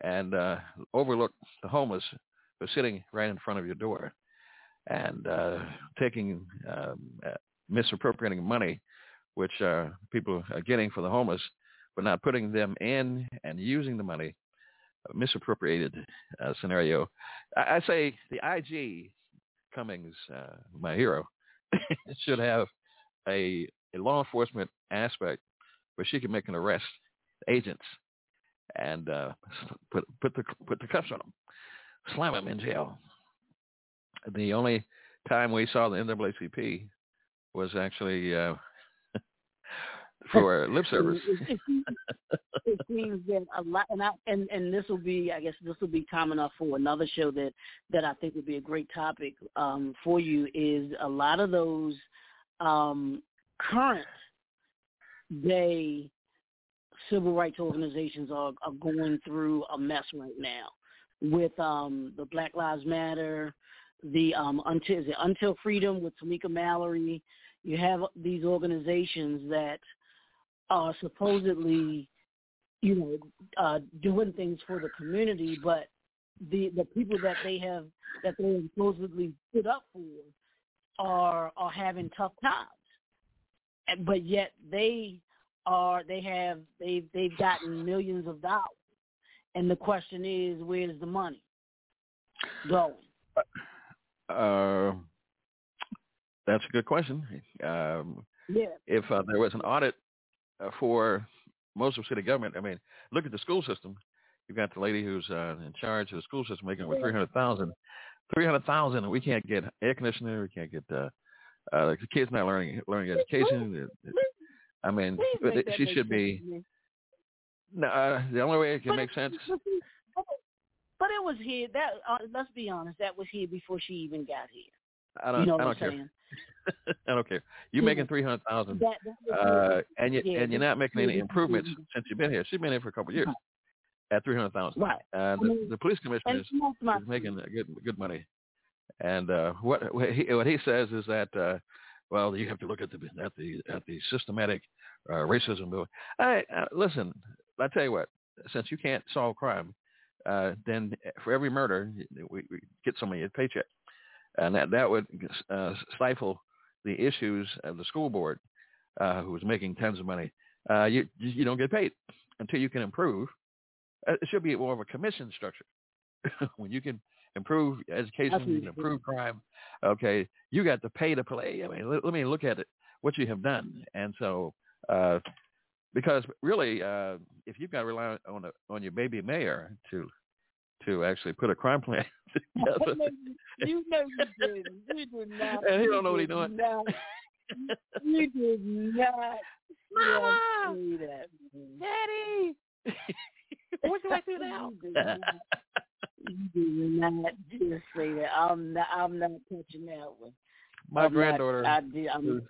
and 0.02 0.34
uh, 0.34 0.56
overlook 0.92 1.32
the 1.62 1.68
homeless 1.68 2.04
who 2.58 2.66
are 2.66 2.70
sitting 2.74 3.02
right 3.12 3.30
in 3.30 3.38
front 3.38 3.58
of 3.58 3.66
your 3.66 3.74
door 3.74 4.12
and 4.88 5.26
uh, 5.26 5.58
taking 5.98 6.44
um, 6.70 7.00
uh, 7.26 7.34
misappropriating 7.70 8.42
money, 8.42 8.80
which 9.34 9.52
uh, 9.62 9.86
people 10.12 10.42
are 10.52 10.60
getting 10.60 10.90
for 10.90 11.00
the 11.00 11.08
homeless, 11.08 11.40
but 11.96 12.04
not 12.04 12.22
putting 12.22 12.52
them 12.52 12.74
in 12.80 13.26
and 13.44 13.58
using 13.58 13.96
the 13.96 14.02
money. 14.02 14.34
Misappropriated 15.12 15.94
uh, 16.42 16.52
scenario. 16.60 17.08
I, 17.56 17.76
I 17.76 17.80
say 17.86 18.16
the 18.30 18.40
IG 18.42 19.10
Cummings, 19.74 20.14
uh, 20.34 20.56
my 20.78 20.94
hero, 20.94 21.24
should 22.24 22.38
have 22.38 22.68
a, 23.28 23.68
a 23.94 23.98
law 23.98 24.22
enforcement 24.22 24.70
aspect 24.90 25.42
where 25.96 26.04
she 26.04 26.20
can 26.20 26.30
make 26.30 26.48
an 26.48 26.54
arrest 26.54 26.84
agents 27.48 27.82
and 28.76 29.08
uh, 29.08 29.32
put 29.90 30.04
put 30.20 30.34
the 30.34 30.42
put 30.66 30.80
the 30.80 30.86
cuffs 30.86 31.10
on 31.12 31.18
them, 31.18 31.32
slam 32.14 32.32
them 32.34 32.48
in 32.48 32.58
jail. 32.58 32.98
The 34.34 34.52
only 34.52 34.84
time 35.28 35.52
we 35.52 35.66
saw 35.72 35.88
the 35.88 35.96
NAACP 35.96 36.86
was 37.52 37.70
actually 37.76 38.34
uh, 38.34 38.54
for 40.32 40.68
lip 40.70 40.86
service. 40.90 41.20
It, 41.26 41.50
it, 41.50 41.60
seems- 41.66 41.84
it 42.66 42.80
seems 42.88 43.26
that 43.26 43.44
a 43.58 43.62
lot, 43.62 43.86
and 43.90 44.02
I, 44.02 44.10
and 44.26 44.48
and 44.50 44.72
this 44.72 44.84
will 44.88 44.96
be, 44.98 45.32
I 45.32 45.40
guess, 45.40 45.54
this 45.62 45.76
will 45.80 45.88
be 45.88 46.06
time 46.10 46.32
enough 46.32 46.52
for 46.58 46.76
another 46.76 47.06
show 47.14 47.30
that 47.32 47.52
that 47.90 48.04
I 48.04 48.14
think 48.14 48.34
would 48.34 48.46
be 48.46 48.56
a 48.56 48.60
great 48.60 48.88
topic 48.94 49.34
um, 49.56 49.94
for 50.02 50.18
you. 50.20 50.48
Is 50.54 50.92
a 51.00 51.08
lot 51.08 51.40
of 51.40 51.50
those 51.50 51.94
um, 52.60 53.22
current 53.58 54.06
day 55.46 56.08
civil 57.10 57.34
rights 57.34 57.58
organizations 57.60 58.30
are 58.30 58.52
are 58.62 58.72
going 58.80 59.18
through 59.24 59.64
a 59.64 59.78
mess 59.78 60.04
right 60.14 60.38
now 60.38 60.68
with 61.20 61.58
um, 61.58 62.12
the 62.16 62.24
Black 62.26 62.52
Lives 62.54 62.84
Matter, 62.84 63.54
the 64.02 64.34
um, 64.34 64.62
until 64.66 64.98
is 65.00 65.08
it 65.08 65.16
Until 65.20 65.56
Freedom 65.62 66.02
with 66.02 66.12
Tamika 66.22 66.50
Mallory. 66.50 67.22
You 67.62 67.78
have 67.78 68.00
these 68.14 68.44
organizations 68.44 69.48
that 69.50 69.80
are 70.70 70.94
supposedly, 71.00 72.08
you 72.82 72.94
know, 72.94 73.18
uh, 73.56 73.78
doing 74.02 74.32
things 74.32 74.58
for 74.66 74.78
the 74.78 74.88
community, 74.96 75.58
but 75.62 75.88
the 76.50 76.70
the 76.76 76.84
people 76.84 77.18
that 77.22 77.36
they 77.44 77.58
have 77.58 77.86
that 78.22 78.34
they 78.38 78.54
have 78.54 78.62
supposedly 78.74 79.32
stood 79.50 79.66
up 79.66 79.84
for 79.92 80.00
are 80.98 81.52
are 81.56 81.70
having 81.70 82.10
tough 82.16 82.32
times, 82.42 82.68
but 84.04 84.24
yet 84.24 84.52
they 84.70 85.20
are 85.66 86.02
they 86.04 86.20
have 86.20 86.60
they've 86.80 87.06
they've 87.12 87.36
gotten 87.38 87.84
millions 87.84 88.26
of 88.26 88.40
dollars, 88.42 88.64
and 89.54 89.70
the 89.70 89.76
question 89.76 90.24
is 90.24 90.62
where's 90.62 90.98
the 91.00 91.06
money 91.06 91.42
going? 92.68 92.94
Uh, 94.28 94.92
that's 96.46 96.64
a 96.64 96.72
good 96.72 96.84
question. 96.84 97.22
Um, 97.62 98.24
Yeah. 98.48 98.66
if 98.86 99.10
uh, 99.10 99.22
there 99.26 99.38
was 99.38 99.54
an 99.54 99.60
audit 99.62 99.94
uh, 100.60 100.70
for 100.78 101.26
most 101.74 101.98
of 101.98 102.06
city 102.06 102.22
government, 102.22 102.54
I 102.56 102.60
mean, 102.60 102.78
look 103.12 103.26
at 103.26 103.32
the 103.32 103.38
school 103.38 103.62
system. 103.62 103.96
you've 104.48 104.56
got 104.56 104.72
the 104.74 104.80
lady 104.80 105.04
who's 105.04 105.28
uh, 105.30 105.56
in 105.64 105.72
charge 105.80 106.12
of 106.12 106.16
the 106.16 106.22
school 106.22 106.44
system 106.44 106.66
making 106.66 106.84
over 106.84 106.98
three 106.98 107.12
hundred 107.12 107.32
thousand. 107.32 107.72
Three 108.34 108.46
hundred 108.46 108.64
thousand, 108.64 108.98
and 109.04 109.10
we 109.10 109.20
can't 109.20 109.46
get 109.46 109.64
air 109.82 109.94
conditioner. 109.94 110.42
We 110.42 110.48
can't 110.48 110.72
get 110.72 110.84
uh, 110.90 111.08
uh, 111.72 111.86
the 111.86 111.96
kids 112.12 112.30
not 112.32 112.46
learning 112.46 112.80
learning 112.86 113.10
education. 113.12 113.88
I 114.82 114.90
mean, 114.90 115.18
but 115.42 115.54
she 115.76 115.86
should 115.94 116.08
be. 116.08 116.62
No, 117.74 117.88
uh, 117.88 118.22
the 118.32 118.40
only 118.40 118.58
way 118.58 118.74
it 118.74 118.82
can 118.82 118.96
make 118.96 119.12
sense. 119.12 119.34
But 119.46 121.08
it 121.10 121.22
was 121.22 121.36
here. 121.42 121.68
That 121.72 121.90
uh, 122.08 122.18
let's 122.32 122.50
be 122.54 122.70
honest, 122.70 122.98
that 122.98 123.16
was 123.16 123.26
here 123.30 123.48
before 123.48 123.78
she 123.80 123.94
even 123.94 124.20
got 124.20 124.48
here. 124.52 124.73
I 125.22 125.32
don't. 125.32 125.40
you 125.42 125.46
know 125.46 125.58
I 125.58 125.64
don't 125.64 125.78
care. 125.78 126.10
I 127.08 127.14
don't 127.14 127.28
care. 127.28 127.42
You're 127.72 127.84
making 127.84 128.06
three 128.06 128.22
hundred 128.22 128.42
thousand, 128.48 128.80
That, 128.80 128.96
that 129.04 129.38
was 129.38 129.82
uh, 129.98 130.02
and 130.02 130.14
you 130.14 130.22
Yeah, 130.24 130.40
and 130.40 130.52
you're 130.52 130.60
not 130.60 130.78
making 130.78 131.02
any 131.02 131.18
improvements 131.18 131.68
since 131.92 132.06
you've 132.08 132.18
been 132.18 132.30
here. 132.30 132.44
She's 132.48 132.60
been 132.60 132.70
here 132.70 132.80
for 132.80 132.88
a 132.88 132.92
couple 132.92 133.10
of 133.10 133.16
years 133.16 133.28
at 134.10 134.24
three 134.24 134.34
hundred 134.34 134.52
thousand. 134.52 134.80
Right. 134.80 135.00
Uh, 135.12 135.36
the, 135.36 135.66
the 135.70 135.78
police 135.78 135.98
commissioner 135.98 136.40
is, 136.40 136.46
is 136.46 137.08
making 137.08 137.40
good 137.52 137.68
good 137.84 137.98
money. 137.98 138.24
And 139.00 139.30
uh, 139.30 139.52
what 139.60 139.94
what 139.94 140.12
he, 140.12 140.32
what 140.32 140.46
he 140.46 140.58
says 140.64 140.88
is 140.90 141.04
that 141.06 141.28
uh, 141.36 141.58
well, 142.10 142.36
you 142.36 142.48
have 142.48 142.58
to 142.60 142.66
look 142.66 142.80
at 142.80 142.90
the 142.90 142.98
at 143.22 143.32
the 143.36 143.60
at 143.72 143.84
the 143.86 143.98
systematic 144.10 144.62
uh, 145.10 145.14
racism. 145.16 145.84
Right, 146.18 146.46
uh, 146.54 146.64
listen, 146.72 147.12
I 147.60 147.68
tell 147.68 147.82
you 147.82 147.92
what. 147.92 148.08
Since 148.52 148.72
you 148.72 148.76
can't 148.76 149.04
solve 149.12 149.36
crime, 149.36 149.72
uh, 150.26 150.52
then 150.66 150.92
for 151.22 151.32
every 151.32 151.50
murder, 151.50 151.92
we, 152.28 152.42
we 152.50 152.58
get 152.84 152.96
some 152.98 153.12
of 153.12 153.18
your 153.18 153.28
paycheck, 153.28 153.64
and 154.38 154.54
that 154.54 154.70
that 154.70 154.88
would 154.88 155.06
uh, 155.50 155.74
stifle 155.94 156.40
the 156.84 156.94
issues 157.00 157.48
of 157.64 157.76
the 157.76 157.84
school 157.84 158.10
board, 158.10 158.38
uh, 159.00 159.22
who 159.22 159.34
is 159.36 159.42
making 159.44 159.74
tons 159.76 159.98
of 159.98 160.06
money. 160.06 160.30
Uh, 160.70 160.84
you 160.84 161.06
you 161.18 161.44
don't 161.44 161.58
get 161.58 161.70
paid 161.70 161.92
until 162.40 162.60
you 162.60 162.68
can 162.70 162.82
improve. 162.82 163.28
Uh, 164.08 164.12
It 164.20 164.28
should 164.28 164.42
be 164.42 164.56
more 164.56 164.72
of 164.72 164.80
a 164.80 164.84
commission 164.84 165.30
structure. 165.34 165.64
when 166.56 166.70
you 166.72 166.80
can 166.80 167.00
improve 167.36 167.78
education, 167.90 168.32
you 168.48 168.60
can 168.60 168.68
improve 168.68 169.02
crime. 169.02 169.42
Okay, 169.84 170.28
you 170.50 170.64
got 170.64 170.80
to 170.82 170.90
pay 170.90 171.14
to 171.14 171.24
play. 171.24 171.62
I 171.64 171.68
mean, 171.68 171.90
let, 171.90 172.04
let 172.04 172.14
me 172.14 172.24
look 172.24 172.44
at 172.44 172.58
it, 172.58 172.66
what 173.02 173.18
you 173.18 173.26
have 173.26 173.42
done. 173.42 173.84
And 173.94 174.14
so, 174.18 174.54
uh, 174.88 175.20
because 175.94 176.24
really, 176.42 176.82
uh, 176.82 177.18
if 177.46 177.58
you've 177.58 177.70
got 177.70 177.80
to 177.80 177.86
rely 177.86 178.16
on 178.28 178.44
a, 178.44 178.50
on 178.70 178.82
your 178.82 178.92
baby 178.92 179.20
mayor 179.22 179.76
to 179.90 180.08
to 180.86 181.04
actually 181.04 181.32
put 181.32 181.50
a 181.50 181.54
crime 181.54 181.80
plan 181.80 182.04
together, 182.56 182.96
you 183.58 183.84
know 183.90 184.02
you 184.18 184.24
didn't. 184.40 184.66
You 184.96 185.06
did 185.06 185.30
not. 185.38 185.68
And 185.70 185.80
he 185.80 185.86
don't 185.86 186.04
know 186.04 186.12
what 186.12 186.20
you 186.20 186.22
he 186.22 186.26
doing. 186.34 186.50
did 186.50 186.58
not. 186.58 186.84
You 188.04 188.30
did 188.30 188.96
not. 188.96 189.38
Mama. 189.92 190.38
Daddy, 191.80 192.54
what 193.82 194.02
do 194.02 194.10
I 194.10 194.20
do 194.26 194.38
now? 194.40 194.70
You 194.82 194.92
did 194.92 194.94
not. 194.94 195.18
You 196.28 196.48
did 196.54 197.00
not 197.00 197.32
just 197.50 197.84
say 197.96 198.12
that. 198.14 198.30
I'm 198.36 198.72
not. 198.72 198.86
I'm 198.94 199.18
not 199.18 199.30
touching 199.48 199.86
that 199.86 200.06
one. 200.18 200.32
my 200.90 201.04
I'm 201.04 201.12
not- 201.12 201.12
granddaughter, 201.12 201.66
I 201.66 201.80
did. 201.80 202.08
I'm, 202.08 202.42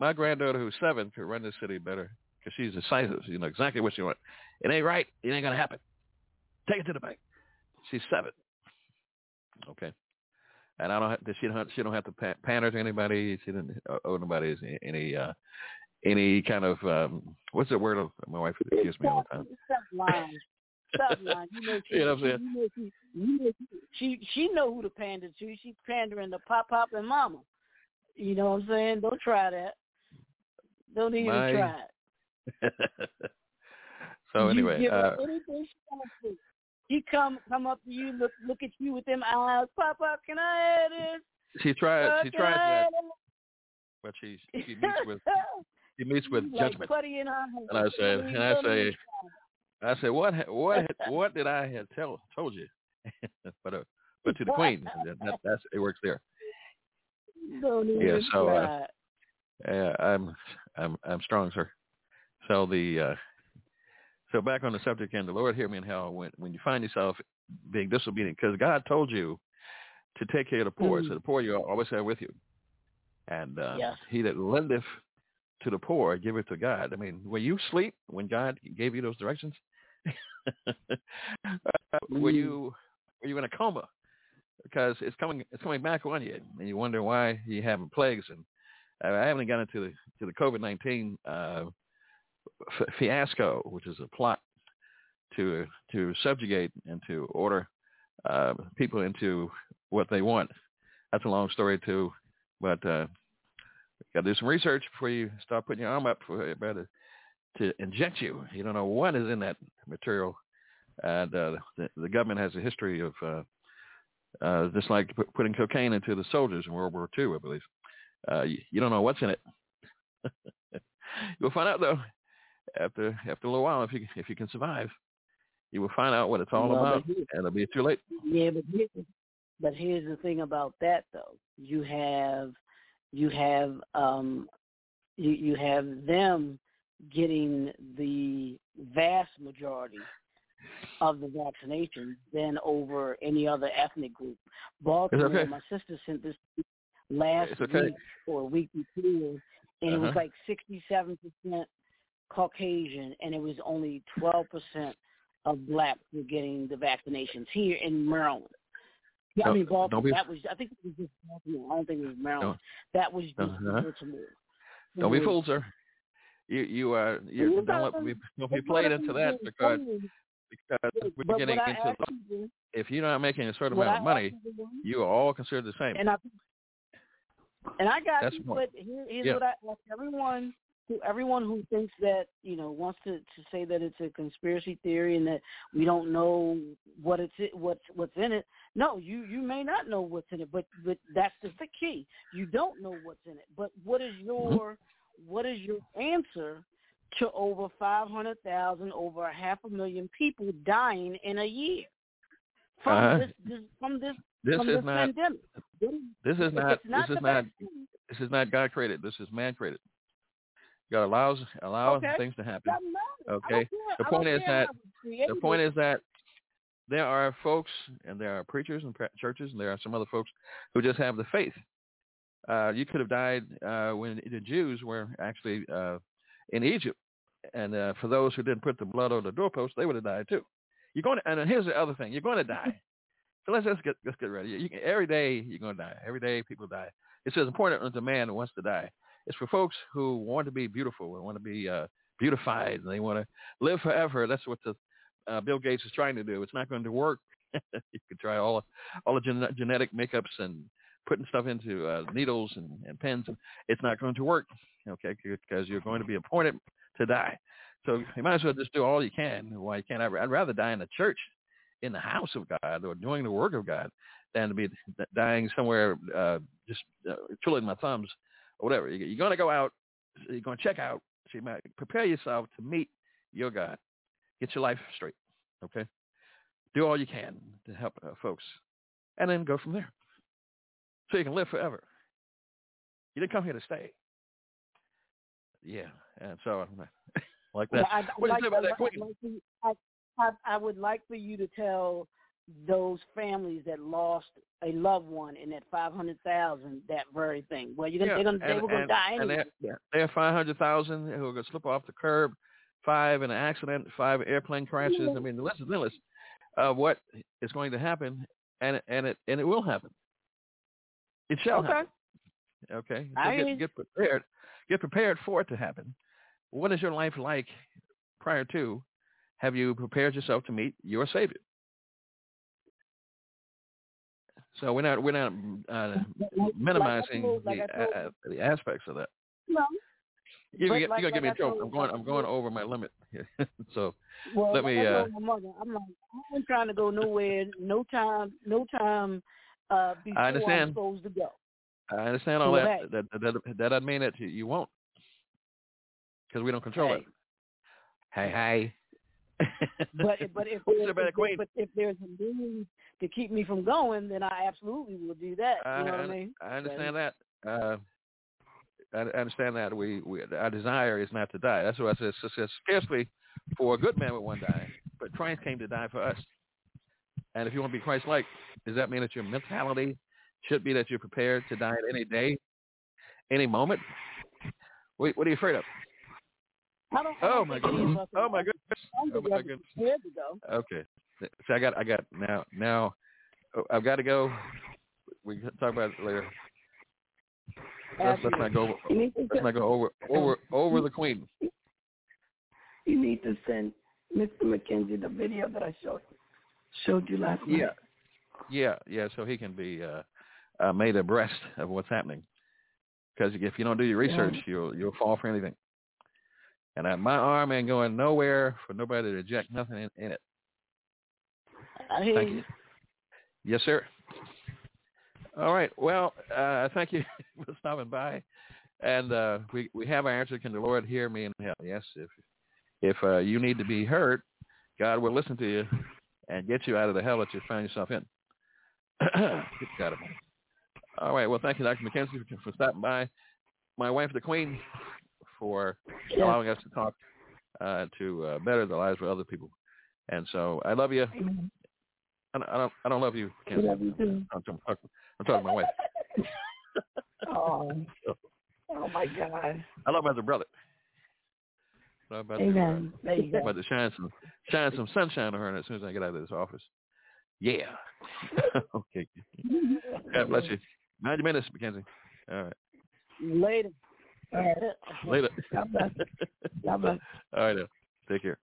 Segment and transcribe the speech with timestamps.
[0.00, 3.22] my granddaughter who's seven could run this city better because she's decisive.
[3.26, 4.20] You know exactly what she wants.
[4.60, 5.06] It ain't right.
[5.22, 5.78] It ain't gonna happen.
[6.70, 7.18] Take it to the bank.
[7.90, 8.30] She's seven.
[9.68, 9.92] Okay.
[10.80, 11.10] And I don't.
[11.10, 11.68] Have, she don't.
[11.74, 13.38] She don't have to pa- pander to anybody.
[13.44, 15.32] She didn't owe nobody any uh,
[16.04, 17.22] any kind of um,
[17.52, 17.98] what's the word?
[17.98, 19.46] Of, my wife accused me all the time.
[19.64, 20.38] Stop lying.
[20.94, 21.48] Stop lying.
[21.52, 21.94] You know she.
[21.96, 22.38] You know what I'm saying?
[22.40, 23.52] you know she, you know
[23.92, 24.20] she.
[24.34, 25.56] She know who to pander to.
[25.62, 27.38] She's pandering to Pop Pop and Mama.
[28.14, 29.00] You know what I'm saying?
[29.00, 29.74] Don't try that.
[30.94, 31.74] Don't even My- try
[32.62, 32.72] it.
[34.32, 36.36] so You anyway, give her uh, anything she wants to.
[36.90, 39.66] She come come up to you, look look at you with them eyes.
[39.76, 41.62] Pop, can I have this?
[41.62, 42.06] she tried.
[42.06, 42.90] Uh, She tried I that,
[44.02, 45.20] but she she meets with
[45.98, 46.90] she meets with like judgment.
[47.70, 48.96] And I said, and I say,
[49.82, 52.66] I said, what, what, what did I have tell told you?
[53.64, 53.82] but, uh,
[54.24, 56.20] but to the queen, that, that, that's it works there.
[57.60, 58.86] Don't Yeah, so, uh.
[59.66, 60.36] Yeah, I'm,
[60.76, 61.70] I'm, I'm strong, sir.
[62.46, 63.14] So the, uh,
[64.32, 66.58] so back on the subject, and the Lord hear me in hell when when you
[66.64, 67.16] find yourself
[67.70, 69.38] being disobedient, because God told you
[70.18, 71.08] to take care of the poor, Mm.
[71.08, 72.32] so the poor you always have with you,
[73.28, 73.96] and uh, Yes.
[74.10, 74.84] he that lendeth
[75.62, 76.92] to the poor giveth to God.
[76.92, 79.54] I mean, when you sleep, when God gave you those directions,
[80.66, 80.72] uh,
[82.08, 82.34] were Mm.
[82.34, 82.74] you
[83.22, 83.88] were you in a coma?
[84.62, 88.26] Because it's coming it's coming back on you, and you wonder why you having plagues.
[88.28, 88.44] And
[89.04, 91.64] uh, I haven't gotten to the to the COVID nineteen uh,
[92.98, 94.40] fiasco, which is a plot
[95.36, 97.68] to to subjugate and to order
[98.28, 99.50] uh, people into
[99.90, 100.50] what they want.
[101.12, 102.12] That's a long story too,
[102.60, 103.06] but uh,
[104.14, 106.86] got to do some research before you start putting your arm up for everybody
[107.58, 108.44] to inject you.
[108.52, 109.56] You don't know what is in that
[109.86, 110.36] material,
[111.02, 113.42] and uh, the, the government has a history of uh,
[114.44, 117.62] uh, just like pu- putting cocaine into the soldiers in World War II, I believe.
[118.30, 119.40] Uh, you don't know what's in it.
[121.40, 121.98] You'll find out though
[122.78, 124.90] after after a little while if you if you can survive.
[125.70, 128.00] You will find out what it's all Well, about, and it'll be too late.
[128.24, 128.86] Yeah, but here,
[129.60, 131.36] but here's the thing about that though.
[131.58, 132.52] You have
[133.12, 134.48] you have um
[135.16, 136.58] you you have them
[137.14, 138.56] getting the
[138.94, 139.98] vast majority
[141.00, 144.36] of the vaccination than over any other ethnic group.
[144.82, 145.50] Baltimore, okay.
[145.50, 146.34] my sister sent this
[147.10, 147.82] last okay.
[147.82, 147.94] week
[148.26, 149.36] or a week before,
[149.82, 150.18] and it was Uh-huh.
[150.20, 151.68] like sixty-seven percent
[152.30, 154.94] Caucasian, and it was only twelve percent
[155.44, 158.44] of blacks were getting the vaccinations here in Maryland.
[159.34, 160.02] Yeah, I mean Baltimore.
[160.02, 161.72] be- that was I think it was just Baltimore.
[161.72, 162.58] I don't think it was Maryland.
[162.94, 163.80] Don't- that was just Uh-huh.
[163.82, 164.20] Baltimore.
[164.98, 165.64] Don't be fooled, sir.
[166.48, 169.80] You you uh you don't let gotta- be, don't be played into that because
[170.50, 171.94] because we're getting into
[172.28, 175.06] to- if you're not making a certain amount of money, you to do, you are
[175.08, 175.94] all considered the same.
[175.96, 176.16] and I
[177.78, 179.34] and I got That's you, the but here, here's Yeah.
[179.34, 180.54] what I ask everyone
[180.88, 184.78] to everyone who thinks that you know wants to to say that it's a conspiracy
[184.82, 185.40] theory and that
[185.74, 186.58] we don't know
[187.02, 188.46] what it's what's what's in it.
[188.74, 192.06] No, you you may not know what's in it, but but that's the, the key.
[192.34, 193.46] You don't know what's in it.
[193.56, 194.76] But what is your
[195.26, 196.62] what is your answer
[197.18, 201.84] to over 500,000, over a half a million people dying in a year
[202.84, 203.18] from Uh-huh.
[203.18, 204.14] this, this from this
[204.44, 205.40] This from is this not- pandemic.
[205.80, 206.78] This is If not.
[206.84, 207.44] this is not.
[207.44, 209.00] vaccine, This is not God created.
[209.02, 209.80] This is man created.
[210.90, 212.14] God allows allow Okay.
[212.16, 212.72] things to happen.
[212.72, 213.40] doesn't matter.
[213.50, 213.68] I Okay.
[213.98, 215.36] The point is that how it was created.
[215.36, 216.00] the point is that
[216.88, 217.70] there are folks
[218.06, 220.30] and there are preachers and pre- churches and there are some other folks
[220.74, 221.52] who just have the faith.
[222.48, 225.98] Uh, you could have died uh, when the Jews were actually uh,
[226.54, 226.96] in Egypt,
[227.52, 230.04] and uh, for those who didn't put the blood on the doorpost, they would have
[230.04, 230.42] died too.
[230.94, 232.80] You're going to, and here's the other thing: you're going to die.
[233.44, 234.48] So let's just get let's get ready.
[234.48, 235.96] You, can- every day you're going to die.
[236.06, 236.88] Every day people die.
[237.26, 238.90] It says important unto man who wants to die.
[239.28, 241.86] It's for folks who want to be beautiful and want to be uh,
[242.18, 243.26] beautified and they want to
[243.60, 244.26] live forever.
[244.26, 244.74] That's what the
[245.30, 246.42] uh, Bill Gates is trying to do.
[246.42, 247.20] It's not going to work.
[247.54, 248.64] you could try all
[249.06, 250.64] all the gen- genetic makeups and
[251.06, 253.26] putting stuff into uh, needles and, and pens.
[253.68, 254.46] It's not going to work.
[254.88, 256.54] Okay, because you're going to be appointed
[256.96, 257.38] to die.
[257.84, 260.00] So you might as well just do all you can while you can.
[260.00, 261.18] I'd I'd rather die in the church,
[261.82, 263.90] in the house of God, or doing the work of God,
[264.34, 264.68] than to be
[265.14, 268.08] dying somewhere uh, just uh, twiddling my thumbs
[268.58, 268.88] or whatever.
[268.88, 269.72] You- You're going to go out.
[270.28, 271.00] You're going to check out.
[271.30, 272.88] So you might prepare yourself to meet
[273.32, 273.76] your God.
[274.40, 275.14] Get your life straight.
[275.64, 275.84] Okay.
[276.74, 277.36] Do all you can
[277.66, 278.44] to help uh, folks,
[279.18, 279.90] and then go from there.
[281.10, 281.82] So you can live forever.
[283.14, 283.92] You didn't come here to stay.
[285.64, 285.88] Yeah,
[286.20, 286.66] and so
[287.54, 287.76] like that.
[287.76, 289.40] Well, I, what do like, you say about that queen?
[289.64, 289.72] I,
[290.18, 292.06] I, I would like for you to tell
[292.66, 294.26] those families that lost
[294.64, 297.74] a loved one in that five hundred thousand that very thing.
[297.76, 299.44] Well, you're gonna, they're gonna, they and- were going to and- die and anyway.
[299.60, 302.32] there- There are five hundred thousand who are going to slip off the curb,
[302.84, 305.08] five in an accident, five airplane crashes.
[305.14, 305.92] I mean, the list is endless
[306.56, 306.98] of uh, what
[307.42, 308.26] is going to happen,
[308.60, 309.90] and it, and it and it will happen.
[311.30, 311.68] It shall Okay.
[311.68, 311.86] happen.
[312.72, 314.24] Okay, so get, get prepared.
[314.68, 315.94] Get prepared for it to happen.
[316.50, 317.46] What is your life like
[318.20, 318.82] prior to?
[319.36, 321.36] Have you prepared yourself to meet your Savior?
[324.60, 325.32] So we're not we're not
[325.68, 325.96] uh,
[326.58, 329.08] minimizing like I the, told- uh, the aspects of that.
[329.48, 329.64] No.
[330.56, 331.58] You, But you, like- you're gonna give me like a I joke.
[331.62, 331.90] I'm going.
[331.90, 332.90] I'm going over my limit.
[333.12, 333.28] here.
[333.74, 333.94] so
[334.34, 334.80] Well, let me.
[334.80, 335.82] I Uh, my mother, I'm like,
[336.32, 337.44] I ain't trying to go nowhere.
[337.60, 338.32] No time.
[338.46, 339.22] No time.
[339.70, 340.70] Uh, before I'm understand.
[340.70, 341.32] supposed to go.
[341.92, 342.90] I understand all that.
[342.90, 343.20] That, that.
[343.20, 344.68] That that doesn't mean that you, you won't,
[346.26, 347.02] because we don't control it.
[348.14, 348.74] Hey, hey.
[349.94, 351.36] But if- but if, Who's there's, if, queen?
[351.36, 352.66] but if there's a need
[353.00, 355.56] to keep me from going, then I absolutely will do that.
[355.64, 356.34] I, You know what I- I mean?
[356.40, 357.14] I understand that.
[357.46, 357.76] Uh,
[358.94, 359.74] I, I understand that.
[359.74, 361.62] We, we our desire is not to die.
[361.62, 362.08] That's what I said.
[362.22, 363.08] It says scarcely
[363.56, 364.68] for a good man would one die,
[364.98, 366.16] but Christ came to die for us.
[367.34, 368.24] And if you want to be Christ-like,
[368.66, 369.96] does that mean that your mentality
[370.42, 372.36] should be that you're prepared to die at any day,
[373.30, 373.80] any moment?
[374.96, 375.62] What, what are you afraid of?
[376.96, 378.08] I don't, Oh my any of goodness!
[378.16, 378.62] Oh my goodness!
[378.96, 379.60] Oh my goodness!
[379.74, 380.56] prepared to go.
[380.56, 380.84] Okay.
[381.46, 382.94] So I got, I got now, now,
[383.56, 384.32] oh, I've got to go.
[385.24, 386.26] We can talk about it later.
[387.98, 388.74] Let's, let's not go.
[388.88, 391.26] You need to Let's not go over, over, over the queen.
[391.40, 393.72] You need to send
[394.16, 394.44] Mr.
[394.44, 396.00] McKenzie the video that I showed
[396.86, 397.58] showed you last night.
[397.58, 397.66] Yeah,
[398.50, 399.08] yeah, yeah.
[399.16, 400.02] So he can be uh,
[400.60, 402.22] uh, made abreast of what's happening.
[403.16, 404.42] Because if you don't do your research, Yeah.
[404.46, 405.54] you'll you'll fall for anything.
[406.76, 410.20] And uh, my arm ain't going nowhere for nobody to eject nothing in, in it.
[411.90, 412.36] I hear Thank you.
[412.36, 412.44] you.
[413.44, 413.84] Yes, sir.
[415.36, 415.70] All right.
[415.76, 417.02] Well, uh, thank you
[417.44, 418.22] for stopping by.
[418.80, 420.38] And uh, we we have our answer.
[420.38, 421.54] Can the Lord hear me in hell?
[421.62, 421.82] Yes.
[421.96, 422.08] If
[422.82, 424.22] if uh, you need to be heard,
[424.78, 425.66] God will listen to you
[426.28, 428.04] and get you out of the hell that you find yourself in.
[429.00, 430.14] Good God Almighty.
[430.98, 431.26] All right.
[431.26, 431.84] Well, thank you, Dr.
[431.84, 433.08] McKenzie, for, for stopping by.
[433.76, 434.58] My wife, the Queen,
[435.38, 435.76] for
[436.10, 436.24] Yeah.
[436.24, 436.94] allowing us to talk
[437.60, 439.50] uh, to uh, better the lives of other people.
[440.10, 441.06] And so I love you.
[441.16, 441.50] Amen.
[442.34, 443.30] I don't, I don't, I don't love you.
[443.50, 444.22] I love you too.
[444.32, 445.66] I'm, talking- I'm talking to my wife.
[447.30, 447.70] Oh,
[448.70, 449.64] oh my God.
[449.86, 450.44] I love my other brother.
[452.10, 452.92] I'm about Amen.
[452.92, 453.38] To, There you I'm go.
[453.50, 454.10] about to shine some,
[454.50, 456.62] shine some sunshine on her as soon as I get out of this office.
[457.40, 457.66] Yeah.
[458.74, 459.06] okay.
[460.14, 460.58] God bless you.
[461.02, 461.84] Mind your minutes, Mackenzie.
[462.32, 462.52] All right.
[463.20, 463.70] Later.
[464.34, 464.56] All right.
[465.06, 465.28] Later.
[465.52, 465.90] God bless.
[466.64, 466.98] God bless.
[467.36, 467.56] All right.
[467.56, 467.66] now.
[468.08, 468.38] Take care.